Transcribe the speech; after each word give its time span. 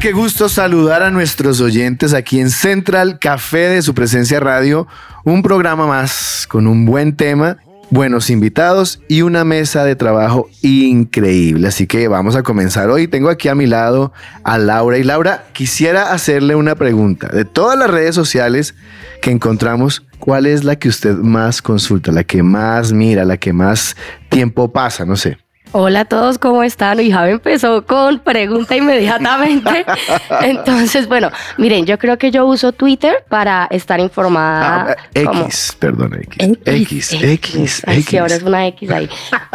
Qué 0.00 0.10
gusto 0.10 0.48
saludar 0.48 1.04
a 1.04 1.12
nuestros 1.12 1.60
oyentes 1.60 2.12
aquí 2.12 2.40
en 2.40 2.50
Central 2.50 3.20
Café 3.20 3.68
de 3.68 3.82
su 3.82 3.94
presencia 3.94 4.40
radio, 4.40 4.88
un 5.22 5.44
programa 5.44 5.86
más 5.86 6.44
con 6.48 6.66
un 6.66 6.86
buen 6.86 7.14
tema, 7.14 7.58
buenos 7.90 8.28
invitados 8.28 9.00
y 9.08 9.22
una 9.22 9.44
mesa 9.44 9.84
de 9.84 9.94
trabajo 9.94 10.48
increíble. 10.60 11.68
Así 11.68 11.86
que 11.86 12.08
vamos 12.08 12.34
a 12.34 12.42
comenzar 12.42 12.90
hoy. 12.90 13.06
Tengo 13.06 13.28
aquí 13.28 13.46
a 13.46 13.54
mi 13.54 13.66
lado 13.66 14.12
a 14.42 14.58
Laura 14.58 14.98
y 14.98 15.04
Laura, 15.04 15.44
quisiera 15.52 16.12
hacerle 16.12 16.56
una 16.56 16.74
pregunta. 16.74 17.28
De 17.28 17.44
todas 17.44 17.78
las 17.78 17.88
redes 17.88 18.16
sociales 18.16 18.74
que 19.20 19.30
encontramos, 19.30 20.04
¿cuál 20.18 20.46
es 20.46 20.64
la 20.64 20.76
que 20.76 20.88
usted 20.88 21.14
más 21.14 21.62
consulta, 21.62 22.10
la 22.10 22.24
que 22.24 22.42
más 22.42 22.92
mira, 22.92 23.24
la 23.24 23.36
que 23.36 23.52
más 23.52 23.96
tiempo 24.30 24.72
pasa? 24.72 25.04
No 25.04 25.14
sé. 25.14 25.41
Hola 25.74 26.00
a 26.00 26.04
todos, 26.04 26.36
¿cómo 26.36 26.62
están? 26.62 27.00
Y 27.00 27.10
Javi 27.10 27.30
empezó 27.30 27.86
con 27.86 28.18
pregunta 28.18 28.76
inmediatamente. 28.76 29.86
Entonces, 30.42 31.08
bueno, 31.08 31.30
miren, 31.56 31.86
yo 31.86 31.98
creo 31.98 32.18
que 32.18 32.30
yo 32.30 32.44
uso 32.44 32.72
Twitter 32.72 33.24
para 33.30 33.68
estar 33.70 33.98
informada. 33.98 34.88
Ah, 34.90 34.96
X, 35.14 35.74
perdón, 35.78 36.12
X. 36.24 36.58
X, 36.66 37.12
X, 37.14 37.82
X. 37.86 38.04
Sí, 38.06 38.18
ahora 38.18 38.34
es 38.34 38.42
una 38.42 38.66
X 38.66 38.90
ahí. 38.90 39.08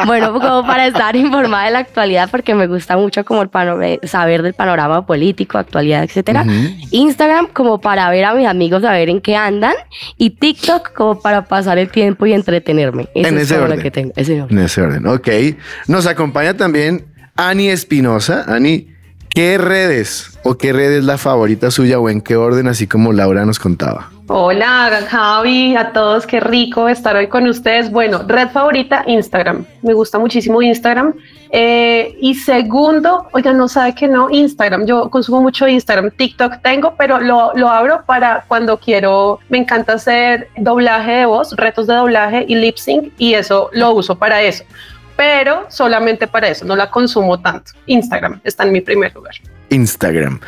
Bueno, 0.08 0.33
como 0.33 0.66
para 0.66 0.88
estar 0.88 1.16
informada 1.16 1.66
de 1.66 1.72
la 1.72 1.80
actualidad, 1.80 2.30
porque 2.31 2.55
me 2.55 2.66
gusta 2.66 2.97
mucho 2.97 3.23
como 3.23 3.44
el 3.44 3.99
saber 4.08 4.42
del 4.42 4.55
panorama 4.55 5.05
político, 5.05 5.59
actualidad, 5.59 6.03
etcétera. 6.03 6.44
Instagram 6.89 7.49
como 7.53 7.80
para 7.80 8.09
ver 8.09 8.25
a 8.25 8.33
mis 8.33 8.47
amigos, 8.47 8.83
a 8.83 8.92
ver 8.92 9.09
en 9.09 9.22
qué 9.22 9.36
andan. 9.36 9.75
Y 10.17 10.31
TikTok 10.31 10.94
como 10.94 11.20
para 11.20 11.45
pasar 11.45 11.77
el 11.77 11.89
tiempo 11.92 12.25
y 12.25 12.33
entretenerme. 12.33 13.08
Eso 13.14 13.30
en 13.30 13.38
es 13.38 13.44
ese 13.44 13.59
orden. 13.59 13.77
Lo 13.77 13.83
que 13.83 13.92
tengo. 13.92 14.14
En 14.16 14.58
ese 14.58 14.81
orden, 14.81 15.05
ok. 15.05 15.30
Nos 15.88 16.06
acompaña 16.09 16.55
también 16.55 17.05
Ani 17.36 17.69
Espinosa. 17.69 18.45
Ani, 18.47 18.88
¿qué 19.30 19.58
redes 19.58 20.39
o 20.44 20.58
qué 20.58 20.73
red 20.73 20.91
es 20.94 21.03
la 21.03 21.17
favorita 21.17 21.72
suya 21.72 21.99
o 21.99 22.09
en 22.09 22.22
qué 22.22 22.36
orden, 22.36 22.67
así 22.67 22.88
como 22.88 23.14
Laura 23.14 23.45
nos 23.45 23.59
contaba? 23.59 24.09
Hola 24.30 24.89
Javi, 25.09 25.77
a 25.77 25.94
todos, 25.94 26.27
qué 26.27 26.41
rico 26.41 26.89
estar 26.89 27.16
hoy 27.16 27.27
con 27.27 27.47
ustedes. 27.47 27.89
Bueno, 27.89 28.23
red 28.27 28.49
favorita, 28.49 29.03
Instagram. 29.08 29.66
Me 29.83 29.94
gusta 29.94 30.19
muchísimo 30.19 30.61
Instagram. 30.61 31.14
Eh, 31.49 32.17
y 32.19 32.36
segundo, 32.36 33.27
oiga, 33.31 33.53
no 33.53 33.69
sabe 33.69 33.95
que 33.95 34.09
no, 34.09 34.30
Instagram. 34.30 34.86
Yo 34.86 35.09
consumo 35.09 35.42
mucho 35.42 35.66
Instagram, 35.66 36.11
TikTok 36.11 36.61
tengo, 36.61 36.95
pero 36.97 37.21
lo, 37.21 37.53
lo 37.55 37.69
abro 37.69 38.03
para 38.05 38.44
cuando 38.49 38.77
quiero, 38.77 39.39
me 39.47 39.59
encanta 39.59 39.94
hacer 39.94 40.49
doblaje 40.58 41.11
de 41.11 41.25
voz, 41.25 41.55
retos 41.55 41.88
de 41.88 41.94
doblaje 41.94 42.44
y 42.49 42.55
lip 42.55 42.75
sync 42.75 43.14
y 43.17 43.33
eso 43.33 43.69
lo 43.71 43.94
uso 43.94 44.17
para 44.17 44.42
eso 44.42 44.66
pero 45.18 45.66
solamente 45.70 46.28
para 46.28 46.48
eso, 46.48 46.64
no 46.64 46.76
la 46.76 46.90
consumo 46.90 47.42
tanto. 47.42 47.72
Instagram 47.88 48.40
está 48.44 48.64
en 48.64 48.72
mi 48.72 48.82
primer 48.82 49.14
lugar. 49.14 49.36
Instagram. 49.70 50.40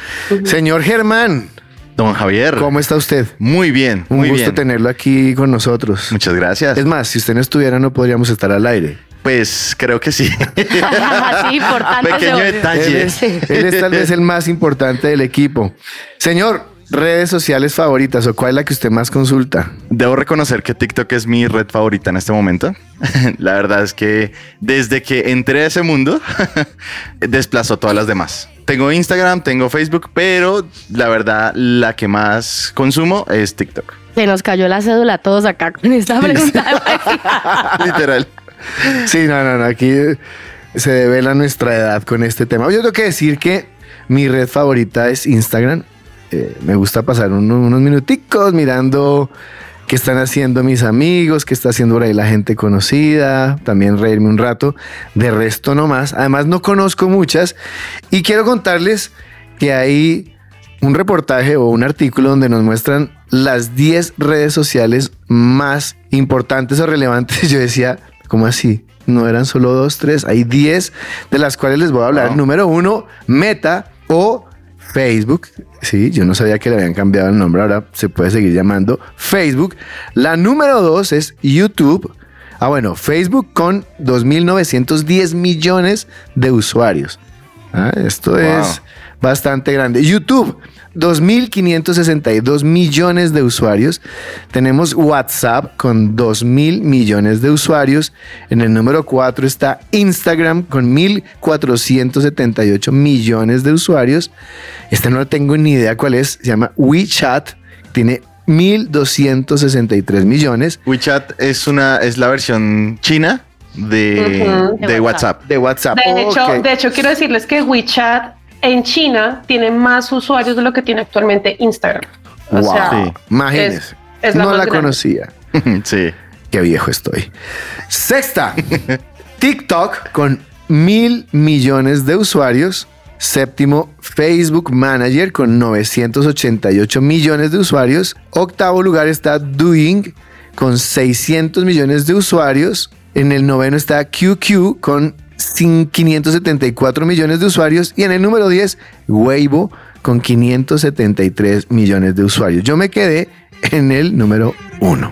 Señor 0.46 0.84
Germán. 0.84 1.50
Don 1.98 2.14
Javier. 2.14 2.56
¿Cómo 2.56 2.80
está 2.80 2.96
usted? 2.96 3.28
Muy 3.40 3.72
bien. 3.72 4.06
Un 4.08 4.20
muy 4.20 4.30
gusto 4.30 4.54
tenerlo 4.54 4.88
aquí 4.88 5.36
con 5.36 5.52
nosotros. 5.52 6.14
Muchas 6.14 6.34
gracias. 6.34 6.78
Es 6.78 6.86
más, 6.86 7.10
si 7.10 7.18
usted 7.18 7.34
no 7.34 7.42
estuviera, 7.42 7.78
no 7.78 7.92
podríamos 7.92 8.30
estar 8.30 8.50
al 8.54 8.66
aire. 8.68 8.98
Pues 9.22 9.76
creo 9.78 10.00
que 10.00 10.14
sí. 10.14 10.30
sí, 10.56 11.56
importante. 11.56 12.12
Pequeño 12.14 12.38
detalle. 12.38 13.02
él 13.02 13.66
es 13.66 13.80
tal 13.82 13.92
vez 13.92 14.12
el 14.12 14.22
más 14.22 14.48
importante 14.48 15.10
del 15.10 15.20
equipo. 15.20 15.74
Señor, 16.18 16.69
redes 16.92 17.30
sociales 17.30 17.74
favoritas 17.76 18.26
o 18.28 18.36
cuál 18.36 18.50
es 18.50 18.56
la 18.56 18.64
que 18.64 18.74
usted 18.74 18.90
más 18.90 19.12
consulta? 19.12 19.72
Debo 19.90 20.16
reconocer 20.16 20.64
que 20.64 20.74
TikTok 20.74 21.12
es 21.14 21.28
mi 21.28 21.48
red 21.48 21.68
favorita 21.70 22.10
en 22.10 22.18
este 22.18 22.32
momento. 22.32 22.74
la 23.38 23.54
verdad 23.54 23.84
es 23.84 23.94
que 23.94 24.34
desde 24.60 25.02
que 25.02 25.32
entré 25.32 25.64
a 25.64 25.68
ese 25.68 25.82
mundo, 25.82 26.22
desplazó 27.20 27.78
todas 27.78 27.96
las 27.96 28.08
demás. 28.08 28.50
Tengo 28.66 28.92
Instagram, 28.92 29.42
tengo 29.42 29.70
Facebook, 29.70 30.10
pero 30.14 30.66
la 30.92 31.08
verdad 31.08 31.54
la 31.56 31.96
que 31.96 32.08
más 32.08 32.72
consumo 32.76 33.26
es 33.30 33.56
TikTok. 33.56 33.94
Se 34.16 34.28
nos 34.28 34.44
cayó 34.44 34.68
la 34.68 34.82
cédula 34.82 35.16
a 35.16 35.18
todos 35.18 35.46
acá 35.46 35.72
con 35.72 35.92
esta 35.94 36.20
pregunta. 36.22 37.80
Literal. 37.86 38.28
Sí, 39.06 39.20
no, 39.26 39.44
no, 39.44 39.58
no, 39.58 39.66
aquí 39.66 39.92
se 40.76 40.92
devela 40.92 41.34
nuestra 41.34 41.76
edad 41.76 42.04
con 42.04 42.24
este 42.24 42.46
tema. 42.46 42.66
Yo 42.66 42.78
tengo 42.78 42.92
que 42.92 43.04
decir 43.04 43.40
que 43.40 43.68
mi 44.08 44.28
red 44.28 44.48
favorita 44.48 45.10
es 45.10 45.26
Instagram 45.26 45.84
eh, 46.32 46.58
me 46.62 46.76
gusta 46.76 47.04
pasar 47.04 47.32
unos 47.32 47.82
minuticos 47.82 48.54
mirando 48.54 49.30
qué 49.88 49.96
están 49.96 50.18
haciendo 50.20 50.64
mis 50.64 50.84
amigos, 50.84 51.46
qué 51.46 51.56
está 51.56 51.70
haciendo 51.70 51.96
por 51.96 52.04
ahí 52.04 52.14
la 52.14 52.28
gente 52.28 52.56
conocida, 52.56 53.58
también 53.64 53.98
reírme 53.98 54.30
un 54.30 54.38
rato. 54.38 54.76
De 55.16 55.32
resto 55.32 55.74
no 55.74 55.88
más. 55.88 56.14
Además 56.14 56.46
no 56.46 56.62
conozco 56.62 57.10
muchas 57.10 57.56
y 58.12 58.22
quiero 58.22 58.46
contarles 58.46 59.12
que 59.58 59.74
hay 59.74 60.36
un 60.82 60.94
reportaje 60.94 61.56
o 61.56 61.66
un 61.66 61.84
artículo 61.84 62.30
donde 62.30 62.50
nos 62.50 62.62
muestran 62.62 63.12
las 63.30 63.76
10 63.76 64.14
redes 64.20 64.54
sociales 64.54 65.12
más 65.28 65.96
importantes 66.12 66.80
o 66.80 66.86
relevantes. 66.86 67.42
Yo 67.50 67.60
decía, 67.60 67.98
¿cómo 68.28 68.46
así? 68.46 68.86
No 69.08 69.28
eran 69.28 69.46
solo 69.46 69.74
dos, 69.74 69.98
tres, 69.98 70.24
hay 70.24 70.44
10 70.44 70.94
de 71.32 71.40
las 71.40 71.58
cuales 71.58 71.80
les 71.80 71.92
voy 71.92 72.04
a 72.04 72.08
hablar. 72.08 72.38
Número 72.38 72.68
uno, 72.68 73.08
Meta 73.26 73.92
o 74.08 74.46
Facebook. 74.78 75.48
Sí, 75.82 76.12
yo 76.12 76.26
no 76.26 76.36
sabía 76.36 76.60
que 76.60 76.70
le 76.70 76.76
habían 76.76 76.94
cambiado 76.94 77.30
el 77.30 77.38
nombre, 77.38 77.62
ahora 77.62 77.86
se 77.94 78.10
puede 78.10 78.32
seguir 78.32 78.54
llamando 78.54 79.00
Facebook. 79.16 79.76
La 80.14 80.36
número 80.36 80.82
dos 80.82 81.12
es 81.12 81.36
YouTube. 81.42 82.14
Ah, 82.60 82.68
bueno, 82.68 82.96
Facebook 82.96 83.54
con 83.54 83.86
2.910 84.00 85.34
millones 85.34 86.08
de 86.36 86.52
usuarios. 86.52 87.20
Ah, 87.72 87.92
esto 87.96 88.38
es 88.38 88.82
bastante 89.22 89.72
grande. 89.72 90.04
YouTube, 90.04 90.58
2.562 90.96 92.64
millones 92.64 93.34
de 93.34 93.44
usuarios. 93.44 94.02
Tenemos 94.52 94.94
WhatsApp 94.94 95.76
con 95.78 96.16
2.000 96.16 96.82
millones 96.82 97.42
de 97.42 97.52
usuarios. 97.52 98.14
En 98.50 98.62
el 98.62 98.74
número 98.74 99.06
4 99.06 99.46
está 99.46 99.80
Instagram 99.92 100.64
con 100.64 100.96
1.478 100.96 102.92
millones 102.92 103.64
de 103.64 103.74
usuarios. 103.74 104.32
Este 104.92 105.10
no 105.10 105.28
tengo 105.28 105.58
ni 105.58 105.74
idea 105.74 105.96
cuál 105.98 106.16
es. 106.16 106.40
Se 106.42 106.48
llama 106.48 106.72
WeChat. 106.76 107.52
Tiene 107.92 108.22
1.263 108.48 110.26
millones. 110.26 110.80
WeChat 110.86 111.40
es, 111.40 111.68
una, 111.68 111.98
es 111.98 112.18
la 112.18 112.28
versión 112.30 112.98
china 113.02 113.44
de, 113.76 114.76
de, 114.80 115.00
WhatsApp. 115.00 115.44
De 115.46 115.58
WhatsApp. 115.58 115.98
De, 115.98 116.24
hecho, 116.24 116.62
de 116.62 116.74
hecho, 116.74 116.92
quiero 116.92 117.10
decirles 117.10 117.46
que 117.46 117.62
WeChat 117.62 118.39
en 118.62 118.84
China 118.84 119.42
tiene 119.48 119.72
más 119.72 120.12
usuarios 120.12 120.56
de 120.56 120.62
lo 120.62 120.74
que 120.74 120.82
tiene 120.82 121.02
actualmente 121.02 121.56
Instagram. 121.60 122.10
wow. 122.52 122.64
sí. 122.64 123.14
Imagínense. 123.30 123.96
no 124.36 124.54
la 124.56 124.68
conocía. 124.68 125.30
sí. 125.84 126.12
Qué 126.52 126.62
viejo 126.62 126.90
estoy. 126.90 127.32
Sexta. 127.88 128.56
TikTok 129.40 130.12
con 130.12 130.40
mil 130.68 131.28
millones 131.32 132.06
de 132.06 132.16
usuarios. 132.16 132.88
Séptimo, 133.18 133.94
Facebook 134.00 134.72
Manager 134.72 135.34
con 135.34 135.60
988 135.60 137.02
millones 137.02 137.52
de 137.52 137.58
usuarios. 137.58 138.16
Octavo 138.30 138.82
lugar 138.82 139.08
está 139.08 139.40
Doing 139.40 140.14
con 140.56 140.78
600 140.78 141.66
millones 141.66 142.06
de 142.06 142.14
usuarios. 142.14 142.90
En 143.16 143.32
el 143.32 143.46
noveno 143.46 143.76
está 143.76 144.06
QQ 144.06 144.80
con 144.80 145.16
574 145.60 147.06
millones 147.06 147.42
de 147.42 147.46
usuarios 147.46 147.94
y 147.98 148.04
en 148.04 148.14
el 148.14 148.22
número 148.22 148.48
10 148.48 148.78
Weibo 149.10 149.72
con 150.02 150.22
573 150.22 151.70
millones 151.70 152.16
de 152.16 152.24
usuarios. 152.24 152.64
Yo 152.64 152.78
me 152.78 152.90
quedé 152.90 153.28
en 153.72 153.92
el 153.92 154.18
número 154.18 154.56
1. 154.80 155.12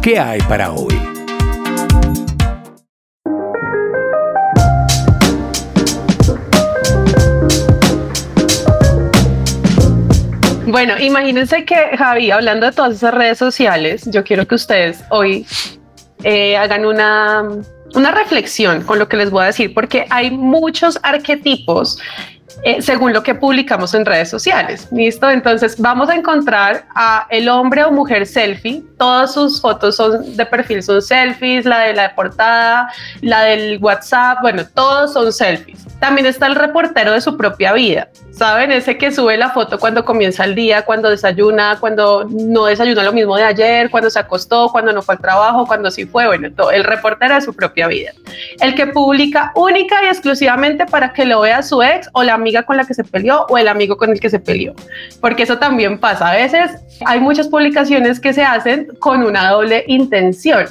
¿Qué 0.00 0.20
hay 0.20 0.40
para 0.42 0.70
hoy? 0.70 0.97
Bueno, 10.68 10.98
imagínense 10.98 11.64
que 11.64 11.96
Javi, 11.96 12.30
hablando 12.30 12.66
de 12.66 12.72
todas 12.72 12.94
esas 12.94 13.14
redes 13.14 13.38
sociales, 13.38 14.04
yo 14.10 14.22
quiero 14.22 14.46
que 14.46 14.54
ustedes 14.54 15.02
hoy 15.08 15.46
eh, 16.24 16.58
hagan 16.58 16.84
una, 16.84 17.42
una 17.94 18.10
reflexión 18.10 18.82
con 18.82 18.98
lo 18.98 19.08
que 19.08 19.16
les 19.16 19.30
voy 19.30 19.44
a 19.44 19.46
decir, 19.46 19.72
porque 19.72 20.04
hay 20.10 20.30
muchos 20.30 20.98
arquetipos 21.02 21.98
eh, 22.64 22.82
según 22.82 23.14
lo 23.14 23.22
que 23.22 23.34
publicamos 23.34 23.94
en 23.94 24.04
redes 24.04 24.28
sociales. 24.28 24.88
¿Listo? 24.90 25.30
Entonces 25.30 25.80
vamos 25.80 26.10
a 26.10 26.16
encontrar 26.16 26.84
a 26.94 27.26
el 27.30 27.48
hombre 27.48 27.84
o 27.84 27.90
mujer 27.90 28.26
selfie. 28.26 28.82
Todas 28.98 29.32
sus 29.32 29.62
fotos 29.62 29.96
son 29.96 30.36
de 30.36 30.44
perfil 30.44 30.82
son 30.82 31.00
selfies, 31.00 31.64
la 31.64 31.78
de 31.80 31.94
la 31.94 32.14
portada, 32.14 32.92
la 33.22 33.42
del 33.44 33.78
WhatsApp, 33.80 34.40
bueno, 34.42 34.64
todos 34.74 35.14
son 35.14 35.32
selfies. 35.32 35.86
También 35.98 36.26
está 36.26 36.46
el 36.46 36.56
reportero 36.56 37.12
de 37.12 37.20
su 37.20 37.36
propia 37.36 37.72
vida. 37.72 38.08
¿Saben? 38.38 38.70
Ese 38.70 38.96
que 38.96 39.10
sube 39.10 39.36
la 39.36 39.50
foto 39.50 39.80
cuando 39.80 40.04
comienza 40.04 40.44
el 40.44 40.54
día, 40.54 40.82
cuando 40.82 41.10
desayuna, 41.10 41.76
cuando 41.80 42.24
no 42.30 42.66
desayuna 42.66 43.02
lo 43.02 43.12
mismo 43.12 43.36
de 43.36 43.42
ayer, 43.42 43.90
cuando 43.90 44.08
se 44.10 44.18
acostó, 44.20 44.68
cuando 44.70 44.92
no 44.92 45.02
fue 45.02 45.16
al 45.16 45.20
trabajo, 45.20 45.66
cuando 45.66 45.90
sí 45.90 46.06
fue, 46.06 46.28
bueno, 46.28 46.48
todo, 46.52 46.70
el 46.70 46.84
reportero 46.84 47.34
de 47.34 47.40
su 47.40 47.52
propia 47.52 47.88
vida. 47.88 48.12
El 48.60 48.76
que 48.76 48.86
publica 48.86 49.50
única 49.56 50.04
y 50.04 50.06
exclusivamente 50.06 50.86
para 50.86 51.12
que 51.12 51.24
lo 51.24 51.40
vea 51.40 51.64
su 51.64 51.82
ex 51.82 52.08
o 52.12 52.22
la 52.22 52.34
amiga 52.34 52.62
con 52.62 52.76
la 52.76 52.84
que 52.84 52.94
se 52.94 53.02
peleó 53.02 53.44
o 53.48 53.58
el 53.58 53.66
amigo 53.66 53.96
con 53.96 54.10
el 54.10 54.20
que 54.20 54.30
se 54.30 54.38
peleó. 54.38 54.72
Porque 55.20 55.42
eso 55.42 55.58
también 55.58 55.98
pasa. 55.98 56.30
A 56.30 56.34
veces 56.36 56.70
hay 57.06 57.18
muchas 57.18 57.48
publicaciones 57.48 58.20
que 58.20 58.32
se 58.32 58.44
hacen 58.44 58.86
con 59.00 59.24
una 59.24 59.50
doble 59.50 59.82
intención. 59.88 60.64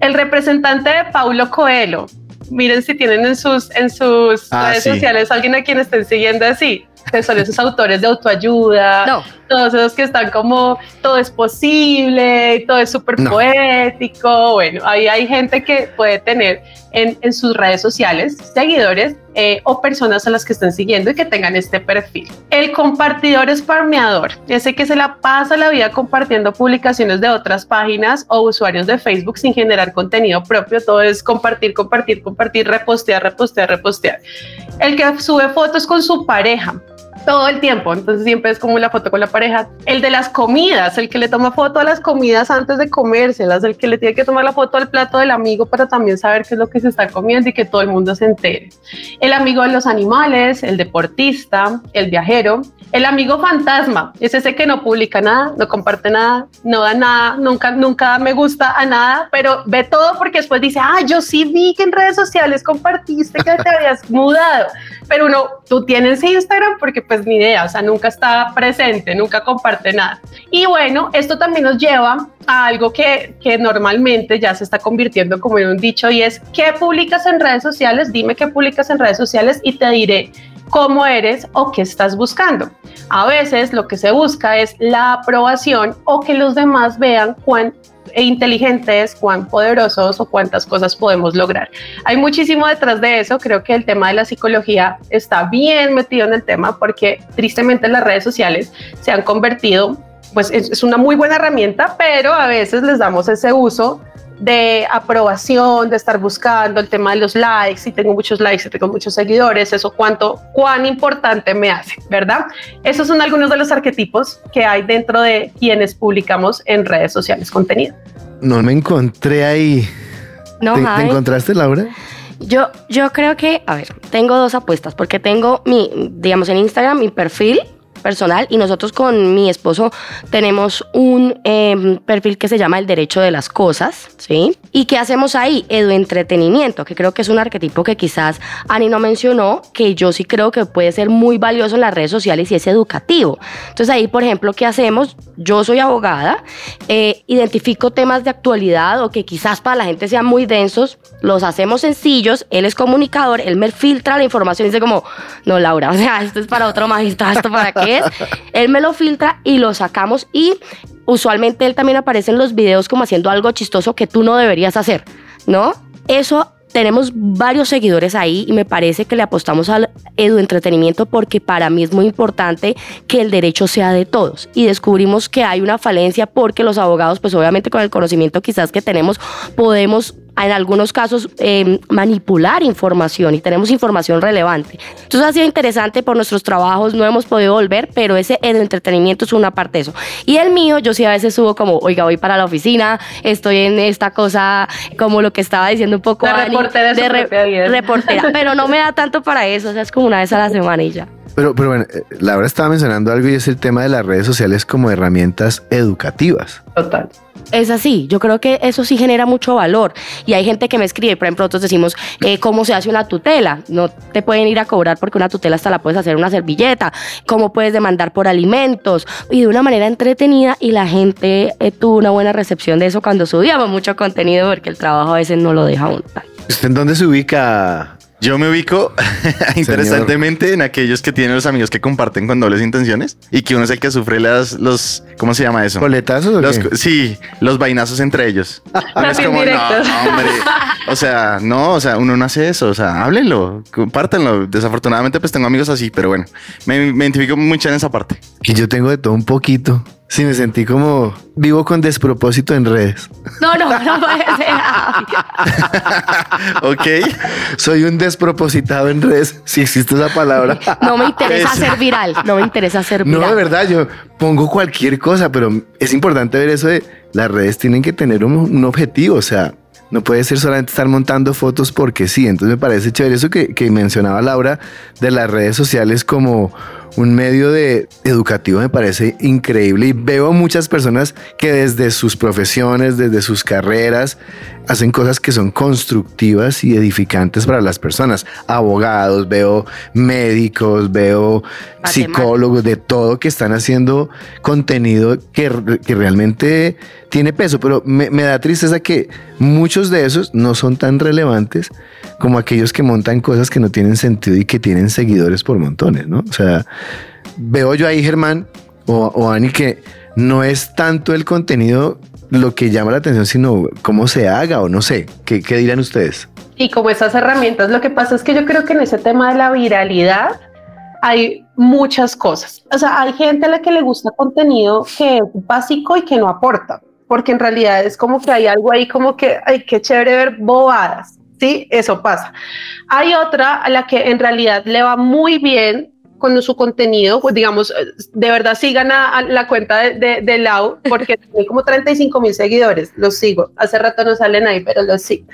El 0.00 0.14
representante 0.14 0.88
de 0.88 1.04
Paulo 1.12 1.50
Coelho, 1.50 2.06
miren 2.50 2.82
si 2.82 2.94
tienen 2.94 3.26
en 3.26 3.36
sus, 3.36 3.70
en 3.76 3.90
sus 3.90 4.50
Ah, 4.52 4.70
redes 4.70 4.84
sí. 4.84 4.90
sociales 4.90 5.30
alguien 5.30 5.54
a 5.54 5.62
quien 5.62 5.78
estén 5.78 6.04
siguiendo 6.04 6.46
así, 6.46 6.86
que 7.10 7.22
son 7.22 7.38
esos 7.38 7.58
autores 7.58 8.00
de 8.00 8.06
autoayuda, 8.06 9.06
No. 9.06 9.22
todos 9.48 9.74
esos 9.74 9.92
que 9.94 10.02
están 10.02 10.30
como 10.30 10.78
todo 11.02 11.18
es 11.18 11.30
posible, 11.30 12.64
todo 12.66 12.78
es 12.78 12.90
súper 12.90 13.18
No. 13.20 13.30
poético. 13.30 14.52
Bueno, 14.52 14.82
ahí 14.84 15.08
hay 15.08 15.26
gente 15.26 15.62
que 15.64 15.90
puede 15.96 16.18
tener 16.18 16.62
en, 16.92 17.16
en 17.22 17.32
sus 17.32 17.56
redes 17.56 17.80
sociales 17.82 18.36
seguidores 18.54 19.14
eh, 19.36 19.60
o 19.62 19.80
personas 19.80 20.26
a 20.26 20.30
las 20.30 20.44
que 20.44 20.52
estén 20.52 20.72
siguiendo 20.72 21.10
y 21.10 21.14
que 21.14 21.24
tengan 21.24 21.54
este 21.54 21.78
perfil. 21.78 22.28
El 22.50 22.72
compartidor 22.72 23.48
esparmeador, 23.48 24.32
ese 24.48 24.74
que 24.74 24.86
se 24.86 24.96
la 24.96 25.16
pasa 25.20 25.56
la 25.56 25.70
vida 25.70 25.90
compartiendo 25.92 26.52
publicaciones 26.52 27.20
de 27.20 27.28
otras 27.28 27.64
páginas 27.64 28.24
o 28.28 28.40
usuarios 28.40 28.88
de 28.88 28.98
Facebook 28.98 29.38
sin 29.38 29.54
generar 29.54 29.92
contenido 29.92 30.42
propio, 30.42 30.80
todo 30.84 31.00
es 31.00 31.22
compartir, 31.22 31.74
compartir, 31.74 32.22
compartir, 32.22 32.66
repostear, 32.66 33.22
repostear, 33.22 33.68
repostear. 33.70 34.18
El 34.80 34.96
que 34.96 35.20
sube 35.20 35.48
fotos 35.50 35.86
con 35.86 36.02
su 36.02 36.26
pareja, 36.26 36.74
todo 37.24 37.48
el 37.48 37.60
tiempo, 37.60 37.92
entonces 37.92 38.24
siempre 38.24 38.50
es 38.50 38.58
como 38.58 38.78
la 38.78 38.90
foto 38.90 39.10
con 39.10 39.20
la 39.20 39.26
pareja. 39.26 39.68
El 39.86 40.00
de 40.00 40.10
las 40.10 40.28
comidas, 40.28 40.98
el 40.98 41.08
que 41.08 41.18
le 41.18 41.28
toma 41.28 41.52
foto 41.52 41.80
a 41.80 41.84
las 41.84 42.00
comidas 42.00 42.50
antes 42.50 42.78
de 42.78 42.88
comérselas, 42.90 43.64
el 43.64 43.76
que 43.76 43.86
le 43.86 43.98
tiene 43.98 44.14
que 44.14 44.24
tomar 44.24 44.44
la 44.44 44.52
foto 44.52 44.76
al 44.76 44.88
plato 44.88 45.18
del 45.18 45.30
amigo 45.30 45.66
para 45.66 45.88
también 45.88 46.18
saber 46.18 46.44
qué 46.46 46.54
es 46.54 46.58
lo 46.58 46.68
que 46.68 46.80
se 46.80 46.88
está 46.88 47.08
comiendo 47.08 47.48
y 47.48 47.52
que 47.52 47.64
todo 47.64 47.82
el 47.82 47.88
mundo 47.88 48.14
se 48.14 48.26
entere. 48.26 48.70
El 49.20 49.32
amigo 49.32 49.62
de 49.62 49.68
los 49.68 49.86
animales, 49.86 50.62
el 50.62 50.76
deportista, 50.76 51.80
el 51.92 52.10
viajero, 52.10 52.62
el 52.92 53.04
amigo 53.04 53.38
fantasma, 53.38 54.12
es 54.18 54.34
ese 54.34 54.54
que 54.56 54.66
no 54.66 54.82
publica 54.82 55.20
nada, 55.20 55.54
no 55.56 55.68
comparte 55.68 56.10
nada, 56.10 56.48
no 56.64 56.80
da 56.80 56.94
nada, 56.94 57.36
nunca, 57.36 57.70
nunca 57.70 58.18
me 58.18 58.32
gusta 58.32 58.72
a 58.72 58.84
nada, 58.84 59.28
pero 59.30 59.62
ve 59.66 59.84
todo 59.84 60.18
porque 60.18 60.38
después 60.38 60.60
dice, 60.60 60.80
ah, 60.82 61.00
yo 61.06 61.20
sí 61.20 61.44
vi 61.44 61.74
que 61.76 61.84
en 61.84 61.92
redes 61.92 62.16
sociales 62.16 62.64
compartiste 62.64 63.38
que 63.38 63.62
te 63.62 63.68
habías 63.68 64.10
mudado, 64.10 64.66
pero 65.08 65.26
uno, 65.26 65.48
tú 65.68 65.84
tienes 65.84 66.22
Instagram 66.22 66.78
porque 66.80 67.00
pues 67.10 67.26
ni 67.26 67.38
idea, 67.38 67.64
o 67.64 67.68
sea, 67.68 67.82
nunca 67.82 68.06
está 68.06 68.52
presente, 68.54 69.16
nunca 69.16 69.42
comparte 69.42 69.92
nada. 69.92 70.20
Y 70.52 70.64
bueno, 70.64 71.10
esto 71.12 71.36
también 71.36 71.64
nos 71.64 71.76
lleva 71.76 72.28
a 72.46 72.66
algo 72.66 72.92
que, 72.92 73.34
que 73.42 73.58
normalmente 73.58 74.38
ya 74.38 74.54
se 74.54 74.62
está 74.62 74.78
convirtiendo 74.78 75.40
como 75.40 75.58
en 75.58 75.70
un 75.70 75.76
dicho 75.78 76.08
y 76.08 76.22
es, 76.22 76.40
¿qué 76.52 76.72
publicas 76.78 77.26
en 77.26 77.40
redes 77.40 77.64
sociales? 77.64 78.12
Dime 78.12 78.36
qué 78.36 78.46
publicas 78.46 78.90
en 78.90 79.00
redes 79.00 79.16
sociales 79.16 79.58
y 79.64 79.76
te 79.76 79.90
diré 79.90 80.30
cómo 80.68 81.04
eres 81.04 81.48
o 81.52 81.72
qué 81.72 81.82
estás 81.82 82.16
buscando. 82.16 82.70
A 83.08 83.26
veces 83.26 83.72
lo 83.72 83.88
que 83.88 83.96
se 83.96 84.12
busca 84.12 84.56
es 84.56 84.76
la 84.78 85.14
aprobación 85.14 85.96
o 86.04 86.20
que 86.20 86.34
los 86.34 86.54
demás 86.54 86.96
vean 87.00 87.34
cuán 87.44 87.74
inteligentes, 88.16 89.14
cuán 89.14 89.46
poderosos 89.46 90.20
o 90.20 90.26
cuántas 90.26 90.66
cosas 90.66 90.96
podemos 90.96 91.34
lograr. 91.34 91.70
Hay 92.04 92.16
muchísimo 92.16 92.66
detrás 92.66 93.00
de 93.00 93.20
eso. 93.20 93.38
Creo 93.38 93.62
que 93.62 93.74
el 93.74 93.84
tema 93.84 94.08
de 94.08 94.14
la 94.14 94.24
psicología 94.24 94.98
está 95.10 95.44
bien 95.44 95.94
metido 95.94 96.26
en 96.26 96.34
el 96.34 96.42
tema 96.42 96.78
porque 96.78 97.22
tristemente 97.36 97.88
las 97.88 98.04
redes 98.04 98.24
sociales 98.24 98.72
se 99.00 99.10
han 99.10 99.22
convertido, 99.22 99.96
pues 100.34 100.50
es, 100.50 100.70
es 100.70 100.82
una 100.82 100.96
muy 100.96 101.16
buena 101.16 101.36
herramienta, 101.36 101.96
pero 101.98 102.32
a 102.32 102.46
veces 102.46 102.82
les 102.82 102.98
damos 102.98 103.28
ese 103.28 103.52
uso 103.52 104.00
de 104.40 104.86
aprobación, 104.90 105.90
de 105.90 105.96
estar 105.96 106.18
buscando 106.18 106.80
el 106.80 106.88
tema 106.88 107.10
de 107.10 107.16
los 107.18 107.34
likes, 107.34 107.80
si 107.80 107.92
tengo 107.92 108.14
muchos 108.14 108.40
likes, 108.40 108.62
si 108.62 108.70
tengo 108.70 108.88
muchos 108.88 109.14
seguidores, 109.14 109.72
eso 109.72 109.92
cuánto, 109.92 110.40
cuán 110.52 110.86
importante 110.86 111.54
me 111.54 111.70
hace, 111.70 111.96
¿verdad? 112.08 112.46
Esos 112.82 113.06
son 113.06 113.20
algunos 113.20 113.50
de 113.50 113.58
los 113.58 113.70
arquetipos 113.70 114.40
que 114.52 114.64
hay 114.64 114.82
dentro 114.82 115.20
de 115.20 115.52
quienes 115.58 115.94
publicamos 115.94 116.62
en 116.64 116.86
redes 116.86 117.12
sociales 117.12 117.50
contenido. 117.50 117.94
No 118.40 118.62
me 118.62 118.72
encontré 118.72 119.44
ahí. 119.44 119.88
No, 120.62 120.74
¿Te, 120.74 120.82
te 120.82 121.08
encontraste, 121.08 121.54
Laura? 121.54 121.86
Yo, 122.38 122.70
yo 122.88 123.12
creo 123.12 123.36
que, 123.36 123.62
a 123.66 123.76
ver, 123.76 123.88
tengo 124.10 124.36
dos 124.36 124.54
apuestas, 124.54 124.94
porque 124.94 125.18
tengo 125.18 125.62
mi, 125.66 126.10
digamos, 126.12 126.48
en 126.48 126.56
Instagram, 126.56 126.98
mi 126.98 127.10
perfil 127.10 127.60
personal 128.00 128.46
y 128.50 128.56
nosotros 128.56 128.92
con 128.92 129.34
mi 129.34 129.48
esposo 129.48 129.90
tenemos 130.30 130.86
un 130.92 131.40
eh, 131.44 131.98
perfil 132.04 132.38
que 132.38 132.48
se 132.48 132.58
llama 132.58 132.78
El 132.78 132.86
Derecho 132.86 133.20
de 133.20 133.30
las 133.30 133.48
Cosas, 133.48 134.08
¿sí? 134.16 134.56
¿Y 134.72 134.86
qué 134.86 134.98
hacemos 134.98 135.34
ahí? 135.34 135.64
Edu 135.68 135.90
entretenimiento, 135.90 136.84
que 136.84 136.94
creo 136.94 137.12
que 137.12 137.22
es 137.22 137.28
un 137.28 137.38
arquetipo 137.38 137.84
que 137.84 137.96
quizás 137.96 138.40
Ani 138.68 138.88
no 138.88 138.98
mencionó, 138.98 139.62
que 139.72 139.94
yo 139.94 140.12
sí 140.12 140.24
creo 140.24 140.50
que 140.50 140.66
puede 140.66 140.92
ser 140.92 141.10
muy 141.10 141.38
valioso 141.38 141.74
en 141.74 141.82
las 141.82 141.94
redes 141.94 142.10
sociales 142.10 142.50
y 142.50 142.54
es 142.54 142.66
educativo. 142.66 143.38
Entonces 143.68 143.90
ahí, 143.90 144.08
por 144.08 144.22
ejemplo, 144.22 144.52
¿qué 144.52 144.66
hacemos? 144.66 145.16
Yo 145.36 145.64
soy 145.64 145.78
abogada, 145.78 146.44
eh, 146.88 147.22
identifico 147.26 147.90
temas 147.90 148.24
de 148.24 148.30
actualidad 148.30 149.02
o 149.02 149.10
que 149.10 149.24
quizás 149.24 149.60
para 149.60 149.76
la 149.76 149.84
gente 149.84 150.08
sean 150.08 150.26
muy 150.26 150.46
densos, 150.46 150.98
los 151.20 151.42
hacemos 151.42 151.80
sencillos, 151.80 152.46
él 152.50 152.64
es 152.64 152.74
comunicador, 152.74 153.40
él 153.40 153.56
me 153.56 153.70
filtra 153.70 154.16
la 154.16 154.24
información 154.24 154.66
y 154.66 154.70
dice 154.70 154.80
como, 154.80 155.04
no 155.44 155.58
Laura, 155.58 155.90
o 155.92 155.94
sea, 155.94 156.22
esto 156.22 156.40
es 156.40 156.46
para 156.46 156.66
otro 156.66 156.88
magistrado, 156.88 157.32
¿esto 157.32 157.50
para 157.50 157.72
qué 157.72 157.89
Él 158.52 158.68
me 158.68 158.80
lo 158.80 158.92
filtra 158.92 159.40
y 159.44 159.58
lo 159.58 159.74
sacamos 159.74 160.28
y 160.32 160.54
usualmente 161.06 161.66
él 161.66 161.74
también 161.74 161.98
aparece 161.98 162.30
en 162.30 162.38
los 162.38 162.54
videos 162.54 162.88
como 162.88 163.04
haciendo 163.04 163.30
algo 163.30 163.50
chistoso 163.52 163.94
que 163.94 164.06
tú 164.06 164.22
no 164.22 164.36
deberías 164.36 164.76
hacer, 164.76 165.04
¿no? 165.46 165.72
Eso 166.08 166.52
tenemos 166.72 167.12
varios 167.14 167.68
seguidores 167.68 168.14
ahí 168.14 168.44
y 168.46 168.52
me 168.52 168.64
parece 168.64 169.04
que 169.04 169.16
le 169.16 169.22
apostamos 169.22 169.68
al 169.68 169.90
edu 170.16 170.38
entretenimiento 170.38 171.06
porque 171.06 171.40
para 171.40 171.70
mí 171.70 171.82
es 171.82 171.92
muy 171.92 172.06
importante 172.06 172.76
que 173.06 173.20
el 173.20 173.30
derecho 173.30 173.66
sea 173.66 173.92
de 173.92 174.06
todos 174.06 174.48
y 174.54 174.66
descubrimos 174.66 175.28
que 175.28 175.44
hay 175.44 175.60
una 175.60 175.78
falencia 175.78 176.26
porque 176.26 176.62
los 176.62 176.78
abogados 176.78 177.20
pues 177.20 177.34
obviamente 177.34 177.70
con 177.70 177.80
el 177.80 177.90
conocimiento 177.90 178.40
quizás 178.40 178.72
que 178.72 178.82
tenemos 178.82 179.18
podemos 179.56 180.14
en 180.36 180.52
algunos 180.52 180.92
casos 180.92 181.28
eh, 181.38 181.80
manipular 181.88 182.62
información 182.62 183.34
y 183.34 183.40
tenemos 183.40 183.70
información 183.70 184.20
relevante. 184.20 184.78
Entonces 185.02 185.28
ha 185.28 185.32
sido 185.32 185.46
interesante 185.46 186.02
por 186.02 186.16
nuestros 186.16 186.42
trabajos, 186.42 186.94
no 186.94 187.04
hemos 187.04 187.26
podido 187.26 187.54
volver, 187.54 187.88
pero 187.94 188.16
ese 188.16 188.38
el 188.42 188.56
entretenimiento 188.56 189.24
es 189.24 189.32
una 189.32 189.50
parte 189.50 189.78
de 189.78 189.82
eso. 189.82 189.94
Y 190.26 190.36
el 190.36 190.52
mío, 190.52 190.78
yo 190.78 190.94
sí 190.94 191.04
a 191.04 191.10
veces 191.10 191.34
subo 191.34 191.54
como, 191.54 191.78
oiga, 191.78 192.04
voy 192.04 192.16
para 192.16 192.36
la 192.36 192.44
oficina, 192.44 193.00
estoy 193.22 193.58
en 193.58 193.78
esta 193.78 194.12
cosa, 194.12 194.68
como 194.98 195.22
lo 195.22 195.32
que 195.32 195.40
estaba 195.40 195.68
diciendo 195.68 195.96
un 195.96 196.02
poco 196.02 196.26
La 196.26 196.42
Ani, 196.42 196.56
reportera 196.56 196.94
de 196.94 197.68
reportera, 197.68 198.22
pero 198.32 198.54
no 198.54 198.68
me 198.68 198.78
da 198.78 198.92
tanto 198.92 199.22
para 199.22 199.46
eso, 199.46 199.70
o 199.70 199.72
sea, 199.72 199.82
es 199.82 199.92
como 199.92 200.06
una 200.06 200.18
vez 200.18 200.32
a 200.32 200.38
la 200.38 200.50
semana 200.50 200.82
y 200.82 200.90
ya. 200.90 201.08
Pero, 201.34 201.54
pero 201.54 201.68
bueno, 201.68 201.84
eh, 201.92 202.02
Laura 202.18 202.46
estaba 202.46 202.68
mencionando 202.68 203.12
algo 203.12 203.28
y 203.28 203.34
es 203.34 203.48
el 203.48 203.56
tema 203.56 203.82
de 203.82 203.88
las 203.88 204.04
redes 204.04 204.26
sociales 204.26 204.66
como 204.66 204.90
herramientas 204.90 205.62
educativas. 205.70 206.62
Total. 206.74 207.08
Es 207.52 207.70
así, 207.70 208.06
yo 208.08 208.18
creo 208.20 208.40
que 208.40 208.58
eso 208.62 208.84
sí 208.84 208.96
genera 208.96 209.26
mucho 209.26 209.56
valor. 209.56 209.92
Y 210.26 210.34
hay 210.34 210.44
gente 210.44 210.68
que 210.68 210.78
me 210.78 210.84
escribe, 210.84 211.16
por 211.16 211.26
ejemplo, 211.26 211.44
nosotros 211.44 211.62
decimos, 211.62 211.96
eh, 212.24 212.38
¿cómo 212.38 212.64
se 212.64 212.74
hace 212.74 212.88
una 212.88 213.08
tutela? 213.08 213.60
No 213.68 213.88
te 213.88 214.22
pueden 214.22 214.46
ir 214.48 214.58
a 214.58 214.64
cobrar 214.64 214.98
porque 214.98 215.18
una 215.18 215.28
tutela 215.28 215.56
hasta 215.56 215.70
la 215.70 215.80
puedes 215.80 215.98
hacer 215.98 216.16
una 216.16 216.30
servilleta. 216.30 216.92
¿Cómo 217.26 217.52
puedes 217.52 217.72
demandar 217.72 218.12
por 218.12 218.28
alimentos? 218.28 219.06
Y 219.30 219.42
de 219.42 219.46
una 219.48 219.62
manera 219.62 219.86
entretenida 219.86 220.56
y 220.60 220.72
la 220.72 220.86
gente 220.86 221.54
eh, 221.58 221.70
tuvo 221.70 221.96
una 221.96 222.10
buena 222.10 222.32
recepción 222.32 222.78
de 222.78 222.86
eso 222.86 223.02
cuando 223.02 223.26
subíamos 223.26 223.68
mucho 223.68 223.96
contenido 223.96 224.48
porque 224.48 224.70
el 224.70 224.78
trabajo 224.78 225.12
a 225.12 225.16
veces 225.16 225.38
no 225.38 225.52
lo 225.52 225.64
deja 225.64 225.88
un 225.88 226.02
tal. 226.02 226.24
¿Usted 226.48 226.68
en 226.68 226.74
dónde 226.74 226.96
se 226.96 227.06
ubica? 227.06 227.99
Yo 228.20 228.38
me 228.38 228.50
ubico 228.50 228.92
interesantemente 229.56 230.52
en 230.52 230.62
aquellos 230.62 231.00
que 231.02 231.12
tienen 231.12 231.34
los 231.34 231.46
amigos 231.46 231.70
que 231.70 231.80
comparten 231.80 232.26
con 232.26 232.38
dobles 232.40 232.60
intenciones 232.62 233.16
y 233.30 233.42
que 233.42 233.54
uno 233.54 233.64
es 233.64 233.70
el 233.70 233.80
que 233.80 233.90
sufre 233.90 234.20
las, 234.20 234.52
los, 234.54 235.02
¿cómo 235.18 235.32
se 235.34 235.42
llama 235.42 235.64
eso? 235.64 235.80
¿Coletazos 235.80 236.34
o 236.34 236.40
Los- 236.40 236.58
qué? 236.58 236.76
sí, 236.76 237.16
los 237.40 237.58
vainazos 237.58 237.98
entre 238.00 238.26
ellos. 238.26 238.62
Uno 238.74 238.82
Las 239.06 239.18
es 239.18 239.24
como, 239.26 239.38
no, 239.44 239.50
hombre. 240.08 240.26
O 240.88 240.96
sea, 240.96 241.38
no, 241.40 241.72
o 241.74 241.80
sea, 241.80 241.96
uno 241.98 242.16
no 242.16 242.24
hace 242.24 242.48
eso. 242.48 242.68
O 242.68 242.74
sea, 242.74 243.04
háblenlo, 243.04 243.62
compártanlo. 243.72 244.46
Desafortunadamente, 244.46 245.20
pues 245.20 245.32
tengo 245.32 245.46
amigos 245.46 245.68
así, 245.68 245.90
pero 245.90 246.08
bueno, 246.08 246.24
me, 246.66 246.92
me 246.92 247.04
identifico 247.04 247.36
mucho 247.36 247.68
en 247.68 247.74
esa 247.76 247.90
parte. 247.90 248.18
Que 248.42 248.54
yo 248.54 248.68
tengo 248.68 248.90
de 248.90 248.98
todo 248.98 249.14
un 249.14 249.24
poquito. 249.24 249.82
Sí, 250.10 250.24
me 250.24 250.34
sentí 250.34 250.64
como 250.64 251.14
vivo 251.36 251.64
con 251.64 251.80
despropósito 251.80 252.52
en 252.56 252.64
redes. 252.64 253.08
No, 253.40 253.54
no, 253.54 253.78
no 253.78 254.00
puede 254.00 254.24
ser. 254.38 254.48
ok. 257.04 257.14
Soy 257.56 257.84
un 257.84 257.96
despropositado 257.96 258.88
en 258.88 259.02
redes, 259.02 259.40
si 259.44 259.60
existe 259.60 259.94
esa 259.94 260.08
palabra. 260.12 260.58
No 260.82 260.96
me 260.96 261.04
interesa 261.04 261.54
ser 261.54 261.78
viral. 261.78 262.16
No 262.24 262.34
me 262.34 262.42
interesa 262.42 262.82
ser 262.82 263.04
viral. 263.04 263.20
No, 263.20 263.28
de 263.28 263.34
verdad, 263.36 263.68
yo 263.68 263.86
pongo 264.18 264.50
cualquier 264.50 264.98
cosa, 264.98 265.30
pero 265.30 265.52
es 265.78 265.92
importante 265.94 266.38
ver 266.38 266.48
eso 266.48 266.66
de 266.66 266.82
las 267.12 267.30
redes 267.30 267.58
tienen 267.58 267.80
que 267.80 267.92
tener 267.92 268.24
un, 268.24 268.34
un 268.36 268.64
objetivo. 268.64 269.14
O 269.14 269.22
sea, 269.22 269.54
no 269.92 270.02
puede 270.02 270.24
ser 270.24 270.40
solamente 270.40 270.70
estar 270.70 270.88
montando 270.88 271.34
fotos 271.34 271.70
porque 271.70 272.08
sí. 272.08 272.26
Entonces 272.26 272.56
me 272.56 272.60
parece 272.60 272.90
chévere 272.90 273.14
eso 273.14 273.30
que, 273.30 273.54
que 273.54 273.70
mencionaba 273.70 274.20
Laura 274.22 274.58
de 275.00 275.12
las 275.12 275.30
redes 275.30 275.54
sociales 275.54 276.04
como 276.04 276.52
un 276.96 277.14
medio 277.14 277.50
de 277.52 277.88
educativo 278.04 278.60
me 278.60 278.68
parece 278.68 279.16
increíble 279.20 279.88
y 279.88 279.92
veo 279.92 280.32
muchas 280.32 280.68
personas 280.68 281.14
que 281.38 281.52
desde 281.52 281.90
sus 281.90 282.16
profesiones, 282.16 282.96
desde 282.96 283.22
sus 283.22 283.44
carreras, 283.44 284.18
hacen 284.68 284.90
cosas 284.92 285.20
que 285.20 285.32
son 285.32 285.50
constructivas 285.50 286.64
y 286.64 286.76
edificantes 286.76 287.46
para 287.46 287.60
las 287.60 287.78
personas. 287.78 288.26
Abogados, 288.46 289.28
veo 289.28 289.66
médicos, 289.94 290.92
veo 290.92 291.42
psicólogos, 291.84 292.62
de 292.64 292.76
todo 292.76 293.18
que 293.18 293.28
están 293.28 293.52
haciendo 293.52 294.10
contenido 294.42 295.18
que, 295.32 295.78
que 295.84 295.94
realmente 295.94 296.76
tiene 297.10 297.32
peso, 297.32 297.60
pero 297.60 297.82
me, 297.84 298.08
da 298.08 298.38
tristeza 298.38 298.80
que 298.80 299.08
muchos 299.38 299.90
de 299.90 300.04
esos 300.06 300.34
no 300.34 300.54
son 300.54 300.76
tan 300.76 300.98
relevantes 300.98 301.68
como 302.18 302.38
aquellos 302.38 302.72
que 302.72 302.82
montan 302.82 303.20
cosas 303.20 303.50
que 303.50 303.60
no 303.60 303.70
tienen 303.70 303.96
sentido 303.96 304.36
y 304.36 304.44
que 304.44 304.58
tienen 304.58 304.90
seguidores 304.90 305.44
por 305.44 305.58
montones, 305.58 306.06
¿no? 306.06 306.20
O 306.28 306.32
sea, 306.32 306.64
veo 307.36 307.74
yo 307.74 307.86
ahí, 307.86 308.02
Germán 308.02 308.46
o, 308.86 309.06
o 309.06 309.30
Ani, 309.30 309.50
que 309.50 309.82
no 310.16 310.44
es 310.44 310.74
tanto 310.74 311.12
el 311.12 311.24
contenido 311.24 311.98
lo 312.30 312.54
que 312.54 312.70
llama 312.70 312.92
la 312.92 312.98
atención, 312.98 313.26
sino 313.26 313.64
cómo 313.82 314.06
se 314.06 314.28
haga 314.28 314.60
o 314.60 314.68
no 314.68 314.82
sé. 314.82 315.06
¿Qué, 315.24 315.42
qué 315.42 315.56
dirán 315.56 315.80
ustedes? 315.80 316.28
Y 316.56 316.70
como 316.70 316.90
esas 316.90 317.14
herramientas, 317.14 317.70
lo 317.70 317.80
que 317.80 317.90
pasa 317.90 318.14
es 318.14 318.22
que 318.22 318.34
yo 318.34 318.44
creo 318.44 318.64
que 318.64 318.72
en 318.74 318.80
ese 318.80 318.98
tema 318.98 319.32
de 319.32 319.38
la 319.38 319.50
viralidad 319.50 320.40
hay 321.02 321.46
muchas 321.56 322.14
cosas. 322.16 322.62
O 322.72 322.78
sea, 322.78 323.00
hay 323.00 323.12
gente 323.14 323.46
a 323.46 323.48
la 323.48 323.60
que 323.60 323.70
le 323.70 323.82
gusta 323.82 324.10
contenido 324.16 324.86
que 324.96 325.18
es 325.18 325.24
básico 325.46 325.96
y 325.96 326.02
que 326.02 326.16
no 326.16 326.28
aporta, 326.28 326.80
porque 327.10 327.32
en 327.32 327.40
realidad 327.40 327.84
es 327.84 327.96
como 327.96 328.20
que 328.20 328.30
hay 328.30 328.46
algo 328.46 328.70
ahí 328.70 328.86
como 328.86 329.16
que, 329.16 329.40
ay, 329.44 329.64
qué 329.64 329.80
chévere 329.80 330.14
ver 330.14 330.36
bobadas. 330.38 331.18
Sí, 331.40 331.66
eso 331.68 332.02
pasa. 332.02 332.32
Hay 332.86 333.14
otra 333.14 333.56
a 333.56 333.68
la 333.68 333.88
que 333.88 334.12
en 334.12 334.20
realidad 334.20 334.62
le 334.64 334.80
va 334.80 334.96
muy 334.96 335.38
bien 335.38 335.92
con 336.18 336.40
su 336.40 336.54
contenido, 336.54 337.20
pues 337.20 337.34
digamos, 337.34 337.74
de 338.12 338.30
verdad 338.30 338.56
sigan 338.56 338.92
a, 338.92 339.08
a 339.08 339.22
la 339.22 339.48
cuenta 339.48 339.78
de, 339.78 339.94
de, 339.94 340.20
de, 340.20 340.38
Lau, 340.38 340.78
porque 340.88 341.16
tiene 341.32 341.46
como 341.46 341.64
35 341.64 342.20
mil 342.20 342.32
seguidores, 342.32 342.92
los 342.94 343.16
sigo. 343.16 343.50
Hace 343.56 343.80
rato 343.80 344.04
no 344.04 344.14
salen 344.14 344.46
ahí, 344.46 344.60
pero 344.60 344.82
los 344.82 345.02
sigo. 345.02 345.26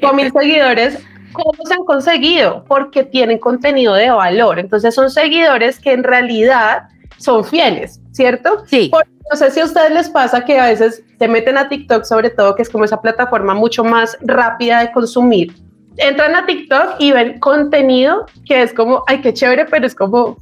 con 0.00 0.14
mil 0.14 0.30
seguidores, 0.30 0.96
¿cómo 1.32 1.58
se 1.66 1.74
han 1.74 1.84
conseguido? 1.86 2.64
Porque 2.68 3.02
tienen 3.02 3.38
contenido 3.38 3.94
de 3.94 4.10
valor. 4.10 4.60
Entonces 4.60 4.94
son 4.94 5.10
seguidores 5.10 5.80
que 5.80 5.92
en 5.92 6.04
realidad 6.04 6.84
son 7.18 7.44
fieles, 7.44 8.00
¿cierto? 8.12 8.64
Sí. 8.66 8.88
Porque 8.90 9.10
no 9.30 9.36
sé 9.36 9.50
si 9.50 9.60
a 9.60 9.64
ustedes 9.64 9.90
les 9.90 10.08
pasa 10.08 10.44
que 10.44 10.58
a 10.58 10.66
veces 10.66 11.02
se 11.18 11.28
meten 11.28 11.58
a 11.58 11.68
TikTok, 11.68 12.04
sobre 12.04 12.30
todo, 12.30 12.54
que 12.54 12.62
es 12.62 12.70
como 12.70 12.84
esa 12.84 13.00
plataforma 13.00 13.54
mucho 13.54 13.84
más 13.84 14.16
rápida 14.22 14.80
de 14.80 14.92
consumir. 14.92 15.54
Entran 15.96 16.34
a 16.36 16.46
TikTok 16.46 16.94
y 16.98 17.12
ven 17.12 17.40
contenido 17.40 18.26
que 18.46 18.62
es 18.62 18.72
como, 18.72 19.04
ay, 19.06 19.20
qué 19.20 19.34
chévere, 19.34 19.66
pero 19.66 19.86
es 19.86 19.94
como, 19.94 20.38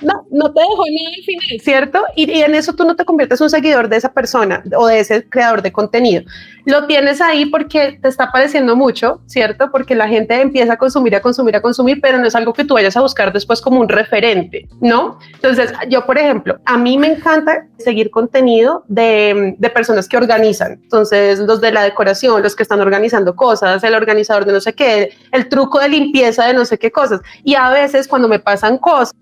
no, 0.00 0.26
no 0.30 0.52
te 0.52 0.60
dejo 0.60 0.84
nada 0.90 1.16
al 1.16 1.24
final, 1.24 1.60
¿cierto? 1.62 2.04
Y, 2.16 2.40
en 2.40 2.54
eso 2.54 2.72
tú 2.72 2.84
no 2.84 2.96
te 2.96 3.04
conviertes 3.04 3.40
un 3.40 3.50
seguidor 3.50 3.88
de 3.88 3.96
esa 3.96 4.12
persona 4.12 4.62
o 4.76 4.86
de 4.86 5.00
ese 5.00 5.28
creador 5.28 5.62
de 5.62 5.72
contenido. 5.72 6.22
Lo 6.64 6.86
tienes 6.86 7.20
ahí 7.20 7.46
porque 7.46 7.98
te 8.00 8.08
está 8.08 8.30
pareciendo 8.30 8.76
mucho, 8.76 9.20
¿cierto? 9.26 9.70
Porque 9.70 9.94
la 9.94 10.08
gente 10.08 10.40
empieza 10.40 10.74
a 10.74 10.76
consumir, 10.76 11.16
a 11.16 11.22
consumir, 11.22 11.56
a 11.56 11.62
consumir, 11.62 12.00
pero 12.00 12.18
no 12.18 12.26
es 12.26 12.34
algo 12.34 12.52
que 12.52 12.64
tú 12.64 12.74
vayas 12.74 12.96
a 12.96 13.00
buscar 13.00 13.32
después 13.32 13.60
como 13.60 13.80
un 13.80 13.88
referente, 13.88 14.68
¿no? 14.80 15.18
Entonces, 15.34 15.72
yo, 15.88 16.04
por 16.06 16.18
ejemplo, 16.18 16.58
a 16.64 16.76
mí 16.76 16.98
me 16.98 17.08
encanta 17.08 17.66
seguir 17.78 18.10
contenido 18.10 18.84
de, 18.88 19.54
de 19.58 19.70
personas 19.70 20.08
que 20.08 20.16
organizan. 20.16 20.72
Entonces, 20.82 21.38
los 21.40 21.60
de 21.60 21.72
la 21.72 21.82
decoración, 21.82 22.42
los 22.42 22.54
que 22.54 22.62
están 22.62 22.80
organizando 22.80 23.34
cosas, 23.34 23.82
el 23.82 23.94
organizador 23.94 24.44
de 24.44 24.52
no 24.52 24.60
sé 24.60 24.74
qué, 24.74 25.12
el 25.32 25.48
truco 25.48 25.80
de 25.80 25.88
limpieza 25.88 26.46
de 26.46 26.54
no 26.54 26.64
sé 26.64 26.78
qué 26.78 26.90
cosas. 26.90 27.20
Y 27.42 27.54
a 27.54 27.70
veces 27.70 28.06
cuando 28.06 28.28
me 28.28 28.38
pasan 28.38 28.78
cosas, 28.78 29.14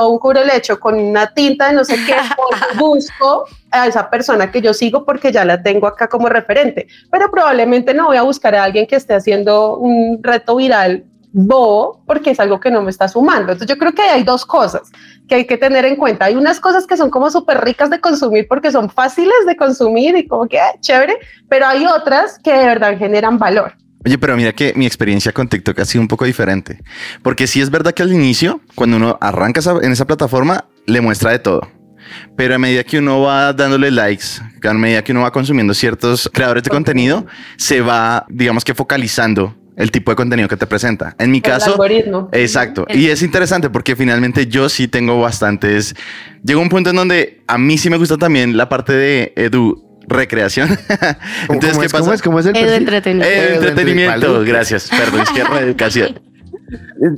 un 0.00 0.18
cubre 0.20 0.44
lecho 0.44 0.78
con 0.78 0.94
una 0.94 1.34
tinta 1.34 1.68
de 1.68 1.72
no 1.74 1.84
sé 1.84 1.96
qué, 2.06 2.14
busco 2.78 3.46
a 3.72 3.88
esa 3.88 4.08
persona 4.08 4.52
que 4.52 4.60
yo 4.60 4.72
sigo 4.72 5.04
porque 5.04 5.32
ya 5.32 5.44
la 5.44 5.60
tengo 5.60 5.88
acá 5.88 6.06
como 6.08 6.28
referente, 6.28 6.86
pero 7.10 7.28
probablemente 7.30 7.92
no 7.92 8.06
voy 8.06 8.16
a 8.16 8.22
buscar 8.22 8.54
a 8.54 8.62
alguien 8.62 8.86
que 8.86 8.94
esté 8.94 9.14
haciendo 9.14 9.78
un 9.78 10.20
reto 10.22 10.54
viral 10.56 11.04
bobo 11.32 12.02
porque 12.06 12.30
es 12.30 12.40
algo 12.40 12.60
que 12.60 12.70
no 12.70 12.82
me 12.82 12.90
está 12.90 13.08
sumando. 13.08 13.52
Entonces 13.52 13.68
yo 13.68 13.78
creo 13.78 13.92
que 13.92 14.02
hay 14.02 14.22
dos 14.22 14.44
cosas 14.44 14.90
que 15.28 15.36
hay 15.36 15.46
que 15.46 15.56
tener 15.56 15.84
en 15.84 15.96
cuenta. 15.96 16.26
Hay 16.26 16.34
unas 16.34 16.60
cosas 16.60 16.86
que 16.86 16.96
son 16.96 17.10
como 17.10 17.30
súper 17.30 17.62
ricas 17.62 17.90
de 17.90 18.00
consumir 18.00 18.46
porque 18.48 18.72
son 18.72 18.90
fáciles 18.90 19.46
de 19.46 19.56
consumir 19.56 20.16
y 20.16 20.26
como 20.26 20.46
que 20.46 20.58
ah, 20.58 20.72
chévere, 20.80 21.18
pero 21.48 21.66
hay 21.66 21.86
otras 21.86 22.38
que 22.38 22.52
de 22.52 22.66
verdad 22.66 22.98
generan 22.98 23.38
valor. 23.38 23.74
Oye, 24.04 24.16
pero 24.16 24.36
mira 24.36 24.52
que 24.52 24.72
mi 24.76 24.86
experiencia 24.86 25.32
con 25.32 25.48
TikTok 25.48 25.78
ha 25.80 25.84
sido 25.84 26.00
un 26.00 26.08
poco 26.08 26.24
diferente. 26.24 26.80
Porque 27.22 27.46
sí 27.46 27.60
es 27.60 27.70
verdad 27.70 27.92
que 27.92 28.02
al 28.02 28.12
inicio, 28.12 28.60
cuando 28.74 28.96
uno 28.96 29.18
arranca 29.20 29.60
en 29.82 29.92
esa 29.92 30.06
plataforma, 30.06 30.64
le 30.86 31.00
muestra 31.00 31.32
de 31.32 31.38
todo. 31.38 31.68
Pero 32.36 32.54
a 32.54 32.58
medida 32.58 32.82
que 32.82 32.98
uno 32.98 33.20
va 33.20 33.52
dándole 33.52 33.90
likes, 33.90 34.26
a 34.62 34.74
medida 34.74 35.04
que 35.04 35.12
uno 35.12 35.20
va 35.20 35.30
consumiendo 35.30 35.74
ciertos 35.74 36.30
creadores 36.32 36.62
de 36.62 36.70
contenido, 36.70 37.26
se 37.56 37.82
va, 37.82 38.26
digamos 38.30 38.64
que 38.64 38.74
focalizando 38.74 39.54
el 39.76 39.90
tipo 39.90 40.10
de 40.10 40.16
contenido 40.16 40.48
que 40.48 40.56
te 40.56 40.66
presenta. 40.66 41.14
En 41.18 41.30
mi 41.30 41.38
el 41.38 41.42
caso, 41.42 41.72
algoritmo. 41.72 42.28
exacto. 42.32 42.86
Y 42.88 43.08
es 43.08 43.22
interesante 43.22 43.70
porque 43.70 43.96
finalmente 43.96 44.46
yo 44.46 44.68
sí 44.68 44.88
tengo 44.88 45.20
bastantes. 45.20 45.94
Llegó 46.42 46.60
un 46.60 46.68
punto 46.68 46.90
en 46.90 46.96
donde 46.96 47.42
a 47.46 47.58
mí 47.58 47.78
sí 47.78 47.90
me 47.90 47.96
gusta 47.96 48.16
también 48.16 48.56
la 48.56 48.68
parte 48.68 48.92
de 48.92 49.32
Edu 49.36 49.89
recreación. 50.10 50.68
Entonces, 51.48 51.70
¿cómo, 51.70 51.80
¿qué 51.80 51.86
es, 51.86 51.92
pasa? 51.92 52.04
¿cómo 52.04 52.12
es? 52.12 52.22
¿Cómo 52.22 52.40
es 52.40 52.46
el 52.46 52.56
El 52.56 52.74
entretenimiento. 52.74 53.54
Entretenimiento, 53.54 54.42
gracias. 54.44 54.90
Perdón, 54.90 55.22
es 55.22 55.30
que 55.30 55.44
reeducación. 55.44 56.20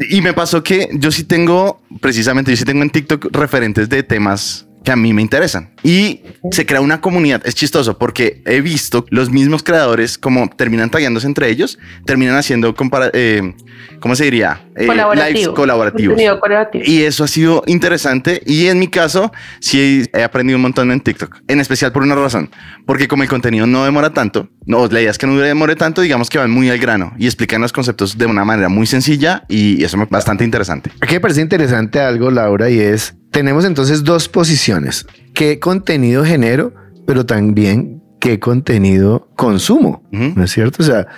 Y 0.08 0.22
me 0.22 0.32
pasó 0.32 0.62
que 0.62 0.88
yo 0.92 1.10
sí 1.10 1.24
tengo, 1.24 1.82
precisamente, 2.00 2.50
yo 2.52 2.56
sí 2.56 2.64
tengo 2.64 2.82
en 2.82 2.88
TikTok 2.88 3.26
referentes 3.32 3.86
de 3.90 4.02
temas 4.02 4.66
que 4.84 4.92
a 4.92 4.96
mí 4.96 5.12
me 5.12 5.22
interesan. 5.22 5.70
Y 5.82 6.22
se 6.50 6.66
crea 6.66 6.80
una 6.80 7.00
comunidad. 7.00 7.42
Es 7.44 7.54
chistoso 7.54 7.98
porque 7.98 8.42
he 8.44 8.60
visto 8.60 9.06
los 9.10 9.30
mismos 9.30 9.62
creadores 9.62 10.18
como 10.18 10.48
terminan 10.50 10.90
tagueándose 10.90 11.26
entre 11.26 11.48
ellos, 11.48 11.78
terminan 12.04 12.36
haciendo, 12.36 12.74
compara 12.74 13.10
eh, 13.12 13.54
¿cómo 14.00 14.14
se 14.14 14.24
diría? 14.24 14.60
Eh, 14.76 14.86
Colaborativo. 14.86 15.38
lives 15.38 15.48
colaborativos. 15.54 16.16
Colaborativo. 16.16 16.84
Y 16.86 17.02
eso 17.02 17.24
ha 17.24 17.28
sido 17.28 17.62
interesante. 17.66 18.42
Y 18.46 18.66
en 18.66 18.78
mi 18.78 18.88
caso, 18.88 19.32
sí 19.60 20.04
he 20.12 20.22
aprendido 20.22 20.56
un 20.56 20.62
montón 20.62 20.90
en 20.90 21.00
TikTok, 21.00 21.38
en 21.48 21.60
especial 21.60 21.92
por 21.92 22.02
una 22.02 22.14
razón, 22.14 22.50
porque 22.86 23.08
como 23.08 23.22
el 23.22 23.28
contenido 23.28 23.66
no 23.66 23.84
demora 23.84 24.12
tanto, 24.12 24.48
no, 24.66 24.86
la 24.86 25.00
idea 25.00 25.10
es 25.10 25.18
que 25.18 25.26
no 25.26 25.36
demore 25.36 25.76
tanto, 25.76 26.02
digamos 26.02 26.30
que 26.30 26.38
van 26.38 26.50
muy 26.50 26.70
al 26.70 26.78
grano 26.78 27.12
y 27.18 27.26
explican 27.26 27.60
los 27.60 27.72
conceptos 27.72 28.16
de 28.16 28.26
una 28.26 28.44
manera 28.44 28.68
muy 28.68 28.86
sencilla 28.86 29.44
y 29.48 29.82
eso 29.82 30.00
es 30.00 30.08
bastante 30.08 30.44
interesante. 30.44 30.90
Aquí 31.00 31.14
me 31.14 31.20
parece 31.20 31.40
interesante 31.40 32.00
algo, 32.00 32.30
Laura, 32.30 32.70
y 32.70 32.78
es, 32.78 33.14
tenemos 33.32 33.64
entonces 33.64 34.04
dos 34.04 34.28
posiciones. 34.28 35.06
¿Qué 35.34 35.58
contenido 35.58 36.24
genero, 36.24 36.72
pero 37.06 37.26
también 37.26 38.02
qué 38.20 38.38
contenido 38.38 39.28
consumo? 39.34 40.04
Uh 40.12 40.16
-huh. 40.16 40.34
¿No 40.36 40.44
es 40.44 40.52
cierto? 40.52 40.82
O 40.82 40.86
sea, 40.86 41.08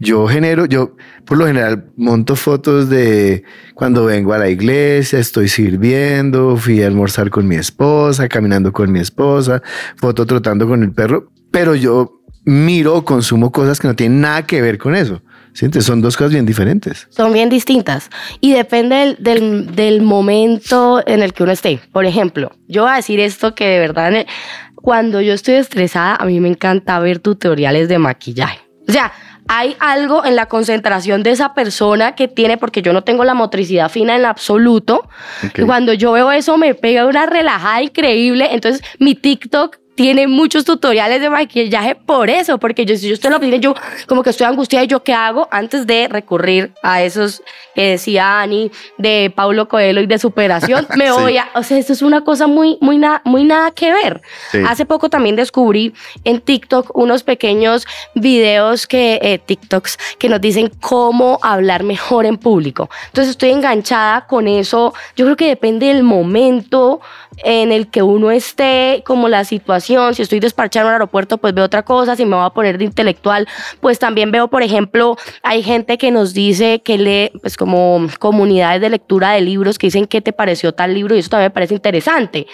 yo 0.00 0.26
genero, 0.26 0.64
yo 0.64 0.96
por 1.24 1.38
lo 1.38 1.46
general 1.46 1.90
monto 1.96 2.36
fotos 2.36 2.88
de 2.88 3.44
cuando 3.74 4.04
vengo 4.06 4.32
a 4.32 4.38
la 4.38 4.48
iglesia, 4.48 5.18
estoy 5.18 5.48
sirviendo, 5.48 6.56
fui 6.56 6.82
a 6.82 6.86
almorzar 6.86 7.30
con 7.30 7.46
mi 7.46 7.56
esposa, 7.56 8.28
caminando 8.28 8.72
con 8.72 8.90
mi 8.90 9.00
esposa, 9.00 9.62
foto 9.96 10.24
trotando 10.24 10.66
con 10.66 10.82
el 10.82 10.92
perro, 10.92 11.30
pero 11.50 11.74
yo 11.74 12.22
miro 12.44 12.94
o 12.94 13.04
consumo 13.04 13.52
cosas 13.52 13.78
que 13.78 13.88
no 13.88 13.94
tienen 13.94 14.22
nada 14.22 14.46
que 14.46 14.62
ver 14.62 14.78
con 14.78 14.94
eso. 14.94 15.20
¿Sí? 15.52 15.64
Entonces 15.64 15.86
son 15.86 16.00
dos 16.00 16.16
cosas 16.16 16.32
bien 16.32 16.46
diferentes. 16.46 17.06
Son 17.10 17.32
bien 17.32 17.48
distintas 17.48 18.10
y 18.40 18.52
depende 18.52 18.96
del, 18.96 19.16
del, 19.20 19.74
del, 19.74 20.02
momento 20.02 21.02
en 21.06 21.22
el 21.22 21.32
que 21.32 21.42
uno 21.42 21.52
esté. 21.52 21.80
Por 21.92 22.06
ejemplo, 22.06 22.52
yo 22.66 22.82
voy 22.82 22.92
a 22.92 22.96
decir 22.96 23.20
esto 23.20 23.54
que 23.54 23.66
de 23.66 23.78
verdad, 23.78 24.26
cuando 24.74 25.20
yo 25.20 25.32
estoy 25.32 25.54
estresada, 25.54 26.16
a 26.16 26.24
mí 26.24 26.40
me 26.40 26.48
encanta 26.48 26.98
ver 26.98 27.18
tutoriales 27.18 27.88
de 27.88 27.98
maquillaje. 27.98 28.60
O 28.88 28.92
sea, 28.92 29.12
hay 29.48 29.76
algo 29.80 30.24
en 30.24 30.36
la 30.36 30.46
concentración 30.46 31.22
de 31.22 31.30
esa 31.30 31.54
persona 31.54 32.14
que 32.14 32.28
tiene, 32.28 32.58
porque 32.58 32.82
yo 32.82 32.92
no 32.92 33.02
tengo 33.02 33.24
la 33.24 33.34
motricidad 33.34 33.88
fina 33.88 34.14
en 34.14 34.26
absoluto. 34.26 35.08
Okay. 35.46 35.64
Cuando 35.64 35.94
yo 35.94 36.12
veo 36.12 36.30
eso 36.30 36.58
me 36.58 36.74
pega 36.74 37.06
una 37.06 37.26
relajada 37.26 37.82
increíble. 37.82 38.48
Entonces 38.52 38.82
mi 38.98 39.14
TikTok 39.14 39.78
tiene 39.98 40.28
muchos 40.28 40.64
tutoriales 40.64 41.20
de 41.20 41.28
maquillaje 41.28 41.96
por 41.96 42.30
eso, 42.30 42.58
porque 42.58 42.86
yo, 42.86 42.96
si 42.96 43.08
yo 43.08 43.14
estoy 43.14 43.30
en 43.30 43.32
la 43.32 43.38
oficina, 43.38 43.56
yo 43.56 43.74
como 44.06 44.22
que 44.22 44.30
estoy 44.30 44.46
angustiada 44.46 44.84
y 44.84 44.86
yo 44.86 45.02
qué 45.02 45.12
hago 45.12 45.48
antes 45.50 45.88
de 45.88 46.06
recurrir 46.06 46.72
a 46.84 47.02
esos 47.02 47.42
que 47.74 47.90
decía 47.90 48.40
Ani 48.40 48.70
de 48.96 49.32
Paulo 49.34 49.66
Coelho 49.66 50.00
y 50.00 50.06
de 50.06 50.18
superación, 50.18 50.86
me 50.96 51.10
voy 51.10 51.38
a, 51.38 51.48
o 51.56 51.64
sea, 51.64 51.78
esto 51.78 51.92
es 51.92 52.02
una 52.02 52.22
cosa 52.22 52.46
muy, 52.46 52.78
muy, 52.80 53.00
muy 53.24 53.42
nada 53.42 53.72
que 53.72 53.92
ver. 53.92 54.22
Hace 54.68 54.86
poco 54.86 55.10
también 55.10 55.34
descubrí 55.34 55.92
en 56.22 56.40
TikTok 56.42 56.96
unos 56.96 57.24
pequeños 57.24 57.84
videos 58.14 58.86
que, 58.86 59.18
eh, 59.20 59.40
TikToks, 59.44 59.98
que 60.20 60.28
nos 60.28 60.40
dicen 60.40 60.70
cómo 60.80 61.40
hablar 61.42 61.82
mejor 61.82 62.24
en 62.24 62.36
público. 62.36 62.88
Entonces 63.06 63.32
estoy 63.32 63.50
enganchada 63.50 64.28
con 64.28 64.46
eso. 64.46 64.94
Yo 65.16 65.24
creo 65.24 65.36
que 65.36 65.48
depende 65.48 65.86
del 65.86 66.04
momento 66.04 67.00
en 67.42 67.72
el 67.72 67.88
que 67.88 68.02
uno 68.02 68.30
esté, 68.30 69.02
como 69.04 69.28
la 69.28 69.44
situación. 69.44 69.87
Si 70.12 70.22
estoy 70.22 70.40
despachando 70.40 70.88
en 70.88 70.88
un 70.88 70.92
aeropuerto, 70.94 71.38
pues 71.38 71.54
veo 71.54 71.64
otra 71.64 71.82
cosa. 71.82 72.16
Si 72.16 72.24
me 72.24 72.36
voy 72.36 72.44
a 72.44 72.50
poner 72.50 72.78
de 72.78 72.84
intelectual, 72.84 73.48
pues 73.80 73.98
también 73.98 74.30
veo, 74.30 74.48
por 74.48 74.62
ejemplo, 74.62 75.16
hay 75.42 75.62
gente 75.62 75.98
que 75.98 76.10
nos 76.10 76.34
dice 76.34 76.82
que 76.82 76.98
lee, 76.98 77.30
pues 77.40 77.56
como 77.56 78.06
comunidades 78.18 78.80
de 78.80 78.90
lectura 78.90 79.32
de 79.32 79.40
libros 79.40 79.78
que 79.78 79.86
dicen 79.86 80.06
qué 80.06 80.20
te 80.20 80.32
pareció 80.32 80.72
tal 80.72 80.94
libro 80.94 81.14
y 81.14 81.20
eso 81.20 81.30
también 81.30 81.46
me 81.46 81.54
parece 81.54 81.74
interesante. 81.74 82.46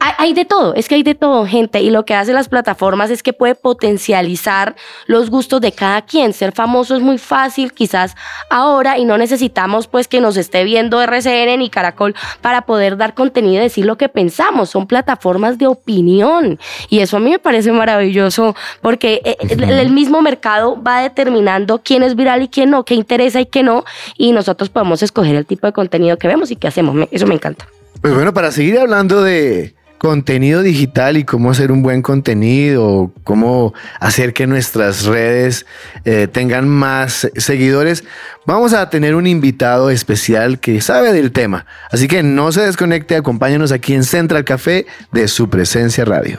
Hay, 0.00 0.12
hay 0.18 0.34
de 0.34 0.44
todo, 0.44 0.74
es 0.74 0.88
que 0.88 0.94
hay 0.94 1.02
de 1.02 1.14
todo, 1.14 1.46
gente. 1.46 1.80
Y 1.80 1.90
lo 1.90 2.04
que 2.04 2.14
hacen 2.14 2.34
las 2.34 2.48
plataformas 2.48 3.10
es 3.10 3.22
que 3.22 3.32
puede 3.32 3.54
potencializar 3.54 4.76
los 5.06 5.30
gustos 5.30 5.60
de 5.60 5.72
cada 5.72 6.02
quien. 6.02 6.32
Ser 6.32 6.52
famoso 6.52 6.96
es 6.96 7.02
muy 7.02 7.18
fácil, 7.18 7.72
quizás 7.72 8.14
ahora, 8.50 8.98
y 8.98 9.04
no 9.04 9.18
necesitamos 9.18 9.86
pues 9.86 10.08
que 10.08 10.20
nos 10.20 10.36
esté 10.36 10.64
viendo 10.64 11.02
RCN 11.02 11.58
ni 11.58 11.70
Caracol 11.70 12.14
para 12.40 12.62
poder 12.62 12.96
dar 12.96 13.14
contenido 13.14 13.60
y 13.60 13.64
decir 13.64 13.86
lo 13.86 13.96
que 13.96 14.08
pensamos. 14.08 14.70
Son 14.70 14.86
plataformas 14.86 15.58
de 15.58 15.66
opinión. 15.66 16.58
Y 16.88 17.00
eso 17.00 17.16
a 17.16 17.20
mí 17.20 17.30
me 17.30 17.38
parece 17.38 17.72
maravilloso 17.72 18.54
porque 18.80 19.20
eh, 19.24 19.36
el, 19.40 19.90
mismo 19.90 20.22
mercado 20.22 20.80
va 20.82 21.00
determinando 21.00 21.80
quién 21.82 22.02
es 22.02 22.14
viral 22.14 22.42
y 22.42 22.48
quién 22.48 22.70
no, 22.70 22.84
qué 22.84 22.94
interesa 22.94 23.40
y 23.40 23.46
qué 23.46 23.62
no. 23.62 23.84
Y 24.16 24.32
nosotros 24.32 24.68
podemos 24.68 25.02
escoger 25.02 25.36
el 25.36 25.46
tipo 25.46 25.66
de 25.66 25.72
contenido 25.72 26.16
que 26.18 26.28
vemos 26.28 26.50
y 26.50 26.56
qué 26.56 26.68
hacemos. 26.68 27.08
Eso 27.10 27.26
me 27.26 27.34
encanta. 27.34 27.66
Pues 28.00 28.14
bueno, 28.14 28.32
para 28.32 28.52
seguir 28.52 28.78
hablando 28.78 29.22
de 29.22 29.74
contenido 29.98 30.62
digital 30.62 31.16
y 31.16 31.24
cómo 31.24 31.50
hacer 31.50 31.72
un 31.72 31.82
buen 31.82 32.02
contenido, 32.02 33.12
cómo 33.24 33.74
hacer 33.98 34.32
que 34.32 34.46
nuestras 34.46 35.04
redes 35.04 35.66
eh, 36.04 36.28
tengan 36.30 36.68
más 36.68 37.28
seguidores, 37.36 38.04
vamos 38.46 38.72
a 38.72 38.88
tener 38.90 39.16
un 39.16 39.26
invitado 39.26 39.90
especial 39.90 40.60
que 40.60 40.80
sabe 40.80 41.12
del 41.12 41.32
tema. 41.32 41.66
Así 41.90 42.06
que 42.06 42.22
no 42.22 42.52
se 42.52 42.62
desconecte, 42.62 43.16
acompáñanos 43.16 43.72
aquí 43.72 43.94
en 43.94 44.04
Central 44.04 44.44
Café 44.44 44.86
de 45.12 45.26
su 45.26 45.50
presencia 45.50 46.04
radio. 46.04 46.38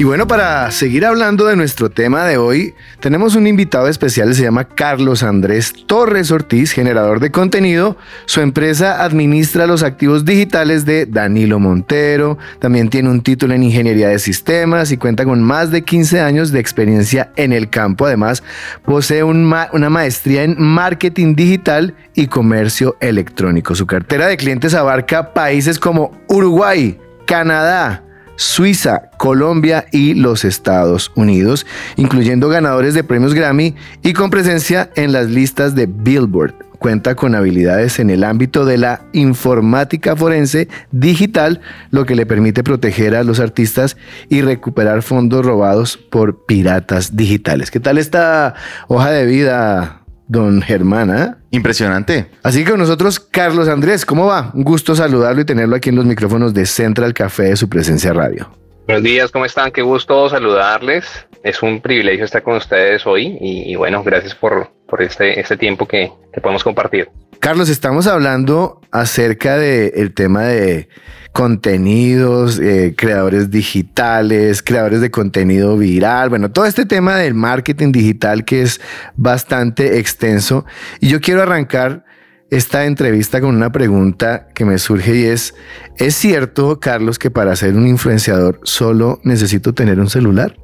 Y 0.00 0.04
bueno, 0.04 0.28
para 0.28 0.70
seguir 0.70 1.04
hablando 1.04 1.44
de 1.46 1.56
nuestro 1.56 1.90
tema 1.90 2.24
de 2.24 2.36
hoy, 2.36 2.72
tenemos 3.00 3.34
un 3.34 3.48
invitado 3.48 3.88
especial, 3.88 4.32
se 4.32 4.44
llama 4.44 4.62
Carlos 4.62 5.24
Andrés 5.24 5.72
Torres 5.88 6.30
Ortiz, 6.30 6.70
generador 6.70 7.18
de 7.18 7.32
contenido. 7.32 7.96
Su 8.24 8.40
empresa 8.40 9.02
administra 9.02 9.66
los 9.66 9.82
activos 9.82 10.24
digitales 10.24 10.84
de 10.84 11.04
Danilo 11.04 11.58
Montero, 11.58 12.38
también 12.60 12.90
tiene 12.90 13.10
un 13.10 13.22
título 13.22 13.54
en 13.54 13.64
ingeniería 13.64 14.06
de 14.06 14.20
sistemas 14.20 14.92
y 14.92 14.98
cuenta 14.98 15.24
con 15.24 15.42
más 15.42 15.72
de 15.72 15.82
15 15.82 16.20
años 16.20 16.52
de 16.52 16.60
experiencia 16.60 17.32
en 17.34 17.52
el 17.52 17.68
campo. 17.68 18.06
Además, 18.06 18.44
posee 18.84 19.24
una 19.24 19.90
maestría 19.90 20.44
en 20.44 20.54
marketing 20.62 21.34
digital 21.34 21.96
y 22.14 22.28
comercio 22.28 22.96
electrónico. 23.00 23.74
Su 23.74 23.88
cartera 23.88 24.28
de 24.28 24.36
clientes 24.36 24.74
abarca 24.74 25.34
países 25.34 25.80
como 25.80 26.12
Uruguay, 26.28 26.96
Canadá, 27.26 28.04
Suiza, 28.38 29.10
Colombia 29.18 29.86
y 29.90 30.14
los 30.14 30.44
Estados 30.44 31.10
Unidos, 31.16 31.66
incluyendo 31.96 32.48
ganadores 32.48 32.94
de 32.94 33.02
premios 33.02 33.34
Grammy 33.34 33.74
y 34.04 34.12
con 34.12 34.30
presencia 34.30 34.90
en 34.94 35.12
las 35.12 35.28
listas 35.28 35.74
de 35.74 35.86
Billboard. 35.86 36.54
Cuenta 36.78 37.16
con 37.16 37.34
habilidades 37.34 37.98
en 37.98 38.10
el 38.10 38.22
ámbito 38.22 38.64
de 38.64 38.78
la 38.78 39.00
informática 39.12 40.14
forense 40.14 40.68
digital, 40.92 41.60
lo 41.90 42.06
que 42.06 42.14
le 42.14 42.26
permite 42.26 42.62
proteger 42.62 43.16
a 43.16 43.24
los 43.24 43.40
artistas 43.40 43.96
y 44.28 44.42
recuperar 44.42 45.02
fondos 45.02 45.44
robados 45.44 45.96
por 45.96 46.46
piratas 46.46 47.16
digitales. 47.16 47.72
¿Qué 47.72 47.80
tal 47.80 47.98
esta 47.98 48.54
hoja 48.86 49.10
de 49.10 49.26
vida, 49.26 50.02
don 50.28 50.62
Germán? 50.62 51.10
Ah? 51.10 51.38
Impresionante. 51.50 52.26
Así 52.42 52.64
que 52.64 52.70
con 52.70 52.78
nosotros, 52.78 53.18
Carlos 53.18 53.68
Andrés, 53.68 54.06
¿cómo 54.06 54.26
va? 54.26 54.52
Un 54.54 54.62
gusto 54.62 54.94
saludarlo 54.94 55.40
y 55.40 55.44
tenerlo 55.44 55.74
aquí 55.74 55.88
en 55.88 55.96
los 55.96 56.04
micrófonos 56.04 56.54
de 56.54 56.66
Central 56.66 57.14
Café 57.14 57.44
de 57.44 57.56
su 57.56 57.68
presencia 57.68 58.12
radio. 58.12 58.48
Buenos 58.86 59.02
días, 59.02 59.30
¿cómo 59.30 59.44
están? 59.44 59.70
Qué 59.70 59.82
gusto 59.82 60.28
saludarles. 60.30 61.26
Es 61.42 61.62
un 61.62 61.80
privilegio 61.80 62.24
estar 62.24 62.42
con 62.42 62.56
ustedes 62.56 63.06
hoy 63.06 63.36
y, 63.40 63.74
bueno, 63.76 64.02
gracias 64.02 64.34
por, 64.34 64.70
por 64.86 65.02
este, 65.02 65.38
este 65.38 65.56
tiempo 65.56 65.86
que, 65.86 66.10
que 66.32 66.40
podemos 66.40 66.64
compartir. 66.64 67.08
Carlos, 67.40 67.68
estamos 67.68 68.08
hablando 68.08 68.80
acerca 68.90 69.56
del 69.56 70.12
tema 70.12 70.42
de 70.42 70.88
contenidos, 71.32 72.58
eh, 72.58 72.94
creadores 72.96 73.50
digitales, 73.50 74.60
creadores 74.60 75.00
de 75.00 75.12
contenido 75.12 75.76
viral, 75.76 76.30
bueno, 76.30 76.50
todo 76.50 76.64
este 76.64 76.84
tema 76.84 77.16
del 77.16 77.34
marketing 77.34 77.92
digital 77.92 78.44
que 78.44 78.62
es 78.62 78.80
bastante 79.16 79.98
extenso. 79.98 80.66
Y 81.00 81.08
yo 81.10 81.20
quiero 81.20 81.42
arrancar 81.42 82.04
esta 82.50 82.86
entrevista 82.86 83.40
con 83.40 83.54
una 83.54 83.70
pregunta 83.70 84.48
que 84.52 84.64
me 84.64 84.78
surge 84.78 85.14
y 85.14 85.24
es, 85.26 85.54
¿es 85.96 86.16
cierto, 86.16 86.80
Carlos, 86.80 87.20
que 87.20 87.30
para 87.30 87.54
ser 87.54 87.74
un 87.74 87.86
influenciador 87.86 88.58
solo 88.64 89.20
necesito 89.22 89.72
tener 89.74 90.00
un 90.00 90.10
celular? 90.10 90.56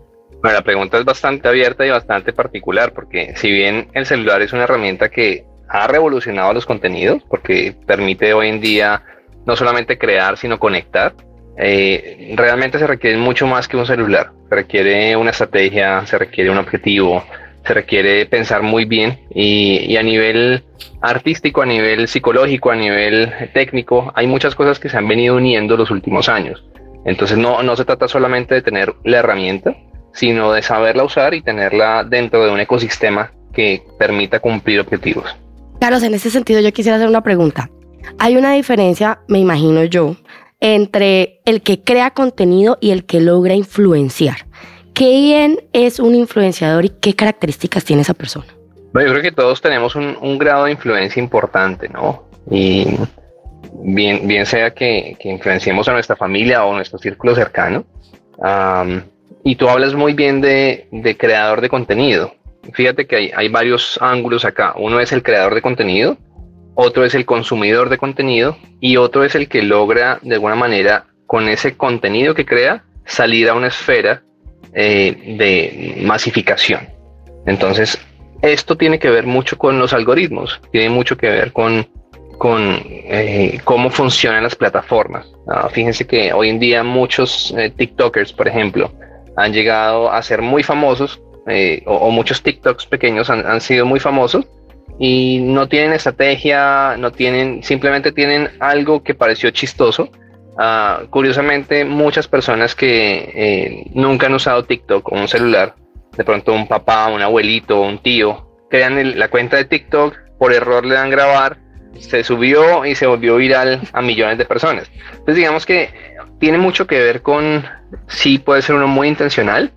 Bueno, 0.42 0.58
la 0.58 0.64
pregunta 0.64 0.98
es 0.98 1.04
bastante 1.04 1.46
abierta 1.46 1.86
y 1.86 1.90
bastante 1.90 2.32
particular, 2.32 2.92
porque 2.92 3.32
si 3.36 3.50
bien 3.50 3.88
el 3.94 4.06
celular 4.06 4.42
es 4.42 4.52
una 4.52 4.64
herramienta 4.64 5.08
que 5.08 5.46
ha 5.68 5.86
revolucionado 5.86 6.52
los 6.52 6.66
contenidos, 6.66 7.22
porque 7.28 7.74
permite 7.86 8.34
hoy 8.34 8.48
en 8.48 8.60
día 8.60 9.02
no 9.46 9.56
solamente 9.56 9.98
crear, 9.98 10.36
sino 10.36 10.58
conectar. 10.58 11.14
Eh, 11.56 12.34
realmente 12.36 12.78
se 12.78 12.86
requiere 12.86 13.16
mucho 13.16 13.46
más 13.46 13.68
que 13.68 13.76
un 13.76 13.86
celular. 13.86 14.32
Se 14.48 14.54
requiere 14.54 15.16
una 15.16 15.30
estrategia, 15.30 16.04
se 16.06 16.18
requiere 16.18 16.50
un 16.50 16.58
objetivo, 16.58 17.24
se 17.64 17.74
requiere 17.74 18.26
pensar 18.26 18.62
muy 18.62 18.84
bien 18.84 19.20
y, 19.34 19.96
a 19.96 20.02
nivel 20.02 20.64
artístico, 21.00 21.62
a 21.62 21.66
nivel 21.66 22.08
psicológico, 22.08 22.70
a 22.70 22.76
nivel 22.76 23.32
técnico, 23.52 24.12
hay 24.14 24.26
muchas 24.26 24.54
cosas 24.54 24.78
que 24.78 24.88
se 24.88 24.98
han 24.98 25.08
venido 25.08 25.36
uniendo 25.36 25.76
los 25.76 25.90
últimos 25.90 26.28
años. 26.28 26.64
Entonces 27.06 27.38
no, 27.38 27.62
no 27.62 27.76
se 27.76 27.84
trata 27.84 28.08
solamente 28.08 28.54
de 28.54 28.62
tener 28.62 28.94
la 29.04 29.18
herramienta, 29.18 29.76
sino 30.12 30.52
de 30.52 30.62
saberla 30.62 31.04
usar 31.04 31.34
y 31.34 31.42
tenerla 31.42 32.04
dentro 32.04 32.44
de 32.44 32.50
un 32.50 32.60
ecosistema 32.60 33.32
que 33.52 33.82
permita 33.98 34.40
cumplir 34.40 34.80
objetivos. 34.80 35.36
Carlos, 35.80 36.02
en 36.02 36.14
ese 36.14 36.30
sentido 36.30 36.60
yo 36.60 36.72
quisiera 36.72 36.96
hacer 36.96 37.08
una 37.08 37.22
pregunta. 37.22 37.70
Hay 38.18 38.36
una 38.36 38.52
diferencia, 38.52 39.20
me 39.28 39.38
imagino 39.38 39.84
yo, 39.84 40.16
entre 40.60 41.40
el 41.44 41.62
que 41.62 41.82
crea 41.82 42.10
contenido 42.10 42.78
y 42.80 42.90
el 42.90 43.04
que 43.04 43.20
logra 43.20 43.54
influenciar. 43.54 44.46
¿Quién 44.94 45.58
es 45.72 45.98
un 45.98 46.14
influenciador 46.14 46.84
y 46.84 46.88
qué 46.88 47.14
características 47.14 47.84
tiene 47.84 48.02
esa 48.02 48.14
persona? 48.14 48.46
Bueno, 48.92 49.08
yo 49.08 49.14
creo 49.14 49.22
que 49.24 49.32
todos 49.32 49.60
tenemos 49.60 49.96
un, 49.96 50.38
grado 50.38 50.66
de 50.66 50.70
influencia 50.70 51.20
importante, 51.20 51.88
¿no? 51.88 52.28
Y 52.48 52.86
bien, 53.82 54.28
bien 54.28 54.46
sea 54.46 54.70
que, 54.72 55.16
influenciemos 55.24 55.88
a 55.88 55.92
nuestra 55.92 56.14
familia 56.14 56.64
o 56.64 56.74
nuestro 56.74 56.98
círculo 56.98 57.34
cercano. 57.34 57.84
y 59.42 59.56
tú 59.56 59.68
hablas 59.68 59.94
muy 59.94 60.14
bien 60.14 60.40
de, 60.40 61.16
creador 61.18 61.60
de 61.60 61.68
contenido. 61.68 62.32
Fíjate 62.72 63.06
que 63.06 63.16
hay, 63.16 63.30
hay 63.34 63.48
varios 63.48 63.98
ángulos 64.00 64.44
acá. 64.44 64.74
Uno 64.76 65.00
es 65.00 65.12
el 65.12 65.22
creador 65.22 65.54
de 65.54 65.62
contenido, 65.62 66.16
otro 66.74 67.04
es 67.04 67.14
el 67.14 67.24
consumidor 67.24 67.88
de 67.88 67.98
contenido 67.98 68.56
y 68.80 68.96
otro 68.96 69.24
es 69.24 69.34
el 69.34 69.48
que 69.48 69.62
logra 69.62 70.18
de 70.22 70.34
alguna 70.34 70.56
manera 70.56 71.06
con 71.26 71.48
ese 71.48 71.76
contenido 71.76 72.34
que 72.34 72.44
crea 72.44 72.84
salir 73.06 73.48
a 73.48 73.54
una 73.54 73.68
esfera 73.68 74.22
eh, 74.72 75.36
de 75.38 76.02
masificación. 76.02 76.88
Entonces, 77.46 77.98
esto 78.42 78.76
tiene 78.76 78.98
que 78.98 79.10
ver 79.10 79.26
mucho 79.26 79.56
con 79.56 79.78
los 79.78 79.92
algoritmos, 79.92 80.60
tiene 80.72 80.90
mucho 80.90 81.16
que 81.16 81.28
ver 81.28 81.52
con, 81.52 81.86
con 82.38 82.82
eh, 82.86 83.60
cómo 83.64 83.90
funcionan 83.90 84.42
las 84.42 84.56
plataformas. 84.56 85.30
Ah, 85.46 85.68
fíjense 85.70 86.06
que 86.06 86.32
hoy 86.32 86.48
en 86.48 86.58
día 86.58 86.82
muchos 86.82 87.54
eh, 87.56 87.70
TikTokers, 87.70 88.32
por 88.32 88.48
ejemplo, 88.48 88.92
han 89.36 89.52
llegado 89.52 90.10
a 90.10 90.20
ser 90.22 90.42
muy 90.42 90.62
famosos, 90.62 91.22
eh, 91.46 91.82
o, 91.86 92.10
muchos 92.10 92.42
TikToks 92.42 92.86
pequeños 92.86 93.30
han, 93.30 93.46
han, 93.46 93.60
sido 93.60 93.84
muy 93.84 94.00
famosos 94.00 94.46
y 94.98 95.40
no 95.40 95.68
tienen 95.68 95.92
estrategia, 95.92 96.96
no 96.98 97.12
tienen, 97.12 97.62
simplemente 97.62 98.12
tienen 98.12 98.50
algo 98.60 99.02
que 99.02 99.14
pareció 99.14 99.50
chistoso. 99.50 100.08
Ah, 100.56 101.02
curiosamente, 101.10 101.84
muchas 101.84 102.28
personas 102.28 102.74
que 102.74 103.90
nunca 103.92 104.26
han 104.26 104.34
usado 104.34 104.64
TikTok 104.64 105.10
o 105.10 105.16
un 105.16 105.28
celular 105.28 105.74
de 106.16 106.24
pronto 106.24 106.52
un 106.52 106.66
papá, 106.66 107.08
un 107.08 107.22
abuelito, 107.22 107.80
un 107.80 107.98
tío, 107.98 108.46
crean 108.70 109.18
la 109.18 109.28
cuenta 109.28 109.56
de 109.56 109.64
TikTok, 109.64 110.16
por 110.38 110.52
error 110.52 110.84
le 110.84 110.94
dan 110.94 111.10
grabar, 111.10 111.58
se 111.98 112.24
subió 112.24 112.84
y 112.84 112.94
se 112.94 113.06
volvió 113.06 113.36
viral 113.36 113.80
a 113.92 114.02
millones 114.02 114.38
de 114.38 114.44
personas. 114.44 114.90
Entonces 115.10 115.36
digamos 115.36 115.66
que 115.66 115.90
tiene 116.38 116.58
mucho 116.58 116.86
que 116.86 116.98
ver 116.98 117.22
con, 117.22 117.64
sí 118.06 118.38
puede 118.38 118.62
ser 118.62 118.76
uno 118.76 118.88
muy 118.88 119.08
intencional, 119.08 119.72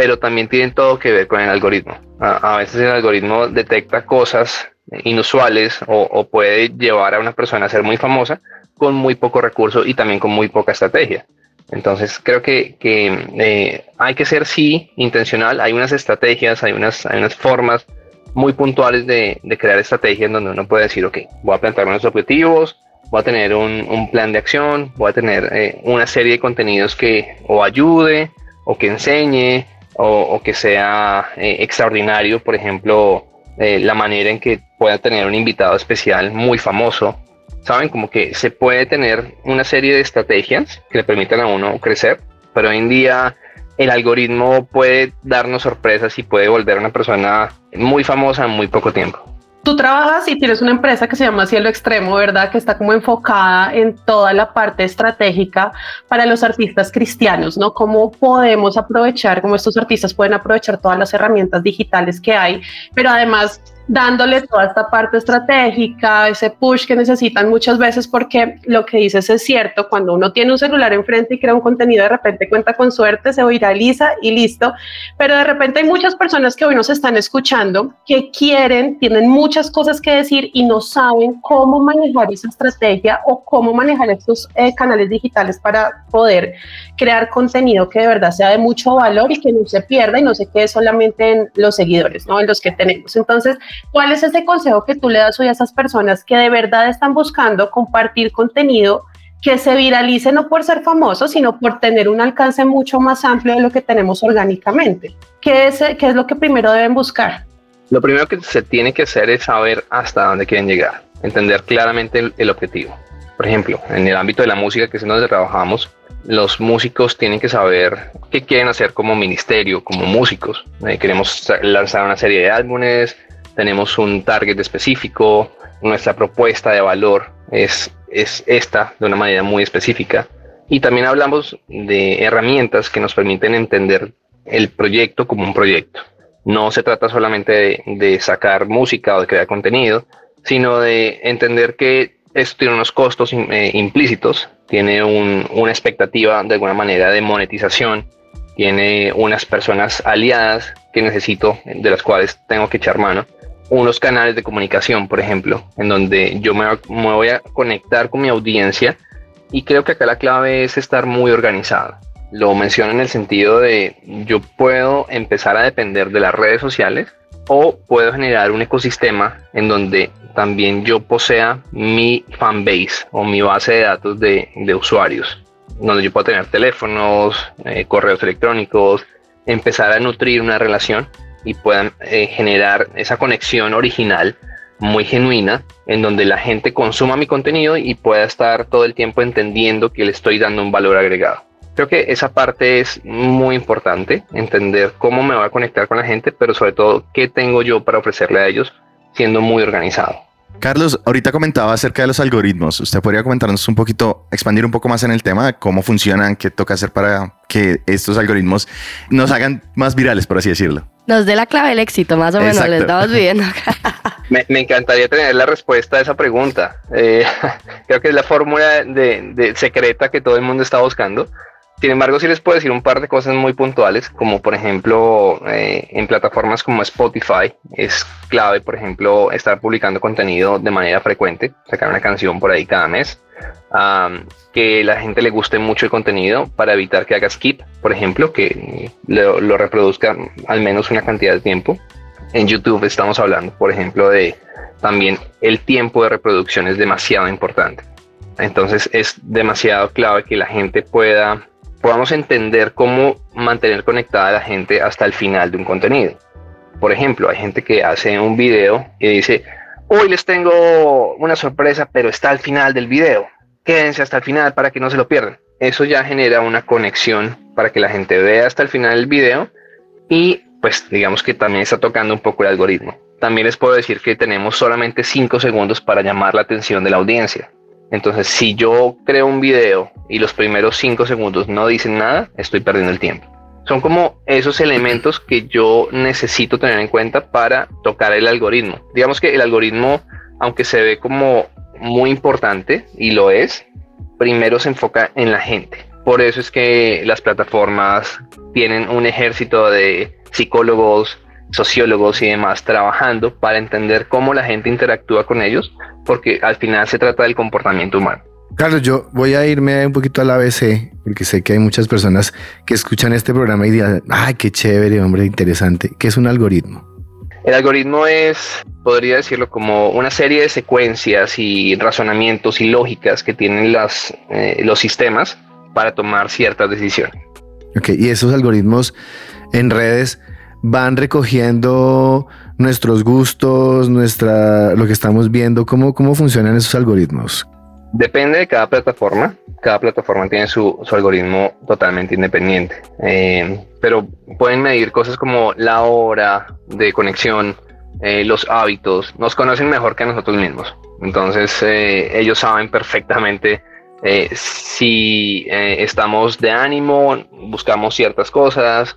pero 0.00 0.18
también 0.18 0.48
tiene 0.48 0.72
todo 0.72 0.98
que 0.98 1.12
ver 1.12 1.26
con 1.26 1.42
el 1.42 1.50
algoritmo. 1.50 1.94
A, 2.20 2.56
veces 2.56 2.76
el 2.76 2.88
algoritmo 2.88 3.48
detecta 3.48 4.06
cosas 4.06 4.66
inusuales 5.04 5.78
o, 5.86 6.08
o, 6.10 6.26
puede 6.26 6.70
llevar 6.70 7.14
a 7.14 7.20
una 7.20 7.32
persona 7.32 7.66
a 7.66 7.68
ser 7.68 7.82
muy 7.82 7.98
famosa 7.98 8.40
con 8.78 8.94
muy 8.94 9.14
poco 9.14 9.42
recurso 9.42 9.84
y 9.84 9.92
también 9.92 10.18
con 10.18 10.30
muy 10.30 10.48
poca 10.48 10.72
estrategia. 10.72 11.26
Entonces 11.70 12.18
creo 12.18 12.40
que, 12.40 12.78
eh, 12.80 13.84
hay 13.98 14.14
que 14.14 14.24
ser 14.24 14.46
sí 14.46 14.90
intencional, 14.96 15.60
hay 15.60 15.74
unas 15.74 15.92
estrategias, 15.92 16.64
hay 16.64 16.72
unas, 16.72 17.04
hay 17.04 17.18
unas 17.18 17.34
formas 17.34 17.84
muy 18.32 18.54
puntuales 18.54 19.06
de, 19.06 19.38
crear 19.58 19.78
estrategias 19.78 20.32
donde 20.32 20.52
uno 20.52 20.66
puede 20.66 20.84
decir, 20.84 21.04
ok, 21.04 21.18
voy 21.42 21.56
a 21.56 21.60
plantear 21.60 21.86
unos 21.86 22.06
objetivos, 22.06 22.80
voy 23.10 23.20
a 23.20 23.24
tener 23.24 23.54
un, 23.54 24.10
plan 24.10 24.32
de 24.32 24.38
acción, 24.38 24.94
voy 24.96 25.10
a 25.10 25.12
tener 25.12 25.50
eh, 25.52 25.78
una 25.82 26.06
serie 26.06 26.32
de 26.32 26.38
contenidos 26.38 26.96
que 26.96 27.36
o 27.46 27.62
ayude 27.62 28.30
o 28.64 28.78
que 28.78 28.86
enseñe 28.86 29.66
o, 29.94 30.40
que 30.42 30.54
sea 30.54 31.30
eh, 31.36 31.56
extraordinario, 31.60 32.42
por 32.42 32.54
ejemplo, 32.54 33.26
la 33.58 33.92
manera 33.92 34.30
en 34.30 34.40
que 34.40 34.60
pueda 34.78 34.96
tener 34.96 35.26
un 35.26 35.34
invitado 35.34 35.76
especial 35.76 36.30
muy 36.30 36.56
famoso 36.56 37.18
saben 37.62 37.88
como 37.88 38.10
que 38.10 38.34
se 38.34 38.50
puede 38.50 38.86
tener 38.86 39.34
una 39.44 39.64
serie 39.64 39.94
de 39.94 40.00
estrategias 40.00 40.82
que 40.90 40.98
le 40.98 41.04
permitan 41.04 41.40
a 41.40 41.46
uno 41.46 41.78
crecer, 41.78 42.20
pero 42.54 42.70
hoy 42.70 42.78
en 42.78 42.88
día 42.88 43.36
el 43.76 43.90
algoritmo 43.90 44.66
puede 44.66 45.12
darnos 45.22 45.62
sorpresas 45.62 46.18
y 46.18 46.22
puede 46.22 46.48
volver 46.48 46.76
a 46.76 46.80
una 46.80 46.92
persona 46.92 47.50
muy 47.72 48.04
famosa 48.04 48.44
en 48.44 48.50
muy 48.50 48.66
poco 48.66 48.92
tiempo. 48.92 49.24
Tú 49.62 49.76
trabajas 49.76 50.26
y 50.26 50.38
tienes 50.38 50.62
una 50.62 50.70
empresa 50.70 51.06
que 51.06 51.16
se 51.16 51.24
llama 51.24 51.44
Cielo 51.44 51.68
Extremo, 51.68 52.14
¿verdad? 52.14 52.50
Que 52.50 52.56
está 52.56 52.78
como 52.78 52.94
enfocada 52.94 53.74
en 53.74 53.94
toda 53.94 54.32
la 54.32 54.54
parte 54.54 54.84
estratégica 54.84 55.72
para 56.08 56.24
los 56.24 56.42
artistas 56.42 56.90
cristianos, 56.90 57.58
¿no? 57.58 57.74
Cómo 57.74 58.10
podemos 58.10 58.78
aprovechar, 58.78 59.42
cómo 59.42 59.56
estos 59.56 59.76
artistas 59.76 60.14
pueden 60.14 60.32
aprovechar 60.32 60.78
todas 60.78 60.98
las 60.98 61.12
herramientas 61.12 61.62
digitales 61.62 62.22
que 62.22 62.32
hay, 62.32 62.62
pero 62.94 63.10
además 63.10 63.60
dándole 63.90 64.42
toda 64.42 64.66
esta 64.66 64.88
parte 64.88 65.16
estratégica, 65.16 66.28
ese 66.28 66.48
push 66.48 66.86
que 66.86 66.94
necesitan 66.94 67.50
muchas 67.50 67.76
veces, 67.76 68.06
porque 68.06 68.60
lo 68.66 68.86
que 68.86 68.98
dices 68.98 69.28
es 69.28 69.42
cierto, 69.42 69.88
cuando 69.88 70.14
uno 70.14 70.32
tiene 70.32 70.52
un 70.52 70.58
celular 70.58 70.92
enfrente 70.92 71.34
y 71.34 71.40
crea 71.40 71.54
un 71.54 71.60
contenido, 71.60 72.04
de 72.04 72.10
repente 72.10 72.48
cuenta 72.48 72.74
con 72.74 72.92
suerte, 72.92 73.32
se 73.32 73.44
viraliza 73.44 74.12
y 74.22 74.30
listo, 74.30 74.72
pero 75.18 75.36
de 75.36 75.42
repente 75.42 75.80
hay 75.80 75.86
muchas 75.86 76.14
personas 76.14 76.54
que 76.54 76.64
hoy 76.64 76.76
nos 76.76 76.88
están 76.88 77.16
escuchando 77.16 77.92
que 78.06 78.30
quieren, 78.30 78.96
tienen 79.00 79.28
muchas 79.28 79.68
cosas 79.72 80.00
que 80.00 80.12
decir 80.12 80.50
y 80.54 80.62
no 80.62 80.80
saben 80.80 81.40
cómo 81.40 81.80
manejar 81.80 82.32
esa 82.32 82.48
estrategia 82.48 83.20
o 83.26 83.42
cómo 83.44 83.74
manejar 83.74 84.08
estos 84.10 84.48
eh, 84.54 84.72
canales 84.76 85.10
digitales 85.10 85.58
para 85.58 86.04
poder 86.12 86.54
crear 86.96 87.28
contenido 87.28 87.88
que 87.88 87.98
de 87.98 88.06
verdad 88.06 88.30
sea 88.30 88.50
de 88.50 88.58
mucho 88.58 88.94
valor 88.94 89.32
y 89.32 89.40
que 89.40 89.52
no 89.52 89.66
se 89.66 89.82
pierda 89.82 90.20
y 90.20 90.22
no 90.22 90.32
se 90.32 90.48
quede 90.48 90.68
solamente 90.68 91.32
en 91.32 91.50
los 91.56 91.74
seguidores, 91.74 92.24
¿no? 92.28 92.38
En 92.38 92.46
los 92.46 92.60
que 92.60 92.70
tenemos. 92.70 93.16
Entonces, 93.16 93.58
¿Cuál 93.90 94.12
es 94.12 94.22
ese 94.22 94.44
consejo 94.44 94.84
que 94.84 94.94
tú 94.94 95.08
le 95.08 95.18
das 95.18 95.38
hoy 95.40 95.48
a 95.48 95.52
esas 95.52 95.72
personas 95.72 96.24
que 96.24 96.36
de 96.36 96.50
verdad 96.50 96.88
están 96.88 97.14
buscando 97.14 97.70
compartir 97.70 98.32
contenido 98.32 99.04
que 99.42 99.58
se 99.58 99.74
viralice 99.74 100.32
no 100.32 100.48
por 100.48 100.64
ser 100.64 100.82
famoso, 100.82 101.26
sino 101.26 101.58
por 101.58 101.80
tener 101.80 102.08
un 102.08 102.20
alcance 102.20 102.64
mucho 102.64 103.00
más 103.00 103.24
amplio 103.24 103.54
de 103.54 103.62
lo 103.62 103.70
que 103.70 103.80
tenemos 103.80 104.22
orgánicamente? 104.22 105.16
¿Qué 105.40 105.68
es, 105.68 105.82
qué 105.98 106.08
es 106.08 106.14
lo 106.14 106.26
que 106.26 106.36
primero 106.36 106.72
deben 106.72 106.94
buscar? 106.94 107.44
Lo 107.90 108.00
primero 108.00 108.26
que 108.26 108.40
se 108.40 108.62
tiene 108.62 108.92
que 108.92 109.02
hacer 109.02 109.30
es 109.30 109.44
saber 109.44 109.84
hasta 109.90 110.26
dónde 110.26 110.46
quieren 110.46 110.68
llegar, 110.68 111.02
entender 111.22 111.64
claramente 111.64 112.32
el, 112.36 112.50
objetivo. 112.50 112.96
Por 113.36 113.48
ejemplo, 113.48 113.80
en 113.88 114.06
el 114.06 114.16
ámbito 114.16 114.42
de 114.42 114.48
la 114.48 114.54
música, 114.54 114.88
que 114.88 114.98
es 114.98 115.04
donde 115.04 115.26
trabajamos, 115.26 115.90
los 116.24 116.60
músicos 116.60 117.16
tienen 117.16 117.40
que 117.40 117.48
saber 117.48 118.12
qué 118.30 118.42
quieren 118.42 118.68
hacer 118.68 118.92
como 118.92 119.16
ministerio, 119.16 119.82
como 119.82 120.06
músicos. 120.06 120.64
Eh, 120.86 120.98
queremos 120.98 121.50
lanzar 121.62 122.04
una 122.04 122.16
serie 122.16 122.42
de 122.42 122.50
álbumes, 122.50 123.16
tenemos 123.54 123.98
un 123.98 124.22
target 124.22 124.58
específico, 124.58 125.50
nuestra 125.82 126.14
propuesta 126.14 126.72
de 126.72 126.80
valor 126.80 127.30
es, 127.50 127.90
es 128.10 128.42
esta 128.46 128.94
de 128.98 129.06
una 129.06 129.16
manera 129.16 129.42
muy 129.42 129.62
específica. 129.62 130.28
Y 130.68 130.80
también 130.80 131.06
hablamos 131.06 131.58
de 131.68 132.22
herramientas 132.22 132.90
que 132.90 133.00
nos 133.00 133.14
permiten 133.14 133.54
entender 133.54 134.12
el 134.44 134.70
proyecto 134.70 135.26
como 135.26 135.44
un 135.44 135.54
proyecto. 135.54 136.00
No 136.44 136.70
se 136.70 136.82
trata 136.82 137.08
solamente 137.08 137.82
de, 137.84 138.20
sacar 138.20 138.66
música 138.66 139.16
o 139.16 139.20
de 139.20 139.26
crear 139.26 139.46
contenido, 139.46 140.06
sino 140.44 140.78
de 140.78 141.20
entender 141.24 141.76
que 141.76 142.20
esto 142.34 142.58
tiene 142.58 142.74
unos 142.74 142.92
costos 142.92 143.32
eh, 143.32 143.72
implícitos, 143.74 144.48
tiene 144.68 145.02
una 145.02 145.70
expectativa 145.70 146.42
de 146.44 146.54
alguna 146.54 146.74
manera 146.74 147.10
de 147.10 147.20
monetización, 147.20 148.06
tiene 148.54 149.12
unas 149.12 149.44
personas 149.44 150.02
aliadas 150.06 150.72
que 150.92 151.02
necesito, 151.02 151.58
de 151.64 151.90
las 151.90 152.02
cuales 152.02 152.38
tengo 152.46 152.68
que 152.68 152.76
echar 152.76 152.98
mano 152.98 153.26
unos 153.70 154.00
canales 154.00 154.34
de 154.34 154.42
comunicación, 154.42 155.08
por 155.08 155.20
ejemplo, 155.20 155.64
en 155.76 155.88
donde 155.88 156.38
yo 156.40 156.54
me, 156.54 156.66
voy 156.88 157.28
a 157.28 157.40
conectar 157.40 158.10
con 158.10 158.20
mi 158.20 158.28
audiencia 158.28 158.98
y 159.52 159.62
creo 159.62 159.84
que 159.84 159.92
acá 159.92 160.06
la 160.06 160.18
clave 160.18 160.64
es 160.64 160.76
estar 160.76 161.06
muy 161.06 161.30
organizado. 161.30 161.96
Lo 162.32 162.54
menciono 162.54 162.92
en 162.92 163.00
el 163.00 163.08
sentido 163.08 163.60
de 163.60 163.96
yo 164.26 164.40
puedo 164.40 165.06
empezar 165.08 165.56
a 165.56 165.62
depender 165.62 166.10
de 166.10 166.20
las 166.20 166.34
redes 166.34 166.60
sociales 166.60 167.08
o 167.48 167.78
puedo 167.88 168.12
generar 168.12 168.50
un 168.50 168.62
ecosistema 168.62 169.38
en 169.52 169.68
donde 169.68 170.10
también 170.34 170.84
yo 170.84 171.00
posea 171.00 171.60
mi 171.72 172.24
fanbase 172.38 173.06
o 173.10 173.24
mi 173.24 173.40
base 173.40 173.72
de 173.72 173.80
datos 173.82 174.20
de, 174.20 174.74
usuarios, 174.74 175.42
donde 175.80 176.02
yo 176.02 176.12
puedo 176.12 176.24
tener 176.24 176.46
teléfonos, 176.46 177.36
eh, 177.64 177.84
correos 177.86 178.22
electrónicos, 178.22 179.04
empezar 179.46 179.92
a 179.92 179.98
nutrir 179.98 180.40
una 180.40 180.58
relación 180.58 181.08
y 181.44 181.54
puedan 181.54 181.92
eh, 182.00 182.26
generar 182.26 182.88
esa 182.94 183.16
conexión 183.16 183.74
original 183.74 184.36
muy 184.78 185.04
genuina 185.04 185.62
en 185.86 186.02
donde 186.02 186.24
la 186.24 186.38
gente 186.38 186.72
consuma 186.72 187.16
mi 187.16 187.26
contenido 187.26 187.76
y 187.76 187.94
pueda 187.94 188.24
estar 188.24 188.64
todo 188.64 188.84
el 188.84 188.94
tiempo 188.94 189.22
entendiendo 189.22 189.92
que 189.92 190.04
le 190.04 190.10
estoy 190.10 190.38
dando 190.38 190.62
un 190.62 190.72
valor 190.72 190.96
agregado. 190.96 191.42
Creo 191.74 191.88
que 191.88 192.06
esa 192.08 192.32
parte 192.32 192.80
es 192.80 193.00
muy 193.04 193.54
importante, 193.54 194.24
entender 194.32 194.92
cómo 194.98 195.22
me 195.22 195.36
voy 195.36 195.44
a 195.44 195.50
conectar 195.50 195.86
con 195.86 195.98
la 195.98 196.04
gente, 196.04 196.32
pero 196.32 196.52
sobre 196.52 196.72
todo 196.72 197.04
qué 197.14 197.28
tengo 197.28 197.62
yo 197.62 197.84
para 197.84 197.98
ofrecerle 197.98 198.40
a 198.40 198.48
ellos 198.48 198.72
siendo 199.12 199.40
muy 199.40 199.62
organizado. 199.62 200.29
Carlos, 200.60 201.00
ahorita 201.04 201.32
comentaba 201.32 201.72
acerca 201.72 202.02
de 202.02 202.08
los 202.08 202.20
algoritmos. 202.20 202.80
¿Usted 202.80 203.00
podría 203.00 203.22
comentarnos 203.22 203.66
un 203.66 203.74
poquito, 203.74 204.26
expandir 204.30 204.64
un 204.64 204.70
poco 204.70 204.88
más 204.88 205.02
en 205.02 205.10
el 205.10 205.22
tema, 205.22 205.54
cómo 205.54 205.82
funcionan, 205.82 206.36
qué 206.36 206.50
toca 206.50 206.74
hacer 206.74 206.90
para 206.90 207.34
que 207.48 207.82
estos 207.86 208.18
algoritmos 208.18 208.68
nos 209.10 209.32
hagan 209.32 209.62
más 209.74 209.94
virales, 209.94 210.26
por 210.26 210.38
así 210.38 210.50
decirlo? 210.50 210.86
Nos 211.06 211.26
dé 211.26 211.34
la 211.34 211.46
clave 211.46 211.70
del 211.70 211.80
éxito, 211.80 212.16
más 212.16 212.34
o 212.34 212.40
menos, 212.40 212.68
le 212.68 212.78
estamos 212.78 213.10
viendo. 213.10 213.42
me, 214.28 214.44
encantaría 214.48 215.08
tener 215.08 215.34
la 215.34 215.46
respuesta 215.46 215.96
a 215.96 216.00
esa 216.00 216.14
pregunta. 216.14 216.76
Eh, 216.94 217.24
creo 217.88 218.00
que 218.00 218.08
es 218.08 218.14
la 218.14 218.22
fórmula 218.22 218.84
de 218.84 219.52
secreta 219.56 220.10
que 220.10 220.20
todo 220.20 220.36
el 220.36 220.42
mundo 220.42 220.62
está 220.62 220.80
buscando. 220.80 221.28
Sin 221.80 221.90
embargo, 221.90 222.20
sí 222.20 222.28
les 222.28 222.40
puedo 222.40 222.56
decir 222.56 222.70
un 222.70 222.82
par 222.82 223.00
de 223.00 223.08
cosas 223.08 223.34
muy 223.34 223.54
puntuales, 223.54 224.10
como 224.10 224.42
por 224.42 224.54
ejemplo 224.54 225.40
eh, 225.46 225.88
en 225.90 226.06
plataformas 226.06 226.62
como 226.62 226.82
Spotify 226.82 227.54
es 227.72 228.04
clave, 228.28 228.60
por 228.60 228.74
ejemplo, 228.74 229.32
estar 229.32 229.60
publicando 229.60 229.98
contenido 229.98 230.58
de 230.58 230.70
manera 230.70 231.00
frecuente, 231.00 231.52
sacar 231.70 231.88
una 231.88 232.00
canción 232.00 232.38
por 232.38 232.50
ahí 232.50 232.66
cada 232.66 232.86
mes, 232.86 233.22
que 234.52 234.84
la 234.84 235.00
gente 235.00 235.22
le 235.22 235.30
guste 235.30 235.58
mucho 235.58 235.86
el 235.86 235.90
contenido 235.90 236.48
para 236.54 236.74
evitar 236.74 237.06
que 237.06 237.14
haga 237.14 237.30
skip, 237.30 237.62
por 237.80 237.92
ejemplo, 237.92 238.30
que 238.30 238.90
lo, 239.06 239.40
lo 239.40 239.56
reproduzca 239.56 240.14
al 240.48 240.60
menos 240.60 240.90
una 240.90 241.00
cantidad 241.00 241.32
de 241.32 241.40
tiempo. 241.40 241.78
En 242.34 242.46
YouTube 242.46 242.84
estamos 242.84 243.18
hablando, 243.18 243.52
por 243.56 243.70
ejemplo, 243.70 244.10
de 244.10 244.36
también 244.82 245.18
el 245.40 245.60
tiempo 245.60 246.02
de 246.02 246.10
reproducción 246.10 246.68
es 246.68 246.76
demasiado 246.76 247.26
importante. 247.26 247.84
Entonces 248.38 248.88
es 248.92 249.16
demasiado 249.22 249.90
clave 249.90 250.24
que 250.24 250.36
la 250.36 250.46
gente 250.46 250.82
pueda 250.82 251.46
podamos 251.80 252.12
entender 252.12 252.72
cómo 252.74 253.16
mantener 253.34 253.84
conectada 253.84 254.28
a 254.28 254.32
la 254.32 254.40
gente 254.40 254.82
hasta 254.82 255.04
el 255.04 255.12
final 255.12 255.50
de 255.50 255.56
un 255.56 255.64
contenido. 255.64 256.18
Por 256.78 256.92
ejemplo, 256.92 257.28
hay 257.28 257.36
gente 257.36 257.62
que 257.62 257.84
hace 257.84 258.18
un 258.18 258.36
video 258.36 258.86
y 258.98 259.08
dice, 259.08 259.44
hoy 259.88 260.08
les 260.08 260.24
tengo 260.24 261.14
una 261.16 261.36
sorpresa, 261.36 261.88
pero 261.90 262.08
está 262.08 262.30
al 262.30 262.38
final 262.38 262.72
del 262.74 262.86
video. 262.86 263.28
Quédense 263.64 264.02
hasta 264.02 264.18
el 264.18 264.22
final 264.22 264.54
para 264.54 264.70
que 264.70 264.80
no 264.80 264.90
se 264.90 264.96
lo 264.96 265.08
pierdan. 265.08 265.38
Eso 265.58 265.84
ya 265.84 266.04
genera 266.04 266.40
una 266.40 266.62
conexión 266.62 267.36
para 267.54 267.70
que 267.70 267.80
la 267.80 267.90
gente 267.90 268.18
vea 268.18 268.46
hasta 268.46 268.62
el 268.62 268.68
final 268.68 268.96
del 268.96 269.06
video 269.06 269.48
y 270.08 270.44
pues 270.62 270.88
digamos 270.90 271.22
que 271.22 271.34
también 271.34 271.62
está 271.62 271.78
tocando 271.78 272.14
un 272.14 272.20
poco 272.20 272.42
el 272.42 272.50
algoritmo. 272.50 272.98
También 273.18 273.46
les 273.46 273.58
puedo 273.58 273.74
decir 273.74 274.00
que 274.00 274.16
tenemos 274.16 274.56
solamente 274.56 275.04
5 275.04 275.40
segundos 275.40 275.80
para 275.82 276.00
llamar 276.00 276.34
la 276.34 276.42
atención 276.42 276.82
de 276.82 276.90
la 276.90 276.96
audiencia. 276.96 277.50
Entonces, 277.90 278.28
si 278.28 278.54
yo 278.54 278.96
creo 279.04 279.26
un 279.26 279.40
video 279.40 279.90
y 280.08 280.18
los 280.18 280.32
primeros 280.32 280.76
5 280.76 281.06
segundos 281.06 281.48
no 281.48 281.66
dicen 281.66 281.98
nada, 281.98 282.30
estoy 282.36 282.60
perdiendo 282.60 282.92
el 282.92 282.98
tiempo. 282.98 283.26
Son 283.66 283.80
como 283.80 284.20
esos 284.26 284.60
elementos 284.60 285.20
que 285.20 285.46
yo 285.46 285.88
necesito 285.92 286.58
tener 286.58 286.78
en 286.78 286.88
cuenta 286.88 287.30
para 287.30 287.68
tocar 287.82 288.12
el 288.12 288.26
algoritmo. 288.26 288.80
Digamos 288.94 289.20
que 289.20 289.34
el 289.34 289.40
algoritmo, 289.40 290.00
aunque 290.40 290.64
se 290.64 290.82
ve 290.82 290.98
como 290.98 291.46
muy 291.78 292.10
importante 292.10 292.86
y 292.96 293.12
lo 293.12 293.30
es, 293.30 293.66
primero 294.18 294.58
se 294.58 294.70
enfoca 294.70 295.10
en 295.14 295.30
la 295.30 295.40
gente. 295.40 295.78
Por 296.04 296.20
eso 296.20 296.40
es 296.40 296.50
que 296.50 297.02
las 297.04 297.20
plataformas 297.20 298.20
tienen 298.54 298.88
un 298.88 299.06
ejército 299.06 299.70
de 299.70 300.18
psicólogos, 300.30 301.18
sociólogos 301.52 302.22
y 302.22 302.28
demás 302.28 302.62
trabajando 302.64 303.34
para 303.34 303.58
entender 303.58 304.08
cómo 304.08 304.34
la 304.34 304.44
gente 304.44 304.68
interactúa 304.68 305.26
con 305.26 305.42
ellos, 305.42 305.72
porque 306.04 306.40
al 306.42 306.56
final 306.56 306.86
se 306.88 306.98
trata 306.98 307.24
del 307.24 307.34
comportamiento 307.34 307.98
humano. 307.98 308.22
Carlos, 308.56 308.82
yo 308.82 309.08
voy 309.12 309.34
a 309.34 309.46
irme 309.46 309.86
un 309.86 309.92
poquito 309.92 310.20
al 310.20 310.30
ABC, 310.30 310.92
porque 311.04 311.24
sé 311.24 311.42
que 311.42 311.52
hay 311.52 311.58
muchas 311.58 311.86
personas 311.86 312.34
que 312.66 312.74
escuchan 312.74 313.12
este 313.12 313.32
programa 313.32 313.66
y 313.66 313.70
dirán, 313.70 314.02
ay, 314.10 314.34
qué 314.34 314.50
chévere, 314.50 315.00
hombre, 315.00 315.24
interesante. 315.24 315.92
¿Qué 315.98 316.08
es 316.08 316.16
un 316.16 316.26
algoritmo? 316.26 316.86
El 317.44 317.54
algoritmo 317.54 318.06
es, 318.06 318.62
podría 318.82 319.16
decirlo, 319.16 319.48
como 319.48 319.90
una 319.90 320.10
serie 320.10 320.42
de 320.42 320.48
secuencias 320.48 321.38
y 321.38 321.74
razonamientos 321.76 322.60
y 322.60 322.68
lógicas 322.68 323.22
que 323.22 323.32
tienen 323.32 323.72
las, 323.72 324.14
eh, 324.30 324.60
los 324.62 324.78
sistemas 324.78 325.38
para 325.72 325.94
tomar 325.94 326.28
ciertas 326.28 326.68
decisiones. 326.68 327.22
Ok, 327.76 327.90
y 327.90 328.10
esos 328.10 328.34
algoritmos 328.34 328.94
en 329.52 329.70
redes 329.70 330.20
van 330.62 330.96
recogiendo 330.96 332.26
nuestros 332.58 333.04
gustos, 333.04 333.88
nuestra, 333.88 334.74
lo 334.74 334.86
que 334.86 334.92
estamos 334.92 335.30
viendo, 335.30 335.64
cómo, 335.64 335.94
cómo 335.94 336.14
funcionan 336.14 336.56
esos 336.56 336.74
algoritmos. 336.74 337.46
Depende 337.92 338.38
de 338.38 338.46
cada 338.46 338.68
plataforma. 338.68 339.34
Cada 339.62 339.78
plataforma 339.78 340.28
tiene 340.28 340.46
su, 340.46 340.78
su 340.84 340.94
algoritmo 340.94 341.52
totalmente 341.66 342.14
independiente. 342.14 342.80
Eh, 343.02 343.66
pero 343.80 344.06
pueden 344.38 344.62
medir 344.62 344.92
cosas 344.92 345.16
como 345.16 345.52
la 345.54 345.82
hora 345.82 346.46
de 346.68 346.92
conexión, 346.92 347.56
eh, 348.00 348.24
los 348.24 348.46
hábitos. 348.48 349.12
Nos 349.18 349.34
conocen 349.34 349.68
mejor 349.68 349.96
que 349.96 350.06
nosotros 350.06 350.36
mismos. 350.36 350.74
Entonces 351.02 351.62
eh, 351.62 352.18
ellos 352.18 352.38
saben 352.38 352.70
perfectamente 352.70 353.62
si 354.32 355.46
estamos 355.50 356.38
de 356.38 356.50
ánimo, 356.50 357.22
buscamos 357.32 357.94
ciertas 357.94 358.30
cosas. 358.30 358.96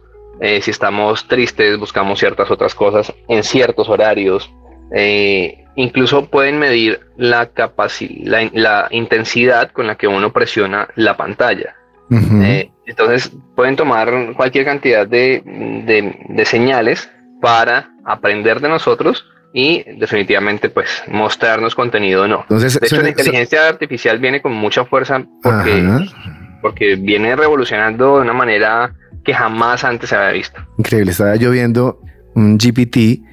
Si 0.62 0.72
estamos 0.72 1.28
tristes, 1.28 1.78
buscamos 1.78 2.20
ciertas 2.20 2.52
otras 2.52 2.76
cosas 2.76 3.14
en 3.28 3.44
ciertos 3.44 3.88
horarios. 3.88 4.52
Eh, 4.94 5.66
incluso 5.76 6.30
pueden 6.30 6.60
medir 6.60 7.00
la 7.18 7.48
capacidad, 7.48 8.50
la, 8.54 8.88
intensidad 8.92 9.72
con 9.72 9.88
la 9.88 9.96
que 9.96 10.08
uno 10.08 10.32
presiona 10.32 10.88
la 10.96 11.18
pantalla. 11.18 11.76
Eh, 12.12 12.70
entonces 12.86 13.32
pueden 13.56 13.76
tomar 13.76 14.34
cualquier 14.36 14.66
cantidad 14.66 15.08
de, 15.08 16.44
señales 16.46 17.10
para 17.42 17.90
aprender 18.06 18.60
de 18.60 18.70
nosotros 18.70 19.26
y 19.52 19.84
definitivamente 19.98 20.70
pues 20.70 21.04
mostrarnos 21.08 21.74
contenido 21.74 22.24
o 22.24 22.28
no. 22.28 22.42
Entonces, 22.42 22.80
de 22.80 22.86
hecho, 22.86 23.02
la 23.02 23.10
inteligencia 23.10 23.68
artificial 23.68 24.20
viene 24.20 24.42
con 24.42 24.54
mucha 24.54 24.86
fuerza 24.86 25.24
porque, 25.42 26.08
porque 26.62 26.96
viene 26.96 27.36
revolucionando 27.36 28.18
de 28.18 28.22
una 28.22 28.34
manera 28.34 28.94
que 29.24 29.34
jamás 29.34 29.84
antes 29.84 30.10
se 30.10 30.16
había 30.16 30.32
visto. 30.32 30.62
Increíble, 30.78 31.12
estaba 31.12 31.36
lloviendo 31.36 32.02
un 32.36 32.58
GPT 32.58 33.24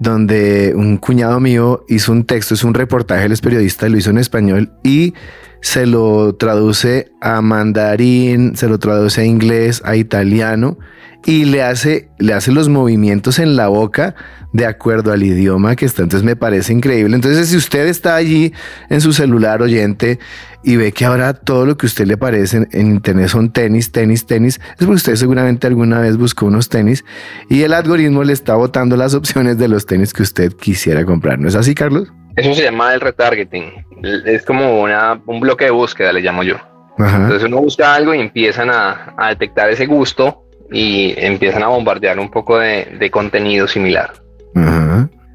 donde 0.00 0.72
un 0.74 0.96
cuñado 0.96 1.40
mío 1.40 1.84
hizo 1.88 2.12
un 2.12 2.24
texto, 2.24 2.54
es 2.54 2.64
un 2.64 2.74
reportaje, 2.74 3.26
él 3.26 3.32
es 3.32 3.40
periodista, 3.40 3.88
lo 3.88 3.98
hizo 3.98 4.10
en 4.10 4.18
español 4.18 4.72
y 4.82 5.14
se 5.60 5.86
lo 5.86 6.34
traduce 6.36 7.12
a 7.20 7.42
mandarín, 7.42 8.56
se 8.56 8.68
lo 8.68 8.78
traduce 8.78 9.20
a 9.20 9.24
inglés, 9.24 9.82
a 9.84 9.96
italiano 9.96 10.78
y 11.24 11.44
le 11.44 11.62
hace, 11.62 12.08
le 12.18 12.32
hace 12.32 12.52
los 12.52 12.68
movimientos 12.68 13.38
en 13.38 13.56
la 13.56 13.68
boca 13.68 14.14
de 14.52 14.66
acuerdo 14.66 15.12
al 15.12 15.22
idioma 15.22 15.76
que 15.76 15.84
está. 15.84 16.02
Entonces 16.02 16.24
me 16.24 16.36
parece 16.36 16.72
increíble. 16.72 17.14
Entonces 17.14 17.48
si 17.48 17.56
usted 17.56 17.86
está 17.86 18.16
allí 18.16 18.52
en 18.88 19.00
su 19.00 19.12
celular 19.12 19.62
oyente 19.62 20.18
y 20.64 20.76
ve 20.76 20.92
que 20.92 21.04
ahora 21.04 21.34
todo 21.34 21.66
lo 21.66 21.76
que 21.76 21.86
a 21.86 21.88
usted 21.88 22.06
le 22.06 22.16
parece 22.16 22.68
en, 22.72 22.86
internet 22.86 23.28
son 23.28 23.52
tenis, 23.52 23.92
tenis, 23.92 24.26
tenis, 24.26 24.60
es 24.72 24.78
porque 24.78 24.94
usted 24.94 25.16
seguramente 25.16 25.66
alguna 25.66 26.00
vez 26.00 26.16
buscó 26.16 26.46
unos 26.46 26.68
tenis 26.68 27.04
y 27.48 27.62
el 27.62 27.72
algoritmo 27.72 28.24
le 28.24 28.32
está 28.32 28.54
botando 28.54 28.96
las 28.96 29.14
opciones 29.14 29.58
de 29.58 29.68
los 29.68 29.86
tenis 29.86 30.12
que 30.12 30.22
usted 30.22 30.52
quisiera 30.54 31.04
comprar. 31.04 31.38
¿No 31.38 31.48
es 31.48 31.54
así, 31.54 31.74
Carlos? 31.74 32.12
Eso 32.36 32.54
se 32.54 32.62
llama 32.62 32.94
el 32.94 33.00
retargeting. 33.00 33.84
Es 34.24 34.44
como 34.44 34.80
una, 34.80 35.20
un 35.26 35.40
bloque 35.40 35.66
de 35.66 35.70
búsqueda, 35.70 36.12
le 36.12 36.20
llamo 36.20 36.42
yo. 36.42 36.56
Entonces 36.98 37.44
uno 37.44 37.58
busca 37.58 37.94
algo 37.94 38.14
y 38.14 38.20
empiezan 38.20 38.68
a, 38.68 39.14
a 39.16 39.30
detectar 39.30 39.70
ese 39.70 39.86
gusto 39.86 40.44
y 40.72 41.14
empiezan 41.16 41.62
a 41.62 41.68
bombardear 41.68 42.18
un 42.18 42.30
poco 42.30 42.58
de, 42.58 43.10
contenido 43.10 43.66
similar. 43.66 44.12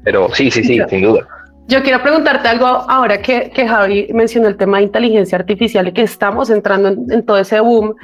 Pero 0.04 0.32
sí, 0.32 0.50
sí, 0.50 0.62
sí, 0.62 0.80
sin 0.88 1.02
duda. 1.02 1.26
Yo 1.68 1.82
quiero 1.82 2.00
preguntarte 2.00 2.46
algo 2.46 2.66
ahora 2.66 3.20
que, 3.20 3.50
que, 3.50 3.66
Javi 3.66 4.08
mencionó 4.14 4.46
el 4.46 4.56
tema 4.56 4.78
de 4.78 4.84
inteligencia 4.84 5.36
artificial 5.36 5.88
y 5.88 5.92
que 5.92 6.02
estamos 6.02 6.48
entrando 6.48 6.90
en, 6.90 7.26
todo 7.26 7.38
ese 7.38 7.58
boom, 7.58 7.96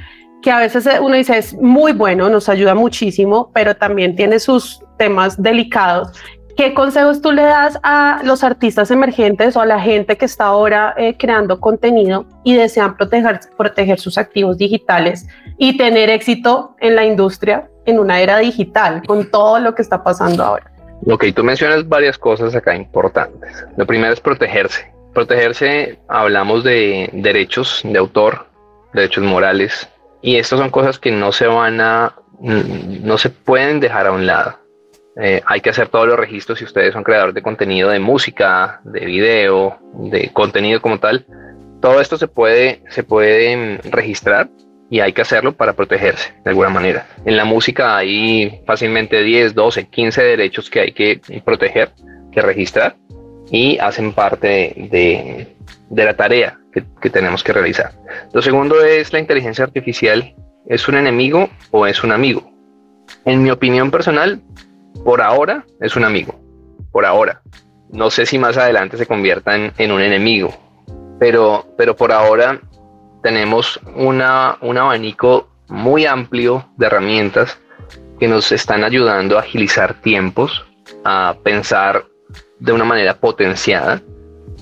que 0.42 0.50
a 0.50 0.58
veces 0.58 0.88
uno 1.00 1.14
dice 1.14 1.38
es 1.38 1.54
muy 1.54 1.92
bueno, 1.92 2.28
nos 2.28 2.48
ayuda 2.48 2.74
muchísimo, 2.74 3.52
pero 3.54 3.76
también 3.76 4.16
tiene 4.16 4.40
sus 4.40 4.80
temas 4.98 5.40
delicados. 5.40 6.10
¿Qué 6.56 6.74
consejos 6.74 7.22
tú 7.22 7.32
le 7.32 7.42
das 7.42 7.78
a 7.82 8.20
los 8.24 8.44
artistas 8.44 8.90
emergentes 8.90 9.56
o 9.56 9.60
a 9.60 9.66
la 9.66 9.80
gente 9.80 10.16
que 10.18 10.26
está 10.26 10.46
ahora 10.46 10.94
eh, 10.98 11.16
creando 11.16 11.58
contenido 11.60 12.26
y 12.44 12.54
desean 12.54 12.96
proteger, 12.96 13.40
proteger 13.56 13.98
sus 13.98 14.18
activos 14.18 14.58
digitales 14.58 15.26
y 15.56 15.78
tener 15.78 16.10
éxito 16.10 16.76
en 16.80 16.96
la 16.96 17.04
industria 17.04 17.70
en 17.86 17.98
una 17.98 18.20
era 18.20 18.38
digital 18.38 19.02
con 19.06 19.30
todo 19.30 19.60
lo 19.60 19.74
que 19.74 19.82
está 19.82 20.04
pasando 20.04 20.44
ahora? 20.44 20.70
Ok, 21.06 21.24
tú 21.34 21.42
mencionas 21.42 21.88
varias 21.88 22.18
cosas 22.18 22.54
acá 22.54 22.76
importantes. 22.76 23.64
Lo 23.76 23.86
primero 23.86 24.12
es 24.12 24.20
protegerse. 24.20 24.92
Protegerse, 25.14 25.98
hablamos 26.08 26.64
de 26.64 27.08
derechos 27.12 27.80
de 27.82 27.98
autor, 27.98 28.46
derechos 28.92 29.24
morales, 29.24 29.88
y 30.20 30.36
estas 30.36 30.58
son 30.58 30.70
cosas 30.70 30.98
que 30.98 31.10
no 31.10 31.32
se 31.32 31.46
van 31.46 31.80
a, 31.80 32.14
no 32.40 33.18
se 33.18 33.30
pueden 33.30 33.80
dejar 33.80 34.06
a 34.06 34.12
un 34.12 34.26
lado. 34.26 34.61
Eh, 35.20 35.42
hay 35.44 35.60
que 35.60 35.70
hacer 35.70 35.88
todos 35.88 36.06
los 36.06 36.18
registros 36.18 36.58
si 36.58 36.64
ustedes 36.64 36.94
son 36.94 37.04
creadores 37.04 37.34
de 37.34 37.42
contenido 37.42 37.90
de 37.90 37.98
música, 37.98 38.80
de 38.84 39.04
video, 39.04 39.78
de 39.94 40.30
contenido 40.32 40.80
como 40.80 40.98
tal. 40.98 41.26
Todo 41.80 42.00
esto 42.00 42.16
se 42.16 42.28
puede, 42.28 42.82
se 42.88 43.02
puede 43.02 43.78
registrar 43.90 44.48
y 44.88 45.00
hay 45.00 45.12
que 45.12 45.22
hacerlo 45.22 45.52
para 45.52 45.74
protegerse 45.74 46.32
de 46.44 46.50
alguna 46.50 46.70
manera. 46.70 47.06
En 47.24 47.36
la 47.36 47.44
música 47.44 47.96
hay 47.96 48.62
fácilmente 48.66 49.22
10, 49.22 49.54
12, 49.54 49.88
15 49.88 50.22
derechos 50.22 50.70
que 50.70 50.80
hay 50.80 50.92
que 50.92 51.20
proteger, 51.44 51.90
que 52.30 52.40
registrar 52.40 52.96
y 53.50 53.78
hacen 53.78 54.12
parte 54.12 54.74
de, 54.90 55.48
de 55.90 56.04
la 56.04 56.14
tarea 56.14 56.58
que, 56.72 56.84
que, 57.00 57.10
tenemos 57.10 57.44
que 57.44 57.52
realizar. 57.52 57.92
Lo 58.32 58.40
segundo 58.40 58.82
es 58.82 59.12
la 59.12 59.18
inteligencia 59.18 59.64
artificial. 59.64 60.34
¿Es 60.66 60.88
un 60.88 60.96
enemigo 60.96 61.50
o 61.70 61.86
es 61.86 62.02
un 62.02 62.12
amigo? 62.12 62.50
En 63.24 63.42
mi 63.42 63.50
opinión 63.50 63.90
personal, 63.90 64.40
por 65.04 65.22
ahora 65.22 65.64
es 65.80 65.96
un 65.96 66.04
amigo. 66.04 66.34
Por 66.90 67.04
ahora. 67.04 67.42
No 67.90 68.10
sé 68.10 68.26
si 68.26 68.38
más 68.38 68.56
adelante 68.56 68.96
se 68.96 69.06
convierta 69.06 69.54
en, 69.54 69.92
un 69.92 70.00
enemigo. 70.00 70.54
Pero, 71.18 71.66
pero 71.76 71.94
por 71.94 72.12
ahora 72.12 72.60
tenemos 73.22 73.78
una, 73.94 74.56
un 74.60 74.78
abanico 74.78 75.48
muy 75.68 76.06
amplio 76.06 76.66
de 76.76 76.86
herramientas 76.86 77.58
que 78.18 78.28
nos 78.28 78.52
están 78.52 78.84
ayudando 78.84 79.36
a 79.36 79.40
agilizar 79.40 79.94
tiempos, 80.00 80.64
a 81.04 81.36
pensar 81.42 82.04
de 82.58 82.72
una 82.72 82.84
manera 82.84 83.14
potenciada. 83.14 84.00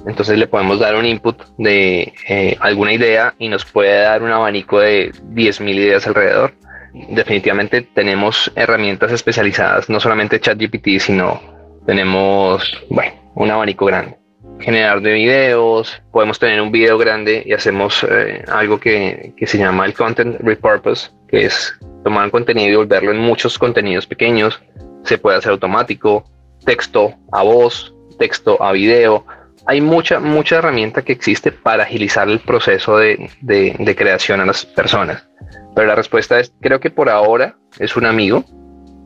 Entonces 0.07 0.38
le 0.38 0.46
podemos 0.46 0.79
dar 0.79 0.96
un 0.96 1.05
input 1.05 1.37
de 1.59 2.12
eh, 2.29 2.57
alguna 2.61 2.92
idea 2.92 3.35
y 3.38 3.48
nos 3.48 3.64
puede 3.64 4.00
dar 4.00 4.22
un 4.22 4.31
abanico 4.31 4.81
de 4.81 5.12
10.000 5.12 5.74
ideas 5.74 6.07
alrededor. 6.07 6.53
Definitivamente 6.92 7.83
tenemos 7.83 8.50
herramientas 8.57 9.12
especializadas, 9.12 9.88
no 9.88 10.00
solamente 10.00 10.40
ChatGPT, 10.40 10.98
sino 10.98 11.40
tenemos 11.87 12.85
bueno, 12.88 13.12
un 13.35 13.50
abanico 13.50 13.87
grande 13.87 14.20
generar 14.61 15.00
de 15.00 15.12
videos, 15.14 16.00
podemos 16.12 16.38
tener 16.38 16.61
un 16.61 16.70
video 16.70 16.98
grande 16.98 17.42
y 17.44 17.53
hacemos 17.53 18.05
eh, 18.09 18.44
algo 18.48 18.79
que, 18.79 19.33
que, 19.37 19.46
se 19.46 19.59
llama 19.59 19.87
el 19.87 19.94
content 19.94 20.38
repurpose, 20.40 21.11
que 21.29 21.46
es 21.46 21.74
tomar 22.05 22.24
un 22.24 22.31
contenido 22.31 22.70
y 22.70 22.76
volverlo 22.76 23.11
en 23.11 23.18
muchos 23.18 23.59
contenidos 23.59 24.07
pequeños. 24.07 24.61
se 25.05 25.18
puede 25.18 25.38
hacer 25.38 25.53
automático, 25.53 26.24
texto 26.64 27.14
a 27.33 27.42
voz, 27.42 27.94
texto 28.18 28.62
a 28.62 28.72
video. 28.72 29.24
Hay 29.66 29.81
mucha, 29.81 30.20
mucha 30.20 30.57
herramienta 30.57 31.03
que 31.03 31.12
existe 31.12 31.53
para 31.53 31.85
agilizar 31.85 32.29
el 32.29 32.40
proceso 32.40 32.96
de, 32.96 33.31
de 33.40 33.96
creación 33.96 34.40
a 34.40 34.46
las 34.46 34.64
personas. 34.64 35.27
Pero 35.75 35.87
la 35.87 35.94
respuesta 35.94 36.40
es, 36.40 36.53
creo 36.61 36.81
que 36.81 36.90
por 36.90 37.09
ahora 37.09 37.57
es 37.79 37.96
un 37.96 38.07
amigo, 38.07 38.44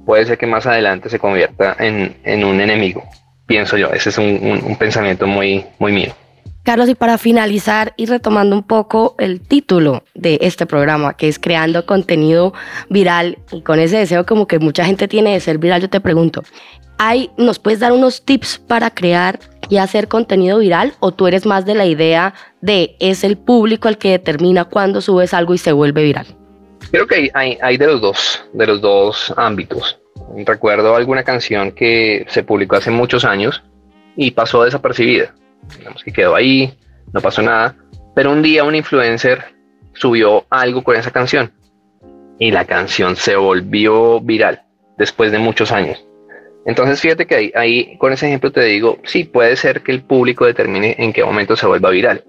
puede 0.05 0.25
ser 0.27 0.39
que 0.39 0.47
más 0.47 0.67
adelante 0.67 1.09
se 1.09 1.19
convierta 1.19 1.77
en, 1.79 2.17
en 2.25 2.45
un 2.45 2.61
enemigo, 2.61 3.05
pienso 3.47 3.77
yo. 3.77 3.91
Ese 3.93 4.11
es 4.11 4.19
un, 4.19 4.63
un, 4.65 4.77
pensamiento 4.77 5.27
muy, 5.27 5.65
muy 5.79 5.93
mío. 5.93 6.15
Carlos, 6.63 6.89
y 6.89 6.95
para 6.95 7.19
finalizar 7.19 7.93
y 7.97 8.07
retomando 8.07 8.57
un 8.57 8.63
poco 8.63 9.15
el 9.19 9.41
título 9.41 10.03
de 10.15 10.39
este 10.41 10.65
programa, 10.65 11.15
que 11.15 11.29
es 11.29 11.39
creando 11.39 11.85
contenido 11.85 12.55
viral, 12.89 13.39
y 13.53 13.61
con 13.61 13.79
ese 13.81 13.99
deseo 13.99 14.25
como 14.25 14.47
que 14.47 14.59
mucha 14.59 14.85
gente 14.85 15.07
tiene 15.07 15.35
de 15.35 15.41
ser 15.41 15.59
viral, 15.59 15.83
yo 15.83 15.91
te 15.91 16.01
pregunto, 16.01 16.43
¿hay, 16.97 17.31
¿nos 17.37 17.59
puedes 17.59 17.81
dar 17.81 17.93
unos 17.93 18.25
tips 18.25 18.59
para 18.59 18.91
crear 18.91 19.39
y 19.69 19.79
hacer 19.79 20.09
contenido 20.09 20.59
viral? 20.59 20.95
¿O 21.01 21.13
tú 21.13 21.27
eres 21.27 21.47
más 21.47 21.65
de 21.67 21.75
la 21.75 21.87
idea 21.87 22.35
de 22.61 22.97
es 23.01 23.25
el 23.25 23.37
público 23.37 23.89
el 23.89 23.99
que 23.99 24.11
determina 24.11 24.65
cuándo 24.65 25.01
subes 25.01 25.35
algo 25.35 25.55
y 25.55 25.59
se 25.59 25.73
vuelve 25.73 26.05
viral? 26.05 26.27
Creo 26.91 27.07
que 27.07 27.31
hay, 27.35 27.77
de 27.77 27.87
los 27.87 28.01
dos, 28.01 28.45
de 28.53 28.67
los 28.67 28.81
dos 28.81 29.33
ámbitos. 29.37 29.99
Recuerdo 30.47 30.95
alguna 30.95 31.23
canción 31.23 31.73
que 31.73 32.25
se 32.29 32.43
publicó 32.43 32.77
hace 32.77 32.91
muchos 32.91 33.25
años 33.25 33.63
y 34.17 34.31
pasó 34.31 34.65
desapercibida. 34.65 35.35
Quedó 36.15 36.35
ahí, 36.35 36.73
no 37.13 37.21
pasó 37.21 37.43
nada. 37.43 37.77
Pero 38.15 38.31
un 38.31 38.43
día 38.43 38.65
un 38.65 38.75
influencer 38.75 39.45
subió 39.95 40.47
algo 40.51 40.85
con 40.85 40.97
esa 40.97 41.11
canción 41.11 41.53
y 42.39 42.51
la 42.51 42.65
canción 42.65 43.17
se 43.17 43.37
volvió 43.37 44.21
viral 44.21 44.63
después 44.99 45.33
de 45.33 45.39
muchos 45.39 45.73
años. 45.73 46.05
Entonces 46.67 47.01
fíjate 47.01 47.27
que 47.27 47.53
ahí, 47.55 47.97
con 47.99 48.13
ese 48.13 48.27
ejemplo 48.27 48.51
te 48.51 48.63
digo, 48.65 48.99
sí, 49.05 49.25
puede 49.25 49.57
ser 49.57 49.83
que 49.83 49.93
el 49.93 50.03
público 50.03 50.47
determine 50.47 50.97
en 50.99 51.13
qué 51.13 51.23
momento 51.23 51.57
se 51.57 51.67
vuelva 51.67 51.91
viral 51.91 52.25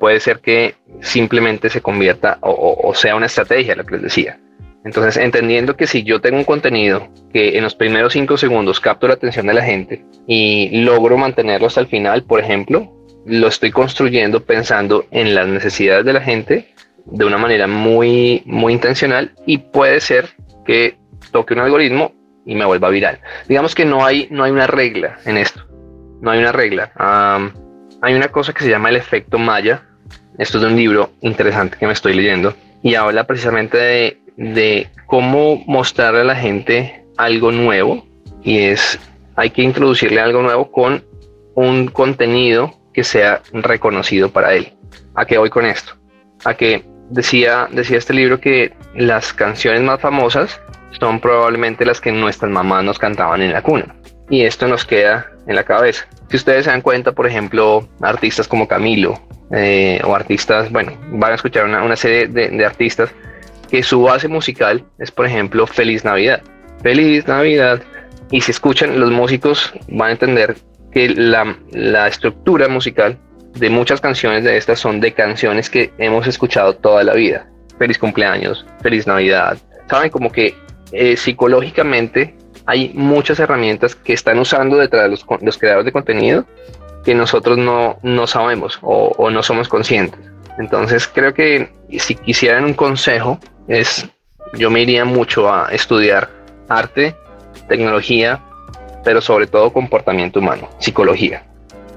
puede 0.00 0.18
ser 0.18 0.40
que 0.40 0.74
simplemente 1.00 1.70
se 1.70 1.82
convierta 1.82 2.38
o, 2.40 2.92
sea 2.94 3.14
una 3.14 3.26
estrategia, 3.26 3.76
lo 3.76 3.84
que 3.84 3.96
les 3.96 4.02
decía. 4.02 4.40
Entonces, 4.82 5.18
entendiendo 5.18 5.76
que 5.76 5.86
si 5.86 6.02
yo 6.02 6.22
tengo 6.22 6.38
un 6.38 6.44
contenido 6.44 7.08
que 7.32 7.58
en 7.58 7.62
los 7.62 7.74
primeros 7.74 8.14
cinco 8.14 8.38
segundos 8.38 8.80
capto 8.80 9.06
la 9.06 9.14
atención 9.14 9.46
de 9.46 9.54
la 9.54 9.62
gente 9.62 10.04
y 10.26 10.82
logro 10.82 11.18
mantenerlo 11.18 11.66
hasta 11.66 11.82
el 11.82 11.86
final, 11.86 12.24
por 12.24 12.40
ejemplo, 12.40 12.90
lo 13.26 13.46
estoy 13.46 13.70
construyendo 13.70 14.42
pensando 14.42 15.04
en 15.10 15.34
las 15.34 15.46
necesidades 15.46 16.06
de 16.06 16.14
la 16.14 16.22
gente 16.22 16.72
de 17.04 17.24
una 17.26 17.36
manera 17.36 17.66
muy, 17.66 18.42
muy 18.46 18.72
intencional 18.72 19.32
y 19.46 19.58
puede 19.58 20.00
ser 20.00 20.30
que 20.64 20.96
toque 21.30 21.52
un 21.52 21.60
algoritmo 21.60 22.12
y 22.44 22.54
me 22.54 22.64
vuelva 22.64 22.88
viral. 22.88 23.20
Digamos 23.48 23.74
que 23.74 23.84
no 23.84 24.04
hay, 24.04 24.28
no 24.30 24.44
hay 24.44 24.52
una 24.52 24.66
regla 24.66 25.18
en 25.24 25.36
esto. 25.36 25.64
No 26.20 26.30
hay 26.30 26.38
una 26.40 26.52
regla. 26.52 26.92
hay 28.02 28.14
una 28.14 28.28
cosa 28.28 28.52
que 28.52 28.64
se 28.64 28.70
llama 28.70 28.90
el 28.90 28.96
efecto 28.96 29.38
Maya, 29.38 29.82
esto 30.38 30.58
es 30.58 30.62
de 30.62 30.68
un 30.68 30.76
libro 30.76 31.10
interesante 31.20 31.76
que 31.78 31.86
me 31.86 31.92
estoy 31.92 32.14
leyendo 32.14 32.54
y 32.82 32.94
habla 32.94 33.24
precisamente 33.24 34.16
de, 34.36 34.88
cómo 35.06 35.62
mostrarle 35.66 36.20
a 36.20 36.24
la 36.24 36.36
gente 36.36 37.04
algo 37.16 37.52
nuevo 37.52 38.06
y 38.42 38.58
es, 38.58 38.98
hay 39.36 39.50
que 39.50 39.62
introducirle 39.62 40.20
algo 40.20 40.40
nuevo 40.40 40.70
con 40.70 41.04
un 41.54 41.88
contenido 41.88 42.74
que 42.94 43.04
sea 43.04 43.42
reconocido 43.52 44.30
para 44.30 44.54
él. 44.54 44.72
¿A 45.14 45.26
qué 45.26 45.36
voy 45.36 45.50
con 45.50 45.66
esto? 45.66 45.92
A 46.44 46.54
que 46.54 46.84
decía, 47.10 47.68
decía 47.70 47.98
este 47.98 48.14
libro 48.14 48.40
que 48.40 48.72
las 48.94 49.32
canciones 49.32 49.82
más 49.82 50.00
famosas 50.00 50.60
son 50.98 51.20
probablemente 51.20 51.84
las 51.84 52.00
que 52.00 52.12
nuestras 52.12 52.50
mamás 52.50 52.84
nos 52.84 52.98
cantaban 52.98 53.42
en 53.42 53.52
la 53.52 53.62
cuna. 53.62 53.94
Y 54.28 54.42
esto 54.42 54.68
nos 54.68 54.84
queda 54.84 55.30
en 55.46 55.56
la 55.56 55.64
cabeza. 55.64 56.06
Si 56.28 56.36
ustedes 56.36 56.64
se 56.64 56.70
dan 56.70 56.82
cuenta, 56.82 57.12
por 57.12 57.26
ejemplo, 57.26 57.88
artistas 58.00 58.46
como 58.46 58.68
Camilo 58.68 59.20
eh, 59.52 60.00
o 60.04 60.14
artistas, 60.14 60.70
bueno, 60.70 60.92
van 61.10 61.32
a 61.32 61.34
escuchar 61.34 61.64
una, 61.64 61.96
serie 61.96 62.28
de, 62.28 62.64
artistas 62.64 63.10
que 63.68 63.82
su 63.82 64.02
base 64.02 64.28
musical 64.28 64.84
es, 64.98 65.10
por 65.10 65.26
ejemplo, 65.26 65.66
Feliz 65.66 66.04
Navidad. 66.04 66.42
Feliz 66.82 67.26
Navidad. 67.26 67.82
Y 68.30 68.40
si 68.40 68.52
escuchan, 68.52 69.00
los 69.00 69.10
músicos 69.10 69.72
van 69.88 70.08
a 70.08 70.12
entender 70.12 70.56
que 70.92 71.08
la, 71.08 71.56
la 71.72 72.06
estructura 72.06 72.68
musical 72.68 73.18
de 73.54 73.70
muchas 73.70 74.00
canciones 74.00 74.44
de 74.44 74.56
estas 74.56 74.78
son 74.78 75.00
de 75.00 75.12
canciones 75.12 75.68
que 75.68 75.92
hemos 75.98 76.26
escuchado 76.28 76.74
toda 76.74 77.02
la 77.02 77.14
vida. 77.14 77.48
Feliz 77.78 77.98
cumpleaños, 77.98 78.64
feliz 78.82 79.06
Navidad. 79.06 79.58
Saben 79.88 80.10
como 80.10 80.30
que 80.30 80.54
eh, 80.92 81.16
psicológicamente 81.16 82.34
hay 82.66 82.92
muchas 82.94 83.40
herramientas 83.40 83.94
que 83.94 84.12
están 84.12 84.38
usando 84.38 84.76
detrás 84.76 85.04
de 85.04 85.08
los, 85.08 85.26
los 85.40 85.58
creadores 85.58 85.86
de 85.86 85.92
contenido 85.92 86.44
que 87.04 87.14
nosotros 87.14 87.56
no, 87.58 87.98
no 88.02 88.26
sabemos 88.26 88.78
o, 88.82 89.30
no 89.30 89.42
somos 89.42 89.68
conscientes. 89.68 90.20
Entonces 90.58 91.08
creo 91.08 91.32
que 91.32 91.72
si 91.98 92.14
quisieran 92.14 92.64
un 92.64 92.74
consejo 92.74 93.38
es, 93.68 94.08
yo 94.54 94.70
me 94.70 94.82
iría 94.82 95.04
mucho 95.04 95.52
a 95.52 95.68
estudiar 95.72 96.28
arte, 96.68 97.16
tecnología, 97.68 98.40
pero 99.02 99.20
sobre 99.20 99.46
todo 99.46 99.72
comportamiento 99.72 100.40
humano, 100.40 100.68
psicología. 100.78 101.44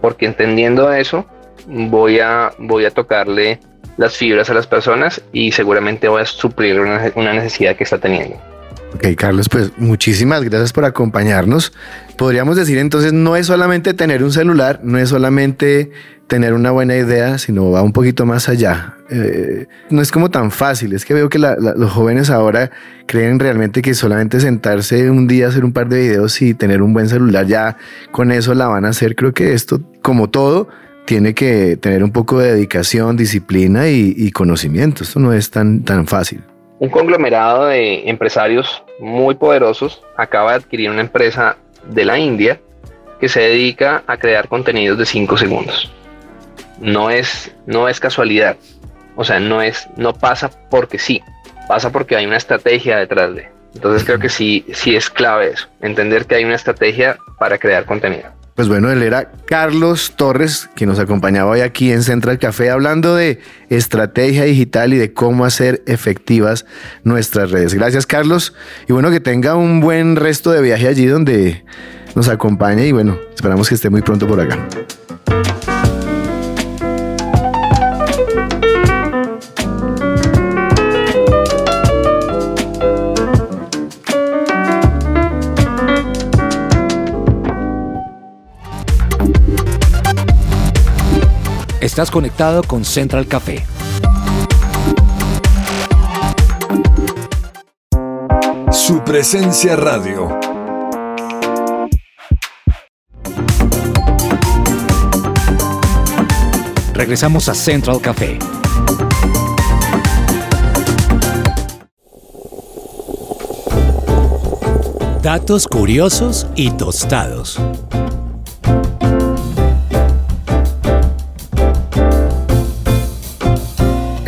Porque 0.01 0.25
entendiendo 0.25 0.91
eso, 0.93 1.25
voy 1.67 2.19
a, 2.19 2.53
voy 2.57 2.85
a 2.85 2.91
tocarle 2.91 3.59
las 3.97 4.15
fibras 4.15 4.49
a 4.49 4.53
las 4.53 4.67
personas 4.67 5.21
y 5.33 5.51
seguramente 5.51 6.07
voy 6.07 6.21
a 6.21 6.25
suplir 6.25 6.79
una 6.79 7.33
necesidad 7.33 7.75
que 7.75 7.83
está 7.83 7.97
teniendo. 7.97 8.52
Ok, 8.95 9.07
Carlos, 9.17 9.49
pues 9.49 9.71
muchísimas 9.77 10.43
gracias 10.43 10.71
por 10.71 10.85
acompañarnos. 10.85 11.73
Podríamos 12.17 12.55
decir 12.55 12.77
entonces, 12.77 13.11
no 13.11 13.35
es 13.35 13.47
solamente 13.47 13.93
tener 13.93 14.23
un 14.23 14.31
celular, 14.31 14.81
no 14.83 14.99
es 14.99 15.09
solamente 15.09 15.91
tener 16.27 16.53
una 16.53 16.71
buena 16.71 16.95
idea, 16.95 17.37
sino 17.37 17.71
va 17.71 17.81
un 17.81 17.91
poquito 17.91 18.25
más 18.25 18.49
allá. 18.49 18.97
Eh, 19.09 19.67
no 19.89 20.01
es 20.01 20.11
como 20.11 20.29
tan 20.29 20.51
fácil, 20.51 20.93
es 20.93 21.05
que 21.05 21.13
veo 21.13 21.27
que 21.27 21.39
los 21.39 21.91
jóvenes 21.91 22.29
ahora 22.29 22.71
creen 23.07 23.39
realmente 23.39 23.81
que 23.81 23.93
solamente 23.95 24.39
sentarse 24.39 25.09
un 25.09 25.27
día, 25.27 25.47
hacer 25.47 25.65
un 25.65 25.73
par 25.73 25.89
de 25.89 25.99
videos 25.99 26.41
y 26.41 26.53
tener 26.53 26.81
un 26.81 26.93
buen 26.93 27.09
celular, 27.09 27.47
ya 27.47 27.77
con 28.11 28.31
eso 28.31 28.53
la 28.53 28.67
van 28.67 28.85
a 28.85 28.89
hacer. 28.89 29.15
Creo 29.15 29.33
que 29.33 29.53
esto, 29.53 29.81
como 30.01 30.29
todo, 30.29 30.69
tiene 31.05 31.33
que 31.33 31.77
tener 31.77 32.03
un 32.03 32.11
poco 32.11 32.39
de 32.39 32.53
dedicación, 32.53 33.17
disciplina 33.17 33.89
y, 33.89 34.13
y 34.15 34.31
conocimiento. 34.31 35.03
Esto 35.03 35.19
no 35.19 35.33
es 35.33 35.49
tan, 35.49 35.83
tan 35.83 36.05
fácil. 36.05 36.41
Un 36.83 36.89
conglomerado 36.89 37.67
de 37.67 38.09
empresarios 38.09 38.83
muy 38.99 39.35
poderosos 39.35 40.01
acaba 40.17 40.51
de 40.51 40.57
adquirir 40.57 40.89
una 40.89 40.99
empresa 40.99 41.55
de 41.87 42.03
la 42.03 42.19
India 42.19 42.59
que 43.21 43.29
se 43.29 43.39
dedica 43.39 44.03
a 44.05 44.17
crear 44.17 44.49
contenidos 44.49 44.97
de 44.97 45.05
5 45.05 45.37
segundos. 45.37 45.89
No 46.81 47.09
es, 47.09 47.55
no 47.65 47.87
es 47.87 48.01
casualidad. 48.01 48.57
O 49.15 49.23
sea, 49.23 49.39
no 49.39 49.61
es, 49.61 49.87
no 49.95 50.11
pasa 50.13 50.51
porque 50.69 50.99
sí, 50.99 51.23
pasa 51.69 51.89
porque 51.89 52.17
hay 52.17 52.25
una 52.25 52.35
estrategia 52.35 52.97
detrás 52.97 53.33
de. 53.33 53.47
Entonces 53.73 54.03
creo 54.03 54.19
que 54.19 54.27
sí, 54.27 54.65
sí 54.73 54.93
es 54.93 55.09
clave 55.09 55.51
eso, 55.51 55.69
entender 55.79 56.25
que 56.25 56.35
hay 56.35 56.43
una 56.43 56.55
estrategia 56.55 57.15
para 57.39 57.59
crear 57.59 57.85
contenido. 57.85 58.29
Pues 58.55 58.67
bueno, 58.67 58.91
él 58.91 59.01
era 59.01 59.31
Carlos 59.47 60.13
Torres, 60.15 60.69
que 60.75 60.85
nos 60.85 60.99
acompañaba 60.99 61.49
hoy 61.49 61.61
aquí 61.61 61.91
en 61.91 62.03
Central 62.03 62.37
Café 62.37 62.69
hablando 62.69 63.15
de 63.15 63.39
estrategia 63.69 64.43
digital 64.43 64.93
y 64.93 64.97
de 64.97 65.11
cómo 65.11 65.45
hacer 65.45 65.81
efectivas 65.87 66.65
nuestras 67.03 67.49
redes. 67.49 67.73
Gracias, 67.73 68.05
Carlos. 68.05 68.53
Y 68.87 68.93
bueno, 68.93 69.09
que 69.09 69.19
tenga 69.19 69.55
un 69.55 69.79
buen 69.79 70.15
resto 70.15 70.51
de 70.51 70.61
viaje 70.61 70.87
allí 70.87 71.07
donde 71.07 71.65
nos 72.13 72.29
acompañe 72.29 72.85
y 72.85 72.91
bueno, 72.91 73.17
esperamos 73.33 73.67
que 73.67 73.75
esté 73.75 73.89
muy 73.89 74.03
pronto 74.03 74.27
por 74.27 74.39
acá. 74.39 74.59
Estás 91.93 92.09
conectado 92.09 92.63
con 92.63 92.83
Central 92.83 93.27
Café. 93.27 93.63
Su 98.71 99.03
presencia 99.03 99.75
radio. 99.75 100.27
Regresamos 106.95 107.47
a 107.47 107.53
Central 107.53 108.01
Café. 108.01 108.39
Datos 115.21 115.67
curiosos 115.67 116.47
y 116.55 116.71
tostados. 116.71 117.59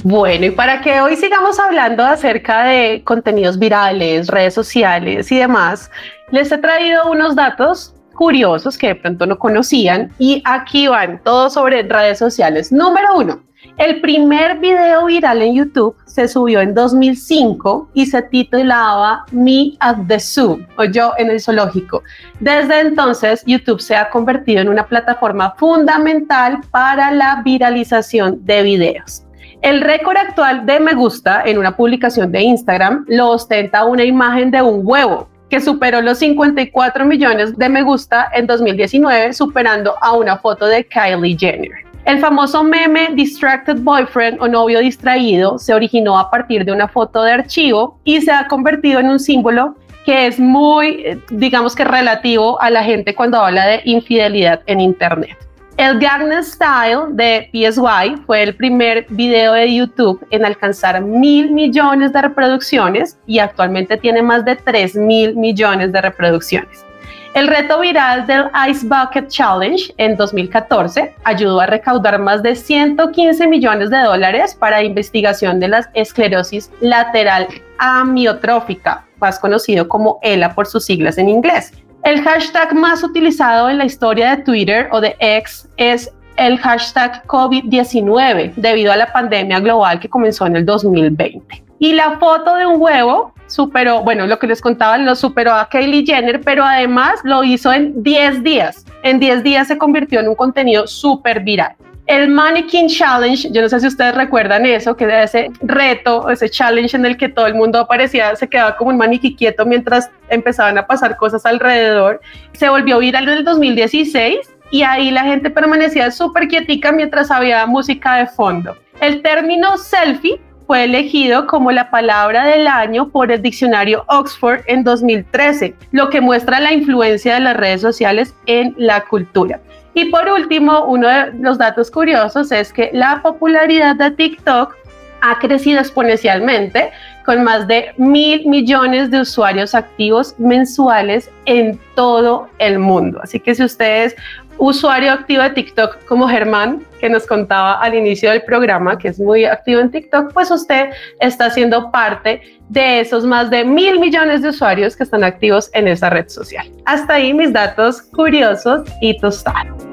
Bueno, 0.02 0.46
y 0.46 0.50
para 0.50 0.80
que 0.80 1.00
hoy 1.00 1.14
sigamos 1.14 1.60
hablando 1.60 2.04
acerca 2.04 2.64
de 2.64 3.04
contenidos 3.04 3.60
virales, 3.60 4.26
redes 4.26 4.54
sociales 4.54 5.30
y 5.30 5.36
demás, 5.36 5.88
les 6.32 6.50
he 6.50 6.58
traído 6.58 7.12
unos 7.12 7.36
datos 7.36 7.95
curiosos 8.16 8.76
que 8.76 8.88
de 8.88 8.94
pronto 8.96 9.26
no 9.26 9.38
conocían 9.38 10.10
y 10.18 10.42
aquí 10.44 10.88
van 10.88 11.22
todos 11.22 11.54
sobre 11.54 11.82
redes 11.82 12.18
sociales. 12.18 12.72
Número 12.72 13.14
uno, 13.16 13.42
el 13.78 14.00
primer 14.00 14.58
video 14.58 15.04
viral 15.04 15.42
en 15.42 15.54
YouTube 15.54 15.96
se 16.06 16.28
subió 16.28 16.60
en 16.60 16.74
2005 16.74 17.90
y 17.94 18.06
se 18.06 18.22
titulaba 18.22 19.24
Me 19.32 19.72
at 19.80 19.98
the 20.08 20.18
Zoo 20.18 20.60
o 20.78 20.84
Yo 20.84 21.12
en 21.18 21.30
el 21.30 21.40
Zoológico. 21.40 22.02
Desde 22.40 22.80
entonces, 22.80 23.42
YouTube 23.46 23.80
se 23.80 23.96
ha 23.96 24.08
convertido 24.08 24.62
en 24.62 24.68
una 24.68 24.86
plataforma 24.86 25.54
fundamental 25.58 26.60
para 26.70 27.10
la 27.10 27.42
viralización 27.44 28.44
de 28.46 28.62
videos. 28.62 29.24
El 29.62 29.80
récord 29.80 30.16
actual 30.16 30.64
de 30.64 30.80
me 30.80 30.94
gusta 30.94 31.42
en 31.44 31.58
una 31.58 31.76
publicación 31.76 32.30
de 32.32 32.42
Instagram 32.42 33.04
lo 33.08 33.30
ostenta 33.30 33.84
una 33.84 34.04
imagen 34.04 34.50
de 34.50 34.62
un 34.62 34.80
huevo 34.84 35.28
que 35.48 35.60
superó 35.60 36.00
los 36.00 36.18
54 36.18 37.04
millones 37.04 37.56
de 37.56 37.68
me 37.68 37.82
gusta 37.82 38.30
en 38.34 38.46
2019, 38.46 39.32
superando 39.32 39.94
a 40.00 40.12
una 40.12 40.36
foto 40.38 40.66
de 40.66 40.84
Kylie 40.84 41.36
Jenner. 41.38 41.86
El 42.04 42.20
famoso 42.20 42.62
meme 42.62 43.10
Distracted 43.14 43.78
Boyfriend 43.80 44.40
o 44.40 44.46
novio 44.46 44.78
distraído 44.78 45.58
se 45.58 45.74
originó 45.74 46.18
a 46.18 46.30
partir 46.30 46.64
de 46.64 46.72
una 46.72 46.86
foto 46.86 47.22
de 47.24 47.32
archivo 47.32 47.98
y 48.04 48.20
se 48.20 48.30
ha 48.30 48.46
convertido 48.46 49.00
en 49.00 49.08
un 49.08 49.18
símbolo 49.18 49.74
que 50.04 50.28
es 50.28 50.38
muy, 50.38 51.02
eh, 51.04 51.18
digamos 51.30 51.74
que 51.74 51.84
relativo 51.84 52.62
a 52.62 52.70
la 52.70 52.84
gente 52.84 53.12
cuando 53.14 53.40
habla 53.40 53.66
de 53.66 53.80
infidelidad 53.84 54.62
en 54.66 54.80
Internet. 54.80 55.36
El 55.78 55.98
Gangnam 55.98 56.42
Style 56.42 57.08
de 57.10 57.50
PSY 57.52 58.16
fue 58.24 58.42
el 58.42 58.56
primer 58.56 59.04
video 59.10 59.52
de 59.52 59.74
YouTube 59.74 60.26
en 60.30 60.46
alcanzar 60.46 61.02
mil 61.02 61.50
millones 61.50 62.14
de 62.14 62.22
reproducciones 62.22 63.18
y 63.26 63.40
actualmente 63.40 63.98
tiene 63.98 64.22
más 64.22 64.42
de 64.46 64.56
3 64.56 64.94
mil 64.96 65.36
millones 65.36 65.92
de 65.92 66.00
reproducciones. 66.00 66.86
El 67.34 67.46
reto 67.46 67.78
viral 67.78 68.26
del 68.26 68.44
Ice 68.70 68.86
Bucket 68.86 69.28
Challenge 69.28 69.92
en 69.98 70.16
2014 70.16 71.14
ayudó 71.24 71.60
a 71.60 71.66
recaudar 71.66 72.18
más 72.20 72.42
de 72.42 72.56
115 72.56 73.46
millones 73.46 73.90
de 73.90 73.98
dólares 73.98 74.54
para 74.54 74.82
investigación 74.82 75.60
de 75.60 75.68
la 75.68 75.90
esclerosis 75.92 76.70
lateral 76.80 77.48
amiotrófica, 77.76 79.04
más 79.20 79.38
conocido 79.38 79.86
como 79.86 80.20
ELA 80.22 80.54
por 80.54 80.66
sus 80.66 80.86
siglas 80.86 81.18
en 81.18 81.28
inglés. 81.28 81.74
El 82.06 82.22
hashtag 82.22 82.72
más 82.72 83.02
utilizado 83.02 83.68
en 83.68 83.78
la 83.78 83.84
historia 83.84 84.36
de 84.36 84.44
Twitter 84.44 84.88
o 84.92 85.00
de 85.00 85.16
X 85.18 85.68
es 85.76 86.14
el 86.36 86.56
hashtag 86.56 87.26
COVID-19 87.26 88.54
debido 88.54 88.92
a 88.92 88.96
la 88.96 89.12
pandemia 89.12 89.58
global 89.58 89.98
que 89.98 90.08
comenzó 90.08 90.46
en 90.46 90.54
el 90.54 90.64
2020. 90.64 91.64
Y 91.80 91.94
la 91.94 92.16
foto 92.20 92.54
de 92.54 92.64
un 92.64 92.80
huevo 92.80 93.34
superó, 93.48 94.04
bueno, 94.04 94.28
lo 94.28 94.38
que 94.38 94.46
les 94.46 94.60
contaba, 94.60 94.96
lo 94.98 95.16
superó 95.16 95.52
a 95.54 95.68
Kylie 95.68 96.06
Jenner, 96.06 96.40
pero 96.42 96.62
además 96.62 97.18
lo 97.24 97.42
hizo 97.42 97.72
en 97.72 98.00
10 98.04 98.44
días. 98.44 98.86
En 99.02 99.18
10 99.18 99.42
días 99.42 99.66
se 99.66 99.76
convirtió 99.76 100.20
en 100.20 100.28
un 100.28 100.36
contenido 100.36 100.86
súper 100.86 101.40
viral. 101.40 101.74
El 102.06 102.28
Mannequin 102.28 102.88
Challenge, 102.88 103.50
yo 103.50 103.62
no 103.62 103.68
sé 103.68 103.80
si 103.80 103.88
ustedes 103.88 104.14
recuerdan 104.14 104.64
eso, 104.64 104.96
que 104.96 105.04
era 105.04 105.24
ese 105.24 105.50
reto, 105.60 106.30
ese 106.30 106.48
challenge 106.48 106.96
en 106.96 107.04
el 107.04 107.16
que 107.16 107.28
todo 107.28 107.46
el 107.46 107.56
mundo 107.56 107.80
aparecía, 107.80 108.36
se 108.36 108.48
quedaba 108.48 108.76
como 108.76 108.90
un 108.90 108.96
maniquí 108.96 109.34
quieto 109.34 109.66
mientras 109.66 110.08
empezaban 110.28 110.78
a 110.78 110.86
pasar 110.86 111.16
cosas 111.16 111.44
alrededor. 111.44 112.20
Se 112.52 112.68
volvió 112.68 113.00
viral 113.00 113.24
en 113.24 113.38
el 113.38 113.44
2016 113.44 114.38
y 114.70 114.82
ahí 114.82 115.10
la 115.10 115.24
gente 115.24 115.50
permanecía 115.50 116.12
súper 116.12 116.46
quietica 116.46 116.92
mientras 116.92 117.32
había 117.32 117.66
música 117.66 118.16
de 118.18 118.26
fondo. 118.28 118.76
El 119.00 119.22
término 119.22 119.76
selfie 119.76 120.40
fue 120.68 120.84
elegido 120.84 121.48
como 121.48 121.72
la 121.72 121.90
palabra 121.90 122.44
del 122.44 122.68
año 122.68 123.08
por 123.08 123.32
el 123.32 123.42
diccionario 123.42 124.04
Oxford 124.08 124.60
en 124.66 124.84
2013, 124.84 125.74
lo 125.90 126.08
que 126.10 126.20
muestra 126.20 126.60
la 126.60 126.72
influencia 126.72 127.34
de 127.34 127.40
las 127.40 127.56
redes 127.56 127.80
sociales 127.80 128.34
en 128.46 128.74
la 128.76 129.04
cultura. 129.04 129.60
Y 129.96 130.10
por 130.10 130.28
último, 130.28 130.84
uno 130.84 131.08
de 131.08 131.32
los 131.40 131.56
datos 131.56 131.90
curiosos 131.90 132.52
es 132.52 132.70
que 132.70 132.90
la 132.92 133.22
popularidad 133.22 133.96
de 133.96 134.10
TikTok 134.10 134.76
ha 135.22 135.38
crecido 135.38 135.80
exponencialmente 135.80 136.90
con 137.24 137.42
más 137.42 137.66
de 137.66 137.94
mil 137.96 138.46
millones 138.46 139.10
de 139.10 139.22
usuarios 139.22 139.74
activos 139.74 140.34
mensuales 140.38 141.30
en 141.46 141.80
todo 141.94 142.46
el 142.58 142.78
mundo. 142.78 143.20
Así 143.22 143.40
que 143.40 143.54
si 143.54 143.64
ustedes 143.64 144.14
usuario 144.58 145.12
activo 145.12 145.42
de 145.42 145.50
TikTok 145.50 146.04
como 146.06 146.28
Germán, 146.28 146.84
que 147.00 147.08
nos 147.08 147.26
contaba 147.26 147.80
al 147.80 147.94
inicio 147.94 148.30
del 148.30 148.42
programa, 148.42 148.98
que 148.98 149.08
es 149.08 149.18
muy 149.18 149.44
activo 149.44 149.80
en 149.80 149.90
TikTok, 149.90 150.32
pues 150.32 150.50
usted 150.50 150.90
está 151.20 151.50
siendo 151.50 151.90
parte 151.90 152.40
de 152.68 153.00
esos 153.00 153.24
más 153.24 153.50
de 153.50 153.64
mil 153.64 154.00
millones 154.00 154.42
de 154.42 154.48
usuarios 154.48 154.96
que 154.96 155.04
están 155.04 155.24
activos 155.24 155.70
en 155.72 155.88
esa 155.88 156.10
red 156.10 156.28
social. 156.28 156.66
Hasta 156.84 157.14
ahí 157.14 157.32
mis 157.32 157.52
datos 157.52 158.02
curiosos 158.02 158.82
y 159.00 159.18
tostados. 159.18 159.86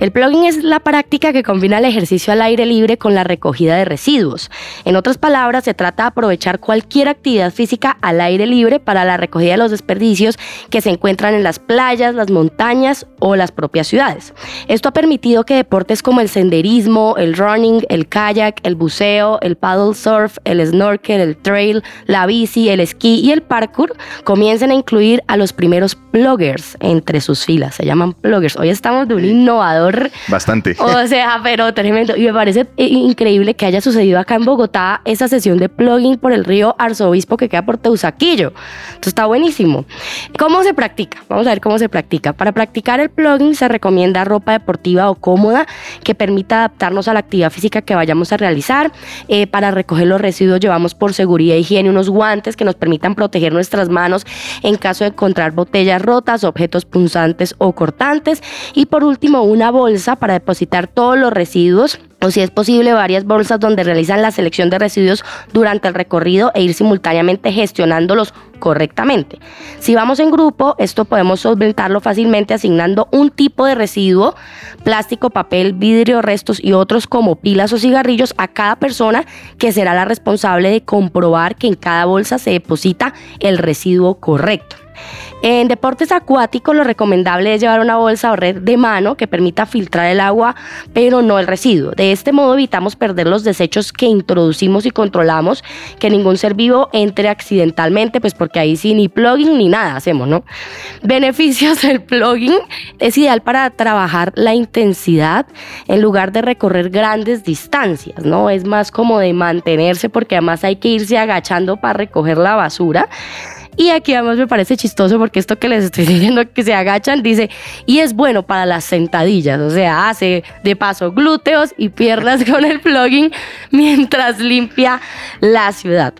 El 0.00 0.10
plugin 0.10 0.44
es 0.44 0.64
la 0.64 0.80
práctica 0.80 1.32
que 1.32 1.44
combina 1.44 1.78
el 1.78 1.84
ejercicio 1.84 2.32
al 2.32 2.42
aire 2.42 2.66
libre 2.66 2.98
con 2.98 3.14
la 3.14 3.22
recogida 3.22 3.76
de 3.76 3.84
residuos. 3.84 4.50
En 4.84 4.96
otras 4.96 5.18
palabras, 5.18 5.64
se 5.64 5.74
trata 5.74 6.02
de 6.02 6.08
aprovechar 6.08 6.58
cualquier 6.58 7.08
actividad 7.08 7.52
física 7.52 7.96
al 8.02 8.20
aire 8.20 8.46
libre 8.46 8.80
para 8.80 9.04
la 9.04 9.16
recogida 9.16 9.52
de 9.52 9.58
los 9.58 9.70
desperdicios 9.70 10.36
que 10.68 10.80
se 10.80 10.90
encuentran 10.90 11.34
en 11.34 11.44
las 11.44 11.60
playas, 11.60 12.14
las 12.14 12.30
montañas 12.30 13.06
o 13.20 13.36
las 13.36 13.52
propias 13.52 13.86
ciudades. 13.86 14.34
Esto 14.66 14.88
ha 14.88 14.92
permitido 14.92 15.44
que 15.44 15.54
deportes 15.54 16.02
como 16.02 16.20
el 16.20 16.28
senderismo, 16.28 17.14
el 17.16 17.34
running, 17.34 17.84
el 17.88 18.08
kayak, 18.08 18.60
el 18.64 18.74
buceo, 18.74 19.38
el 19.42 19.56
paddle 19.56 19.94
surf, 19.94 20.38
el 20.44 20.64
snorkel, 20.66 21.20
el 21.20 21.36
trail, 21.36 21.84
la 22.06 22.26
bici, 22.26 22.68
el 22.68 22.80
esquí 22.80 23.20
y 23.20 23.30
el 23.30 23.42
parkour 23.42 23.94
comiencen 24.24 24.72
a 24.72 24.74
incluir 24.74 25.22
a 25.28 25.36
los 25.36 25.52
primeros 25.52 25.94
pluggers 25.94 26.76
entre 26.80 27.20
sus 27.20 27.44
filas. 27.44 27.76
Se 27.76 27.84
llaman 27.84 28.12
pluggers. 28.12 28.56
Hoy 28.56 28.70
estamos 28.70 29.06
de 29.06 29.14
un 29.14 29.24
innovador 29.24 29.83
Bastante. 30.28 30.76
O 30.78 31.06
sea, 31.06 31.40
pero 31.42 31.72
tremendo. 31.74 32.16
Y 32.16 32.22
me 32.24 32.32
parece 32.32 32.66
eh, 32.76 32.86
increíble 32.86 33.54
que 33.54 33.66
haya 33.66 33.80
sucedido 33.80 34.18
acá 34.18 34.36
en 34.36 34.44
Bogotá 34.44 35.00
esa 35.04 35.28
sesión 35.28 35.58
de 35.58 35.68
plugin 35.68 36.18
por 36.18 36.32
el 36.32 36.44
río 36.44 36.74
Arzobispo 36.78 37.36
que 37.36 37.48
queda 37.48 37.64
por 37.64 37.78
Teusaquillo. 37.78 38.52
Entonces 38.88 39.08
está 39.08 39.26
buenísimo. 39.26 39.84
¿Cómo 40.38 40.62
se 40.62 40.74
practica? 40.74 41.22
Vamos 41.28 41.46
a 41.46 41.50
ver 41.50 41.60
cómo 41.60 41.78
se 41.78 41.88
practica. 41.88 42.32
Para 42.32 42.52
practicar 42.52 43.00
el 43.00 43.10
plugin 43.10 43.54
se 43.54 43.68
recomienda 43.68 44.24
ropa 44.24 44.52
deportiva 44.52 45.10
o 45.10 45.14
cómoda 45.14 45.66
que 46.02 46.14
permita 46.14 46.58
adaptarnos 46.58 47.08
a 47.08 47.14
la 47.14 47.20
actividad 47.20 47.50
física 47.50 47.82
que 47.82 47.94
vayamos 47.94 48.32
a 48.32 48.36
realizar. 48.36 48.92
Eh, 49.28 49.46
para 49.46 49.70
recoger 49.70 50.06
los 50.06 50.20
residuos 50.20 50.60
llevamos 50.60 50.94
por 50.94 51.14
seguridad 51.14 51.56
e 51.56 51.60
higiene 51.60 51.90
unos 51.90 52.10
guantes 52.10 52.56
que 52.56 52.64
nos 52.64 52.74
permitan 52.74 53.14
proteger 53.14 53.52
nuestras 53.52 53.88
manos 53.88 54.26
en 54.62 54.76
caso 54.76 55.04
de 55.04 55.10
encontrar 55.10 55.52
botellas 55.52 56.00
rotas, 56.02 56.44
objetos 56.44 56.84
punzantes 56.84 57.54
o 57.58 57.72
cortantes. 57.72 58.42
Y 58.74 58.86
por 58.86 59.04
último, 59.04 59.42
una 59.42 59.70
bolsa 59.74 60.16
para 60.16 60.32
depositar 60.32 60.86
todos 60.86 61.18
los 61.18 61.32
residuos 61.32 62.00
o 62.22 62.30
si 62.30 62.40
es 62.40 62.50
posible 62.50 62.94
varias 62.94 63.24
bolsas 63.24 63.60
donde 63.60 63.84
realizan 63.84 64.22
la 64.22 64.30
selección 64.30 64.70
de 64.70 64.78
residuos 64.78 65.22
durante 65.52 65.88
el 65.88 65.94
recorrido 65.94 66.52
e 66.54 66.62
ir 66.62 66.72
simultáneamente 66.72 67.52
gestionándolos 67.52 68.32
correctamente. 68.60 69.38
Si 69.78 69.94
vamos 69.94 70.20
en 70.20 70.30
grupo, 70.30 70.74
esto 70.78 71.04
podemos 71.04 71.40
solventarlo 71.40 72.00
fácilmente 72.00 72.54
asignando 72.54 73.08
un 73.10 73.30
tipo 73.30 73.66
de 73.66 73.74
residuo, 73.74 74.34
plástico, 74.84 75.28
papel, 75.28 75.74
vidrio, 75.74 76.22
restos 76.22 76.64
y 76.64 76.72
otros 76.72 77.06
como 77.06 77.36
pilas 77.36 77.72
o 77.74 77.78
cigarrillos 77.78 78.32
a 78.38 78.48
cada 78.48 78.76
persona 78.76 79.26
que 79.58 79.72
será 79.72 79.92
la 79.92 80.06
responsable 80.06 80.70
de 80.70 80.82
comprobar 80.82 81.56
que 81.56 81.66
en 81.66 81.74
cada 81.74 82.06
bolsa 82.06 82.38
se 82.38 82.52
deposita 82.52 83.12
el 83.40 83.58
residuo 83.58 84.14
correcto. 84.14 84.83
En 85.42 85.68
deportes 85.68 86.10
acuáticos 86.12 86.74
lo 86.74 86.84
recomendable 86.84 87.54
es 87.54 87.60
llevar 87.60 87.80
una 87.80 87.96
bolsa 87.96 88.32
o 88.32 88.36
red 88.36 88.56
de 88.56 88.76
mano 88.76 89.16
que 89.16 89.26
permita 89.26 89.66
filtrar 89.66 90.06
el 90.06 90.20
agua, 90.20 90.56
pero 90.92 91.22
no 91.22 91.38
el 91.38 91.46
residuo. 91.46 91.92
De 91.92 92.12
este 92.12 92.32
modo 92.32 92.54
evitamos 92.54 92.96
perder 92.96 93.26
los 93.26 93.44
desechos 93.44 93.92
que 93.92 94.06
introducimos 94.06 94.86
y 94.86 94.90
controlamos, 94.90 95.62
que 95.98 96.10
ningún 96.10 96.38
ser 96.38 96.54
vivo 96.54 96.88
entre 96.92 97.28
accidentalmente, 97.28 98.20
pues 98.20 98.34
porque 98.34 98.58
ahí 98.58 98.76
sí 98.76 98.94
ni 98.94 99.08
plugin 99.08 99.58
ni 99.58 99.68
nada 99.68 99.96
hacemos, 99.96 100.28
¿no? 100.28 100.44
Beneficios 101.02 101.82
del 101.82 102.02
plugin 102.02 102.54
es 102.98 103.18
ideal 103.18 103.42
para 103.42 103.68
trabajar 103.70 104.32
la 104.36 104.54
intensidad 104.54 105.46
en 105.88 106.00
lugar 106.00 106.32
de 106.32 106.42
recorrer 106.42 106.90
grandes 106.90 107.44
distancias, 107.44 108.24
¿no? 108.24 108.50
Es 108.50 108.64
más 108.64 108.90
como 108.90 109.18
de 109.18 109.32
mantenerse 109.32 110.08
porque 110.08 110.36
además 110.36 110.64
hay 110.64 110.76
que 110.76 110.88
irse 110.88 111.18
agachando 111.18 111.76
para 111.76 111.94
recoger 111.94 112.38
la 112.38 112.54
basura. 112.54 113.08
Y 113.76 113.90
aquí 113.90 114.14
además 114.14 114.38
me 114.38 114.46
parece 114.46 114.76
chistoso 114.76 115.18
porque 115.18 115.38
esto 115.38 115.58
que 115.58 115.68
les 115.68 115.84
estoy 115.84 116.06
diciendo 116.06 116.42
que 116.52 116.62
se 116.62 116.74
agachan, 116.74 117.22
dice, 117.22 117.50
y 117.86 117.98
es 117.98 118.14
bueno 118.14 118.44
para 118.44 118.66
las 118.66 118.84
sentadillas, 118.84 119.60
o 119.60 119.70
sea, 119.70 120.08
hace 120.08 120.44
de 120.62 120.76
paso 120.76 121.12
glúteos 121.12 121.74
y 121.76 121.88
piernas 121.88 122.44
con 122.50 122.64
el 122.64 122.80
plugin 122.80 123.32
mientras 123.70 124.38
limpia 124.38 125.00
la 125.40 125.72
ciudad. 125.72 126.14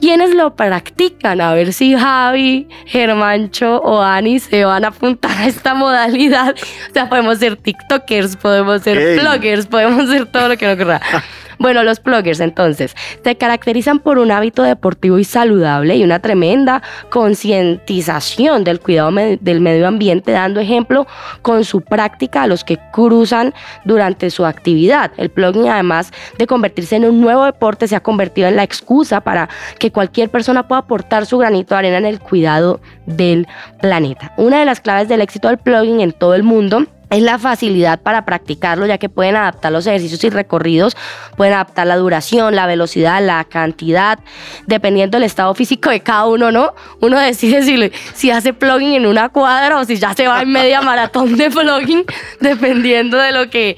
¿Quiénes 0.00 0.34
lo 0.34 0.54
practican? 0.54 1.40
A 1.40 1.54
ver 1.54 1.72
si 1.72 1.96
Javi, 1.96 2.68
Germancho 2.86 3.78
o 3.78 4.02
Ani 4.02 4.38
se 4.40 4.64
van 4.64 4.84
a 4.84 4.88
apuntar 4.88 5.30
a 5.30 5.46
esta 5.46 5.74
modalidad. 5.74 6.54
O 6.90 6.92
sea, 6.92 7.08
podemos 7.08 7.38
ser 7.38 7.56
TikTokers, 7.56 8.36
podemos 8.36 8.82
ser 8.82 8.98
Ey. 8.98 9.18
bloggers, 9.18 9.66
podemos 9.66 10.10
ser 10.10 10.26
todo 10.26 10.48
lo 10.48 10.56
que 10.58 10.66
nos 10.66 10.74
ocurra. 10.74 11.00
Bueno, 11.58 11.82
los 11.82 12.02
bloggers 12.02 12.40
entonces 12.40 12.94
se 13.22 13.36
caracterizan 13.36 13.98
por 13.98 14.18
un 14.18 14.30
hábito 14.30 14.62
deportivo 14.62 15.18
y 15.18 15.24
saludable 15.24 15.96
y 15.96 16.04
una 16.04 16.20
tremenda 16.20 16.82
concientización 17.10 18.64
del 18.64 18.80
cuidado 18.80 19.10
del 19.40 19.60
medio 19.60 19.86
ambiente, 19.86 20.32
dando 20.32 20.60
ejemplo 20.60 21.06
con 21.42 21.64
su 21.64 21.80
práctica 21.80 22.42
a 22.42 22.46
los 22.46 22.64
que 22.64 22.78
cruzan 22.92 23.54
durante 23.84 24.30
su 24.30 24.44
actividad. 24.44 25.12
El 25.16 25.28
blogging, 25.28 25.68
además 25.68 26.12
de 26.38 26.46
convertirse 26.46 26.96
en 26.96 27.04
un 27.04 27.20
nuevo 27.20 27.44
deporte, 27.44 27.88
se 27.88 27.96
ha 27.96 28.00
convertido 28.00 28.48
en 28.48 28.56
la 28.56 28.62
excusa 28.62 29.20
para 29.20 29.48
que 29.78 29.90
cualquier 29.90 30.30
persona 30.30 30.66
pueda 30.68 30.80
aportar 30.80 31.26
su 31.26 31.38
granito 31.38 31.74
de 31.74 31.78
arena 31.78 31.98
en 31.98 32.06
el 32.06 32.20
cuidado 32.20 32.80
del 33.06 33.46
planeta. 33.80 34.32
Una 34.36 34.58
de 34.58 34.64
las 34.64 34.80
claves 34.80 35.08
del 35.08 35.20
éxito 35.20 35.48
del 35.48 35.58
blogging 35.62 36.00
en 36.00 36.12
todo 36.12 36.34
el 36.34 36.42
mundo 36.42 36.86
es 37.10 37.22
la 37.22 37.38
facilidad 37.38 38.00
para 38.00 38.24
practicarlo, 38.24 38.86
ya 38.86 38.98
que 38.98 39.08
pueden 39.08 39.36
adaptar 39.36 39.72
los 39.72 39.86
ejercicios 39.86 40.22
y 40.24 40.30
recorridos, 40.30 40.96
pueden 41.36 41.54
adaptar 41.54 41.86
la 41.86 41.96
duración, 41.96 42.56
la 42.56 42.66
velocidad, 42.66 43.24
la 43.24 43.44
cantidad, 43.44 44.18
dependiendo 44.66 45.16
del 45.16 45.24
estado 45.24 45.54
físico 45.54 45.90
de 45.90 46.00
cada 46.00 46.26
uno, 46.26 46.50
¿no? 46.50 46.74
Uno 47.00 47.18
decide 47.18 47.62
si, 47.62 47.92
si 48.14 48.30
hace 48.30 48.52
plugin 48.52 48.94
en 48.94 49.06
una 49.06 49.28
cuadra 49.28 49.78
o 49.78 49.84
si 49.84 49.96
ya 49.96 50.14
se 50.14 50.26
va 50.26 50.42
en 50.42 50.50
media 50.50 50.80
maratón 50.82 51.36
de 51.36 51.50
plugin, 51.50 52.04
dependiendo 52.40 53.18
de 53.18 53.32
lo 53.32 53.50
que 53.50 53.76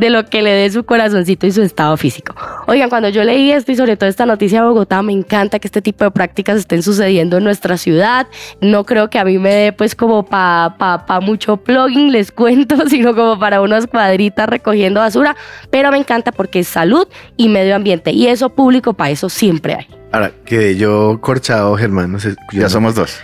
de 0.00 0.08
lo 0.08 0.24
que 0.24 0.40
le 0.40 0.50
dé 0.50 0.70
su 0.70 0.84
corazoncito 0.84 1.46
y 1.46 1.52
su 1.52 1.60
estado 1.60 1.94
físico. 1.98 2.34
Oigan, 2.66 2.88
cuando 2.88 3.10
yo 3.10 3.22
leí 3.22 3.52
esto 3.52 3.70
y 3.70 3.76
sobre 3.76 3.98
todo 3.98 4.08
esta 4.08 4.24
noticia 4.24 4.62
de 4.62 4.68
Bogotá, 4.68 5.02
me 5.02 5.12
encanta 5.12 5.58
que 5.58 5.68
este 5.68 5.82
tipo 5.82 6.04
de 6.04 6.10
prácticas 6.10 6.56
estén 6.56 6.82
sucediendo 6.82 7.36
en 7.36 7.44
nuestra 7.44 7.76
ciudad. 7.76 8.26
No 8.62 8.84
creo 8.84 9.10
que 9.10 9.18
a 9.18 9.24
mí 9.24 9.38
me 9.38 9.54
dé 9.54 9.72
pues 9.74 9.94
como 9.94 10.24
para 10.24 10.74
pa, 10.78 11.20
mucho 11.20 11.58
plugin, 11.58 12.12
les 12.12 12.32
cuento, 12.40 12.88
sino 12.88 13.14
como 13.14 13.38
para 13.38 13.60
unas 13.60 13.86
cuadritas 13.86 14.48
recogiendo 14.48 15.00
basura, 15.00 15.36
pero 15.70 15.92
me 15.92 15.98
encanta 15.98 16.32
porque 16.32 16.60
es 16.60 16.68
salud 16.68 17.06
y 17.36 17.50
medio 17.50 17.76
ambiente 17.76 18.10
y 18.10 18.26
eso 18.28 18.48
público 18.48 18.94
para 18.94 19.10
eso 19.10 19.28
siempre 19.28 19.74
hay. 19.74 19.99
Ahora, 20.12 20.32
quedé 20.44 20.76
yo 20.76 21.18
corchado, 21.20 21.76
Germán. 21.76 22.10
No 22.10 22.18
sé, 22.18 22.34
Ya 22.52 22.62
no- 22.62 22.68
somos 22.70 22.94
dos. 22.96 23.16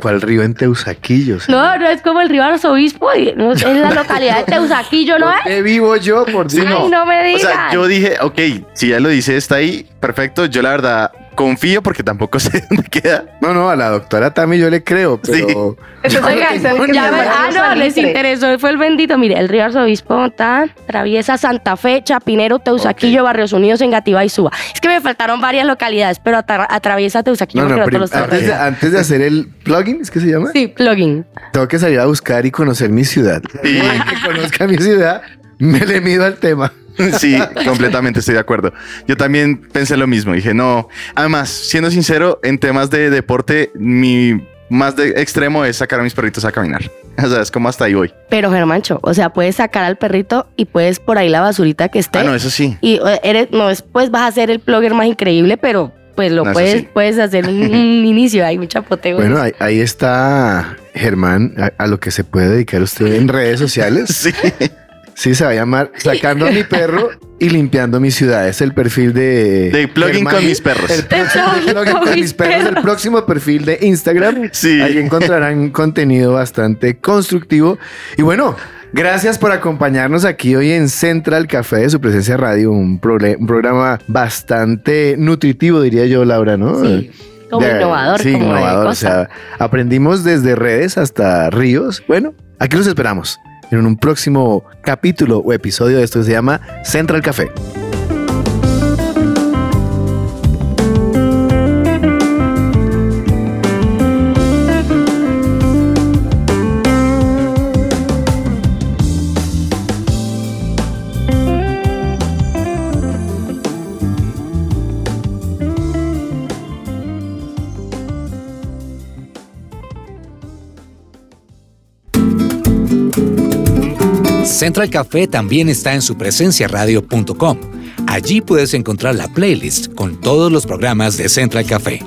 ¿Cuál, 0.00 0.20
río 0.22 0.42
en 0.42 0.54
Teusaquillo? 0.54 1.36
O 1.36 1.40
sea, 1.40 1.54
No, 1.54 1.78
no 1.78 1.86
es 1.88 2.00
como 2.00 2.20
el 2.22 2.28
río 2.30 2.42
Arzobispo, 2.42 3.10
no, 3.36 3.52
es 3.52 3.62
la 3.62 3.90
localidad 3.94 4.38
de 4.38 4.44
Teusaquillo, 4.52 5.18
¿no 5.18 5.30
es? 5.30 5.36
¿Dónde 5.44 5.62
vivo 5.62 5.96
yo, 5.96 6.24
por 6.26 6.48
Dios? 6.50 6.66
Ay, 6.66 6.88
no 6.88 7.04
me 7.04 7.20
O 7.20 7.24
digas. 7.26 7.42
sea, 7.42 7.68
yo 7.72 7.86
dije, 7.86 8.16
ok, 8.20 8.38
si 8.72 8.88
ya 8.88 9.00
lo 9.00 9.10
dice, 9.10 9.36
está 9.36 9.56
ahí, 9.56 9.86
perfecto. 10.00 10.46
Yo 10.46 10.62
la 10.62 10.70
verdad 10.70 11.12
confío 11.40 11.82
porque 11.82 12.02
tampoco 12.02 12.38
sé 12.40 12.66
dónde 12.68 12.84
queda. 12.90 13.24
No, 13.40 13.54
no, 13.54 13.70
a 13.70 13.76
la 13.76 13.88
doctora 13.88 14.34
Tami 14.34 14.58
yo 14.58 14.68
le 14.68 14.84
creo, 14.84 15.18
pero... 15.22 15.74
Eso 16.02 16.18
es 16.18 16.24
Oigan, 16.24 16.54
el 16.54 16.62
que 16.62 16.86
se 16.86 16.92
ya 16.92 17.10
ah, 17.10 17.50
no, 17.54 17.74
les 17.76 17.96
interesó, 17.96 18.58
fue 18.58 18.70
el 18.70 18.76
bendito. 18.76 19.16
Mire, 19.16 19.38
el 19.38 19.48
río 19.48 19.64
Arzobispo 19.64 20.26
está, 20.26 20.62
atraviesa 20.62 21.38
Santa 21.38 21.76
Fe, 21.78 22.02
Chapinero, 22.04 22.58
Teusaquillo, 22.58 23.24
Barrios 23.24 23.54
Unidos, 23.54 23.80
Engativá 23.80 24.22
y 24.24 24.28
Suba. 24.28 24.50
Es 24.74 24.80
que 24.82 24.88
me 24.88 25.00
faltaron 25.00 25.40
varias 25.40 25.66
localidades, 25.66 26.18
pero 26.18 26.36
atra- 26.38 26.66
atraviesa 26.68 27.22
Teusaquillo 27.22 27.64
No, 27.68 27.76
no, 27.76 27.86
los 27.86 28.12
antes, 28.12 28.46
de, 28.46 28.52
antes 28.54 28.92
de 28.92 28.98
hacer 28.98 29.22
el 29.22 29.48
plugin, 29.64 30.00
¿es 30.02 30.10
que 30.10 30.20
se 30.20 30.26
llama? 30.26 30.50
Sí, 30.52 30.68
plugin. 30.68 31.24
Tengo 31.52 31.68
que 31.68 31.78
salir 31.78 32.00
a 32.00 32.06
buscar 32.06 32.44
y 32.44 32.50
conocer 32.50 32.90
mi 32.90 33.04
ciudad. 33.04 33.42
Sí. 33.62 33.80
Que 34.10 34.26
conozca 34.26 34.66
mi 34.66 34.76
ciudad, 34.76 35.22
me 35.58 35.80
le 35.80 36.00
mido 36.00 36.24
al 36.24 36.36
tema. 36.36 36.72
Sí, 37.18 37.38
completamente 37.64 38.20
estoy 38.20 38.34
de 38.34 38.40
acuerdo. 38.40 38.72
Yo 39.06 39.16
también 39.16 39.56
pensé 39.72 39.96
lo 39.96 40.06
mismo. 40.06 40.32
Dije, 40.34 40.54
no. 40.54 40.88
Además, 41.14 41.48
siendo 41.50 41.90
sincero, 41.90 42.40
en 42.42 42.58
temas 42.58 42.90
de 42.90 43.10
deporte, 43.10 43.70
mi 43.74 44.40
más 44.68 44.94
de 44.96 45.08
extremo 45.20 45.64
es 45.64 45.76
sacar 45.78 45.98
a 46.00 46.02
mis 46.02 46.14
perritos 46.14 46.44
a 46.44 46.52
caminar. 46.52 46.82
O 47.22 47.28
sea, 47.28 47.42
es 47.42 47.50
como 47.50 47.68
hasta 47.68 47.84
ahí 47.84 47.92
voy. 47.92 48.14
Pero 48.30 48.50
Germancho, 48.50 48.98
o 49.02 49.12
sea, 49.12 49.30
puedes 49.30 49.56
sacar 49.56 49.84
al 49.84 49.98
perrito 49.98 50.46
y 50.56 50.64
puedes 50.64 51.00
por 51.00 51.18
ahí 51.18 51.28
la 51.28 51.42
basurita 51.42 51.88
que 51.90 51.98
esté. 51.98 52.20
Ah, 52.20 52.22
no, 52.24 52.34
eso 52.34 52.48
sí. 52.48 52.78
Y 52.80 52.98
eres, 53.22 53.50
no 53.50 53.68
es, 53.68 53.82
pues 53.82 54.10
vas 54.10 54.26
a 54.26 54.32
ser 54.32 54.50
el 54.50 54.56
blogger 54.58 54.94
más 54.94 55.06
increíble, 55.06 55.58
pero 55.58 55.92
pues 56.14 56.32
lo 56.32 56.44
No, 56.44 56.52
puedes, 56.54 56.80
sí. 56.82 56.88
puedes 56.94 57.18
hacer 57.18 57.46
un, 57.46 57.60
un 57.62 58.06
inicio, 58.06 58.46
hay 58.46 58.56
mucha 58.56 58.80
potencia. 58.80 59.22
Bueno, 59.22 59.38
ahí, 59.42 59.52
ahí 59.58 59.80
está 59.80 60.76
Germán, 60.94 61.52
a, 61.58 61.72
a 61.82 61.86
lo 61.88 62.00
que 62.00 62.10
se 62.10 62.24
puede 62.24 62.48
dedicar 62.48 62.80
usted 62.80 63.12
en 63.16 63.28
redes 63.28 63.58
sociales. 63.60 64.08
Sí. 64.08 64.32
Sí, 65.20 65.34
se 65.34 65.44
va 65.44 65.50
a 65.50 65.54
llamar 65.54 65.92
Sacando 65.98 66.46
a 66.46 66.50
mi 66.50 66.64
perro 66.64 67.10
y 67.38 67.50
limpiando 67.50 68.00
mi 68.00 68.10
ciudad. 68.10 68.48
Es 68.48 68.62
el 68.62 68.72
perfil 68.72 69.12
de... 69.12 69.68
De 69.70 69.86
plugin 69.86 70.14
Germán. 70.14 70.34
con 70.36 70.46
mis 70.46 70.62
perros. 70.62 70.90
El 70.90 71.04
próximo 71.04 71.44
plugin 71.74 71.92
con 71.98 72.14
mis 72.14 72.32
perros, 72.32 72.64
el 72.68 72.74
próximo 72.82 73.26
perfil 73.26 73.64
de 73.66 73.78
Instagram. 73.82 74.48
Sí. 74.52 74.80
Ahí 74.80 74.96
encontrarán 74.96 75.68
contenido 75.70 76.32
bastante 76.32 76.96
constructivo. 76.96 77.78
Y 78.16 78.22
bueno, 78.22 78.56
gracias 78.94 79.36
por 79.36 79.52
acompañarnos 79.52 80.24
aquí 80.24 80.56
hoy 80.56 80.70
en 80.72 80.88
Central 80.88 81.46
Café 81.48 81.76
de 81.80 81.90
su 81.90 82.00
presencia 82.00 82.38
radio, 82.38 82.70
un, 82.72 82.98
un 83.02 83.46
programa 83.46 83.98
bastante 84.06 85.16
nutritivo, 85.18 85.82
diría 85.82 86.06
yo, 86.06 86.24
Laura, 86.24 86.56
¿no? 86.56 86.82
Sí, 86.82 87.10
como 87.50 87.66
De- 87.66 87.72
innovador, 87.72 88.20
Sí, 88.22 88.32
como 88.32 88.44
de 88.44 88.50
innovador. 88.52 88.86
O 88.86 88.94
sea, 88.94 89.28
aprendimos 89.58 90.24
desde 90.24 90.54
redes 90.54 90.96
hasta 90.96 91.50
ríos. 91.50 92.02
Bueno, 92.08 92.32
aquí 92.58 92.78
los 92.78 92.86
esperamos 92.86 93.38
en 93.78 93.86
un 93.86 93.96
próximo 93.96 94.64
capítulo 94.82 95.38
o 95.38 95.52
episodio 95.52 95.98
de 95.98 96.04
esto 96.04 96.22
se 96.22 96.32
llama 96.32 96.60
Central 96.84 97.22
Café. 97.22 97.50
Central 124.60 124.90
Café 124.90 125.26
también 125.26 125.70
está 125.70 125.94
en 125.94 126.02
supresenciaradio.com. 126.02 127.58
Allí 128.06 128.42
puedes 128.42 128.74
encontrar 128.74 129.14
la 129.14 129.26
playlist 129.28 129.94
con 129.94 130.20
todos 130.20 130.52
los 130.52 130.66
programas 130.66 131.16
de 131.16 131.30
Central 131.30 131.64
Café. 131.64 132.02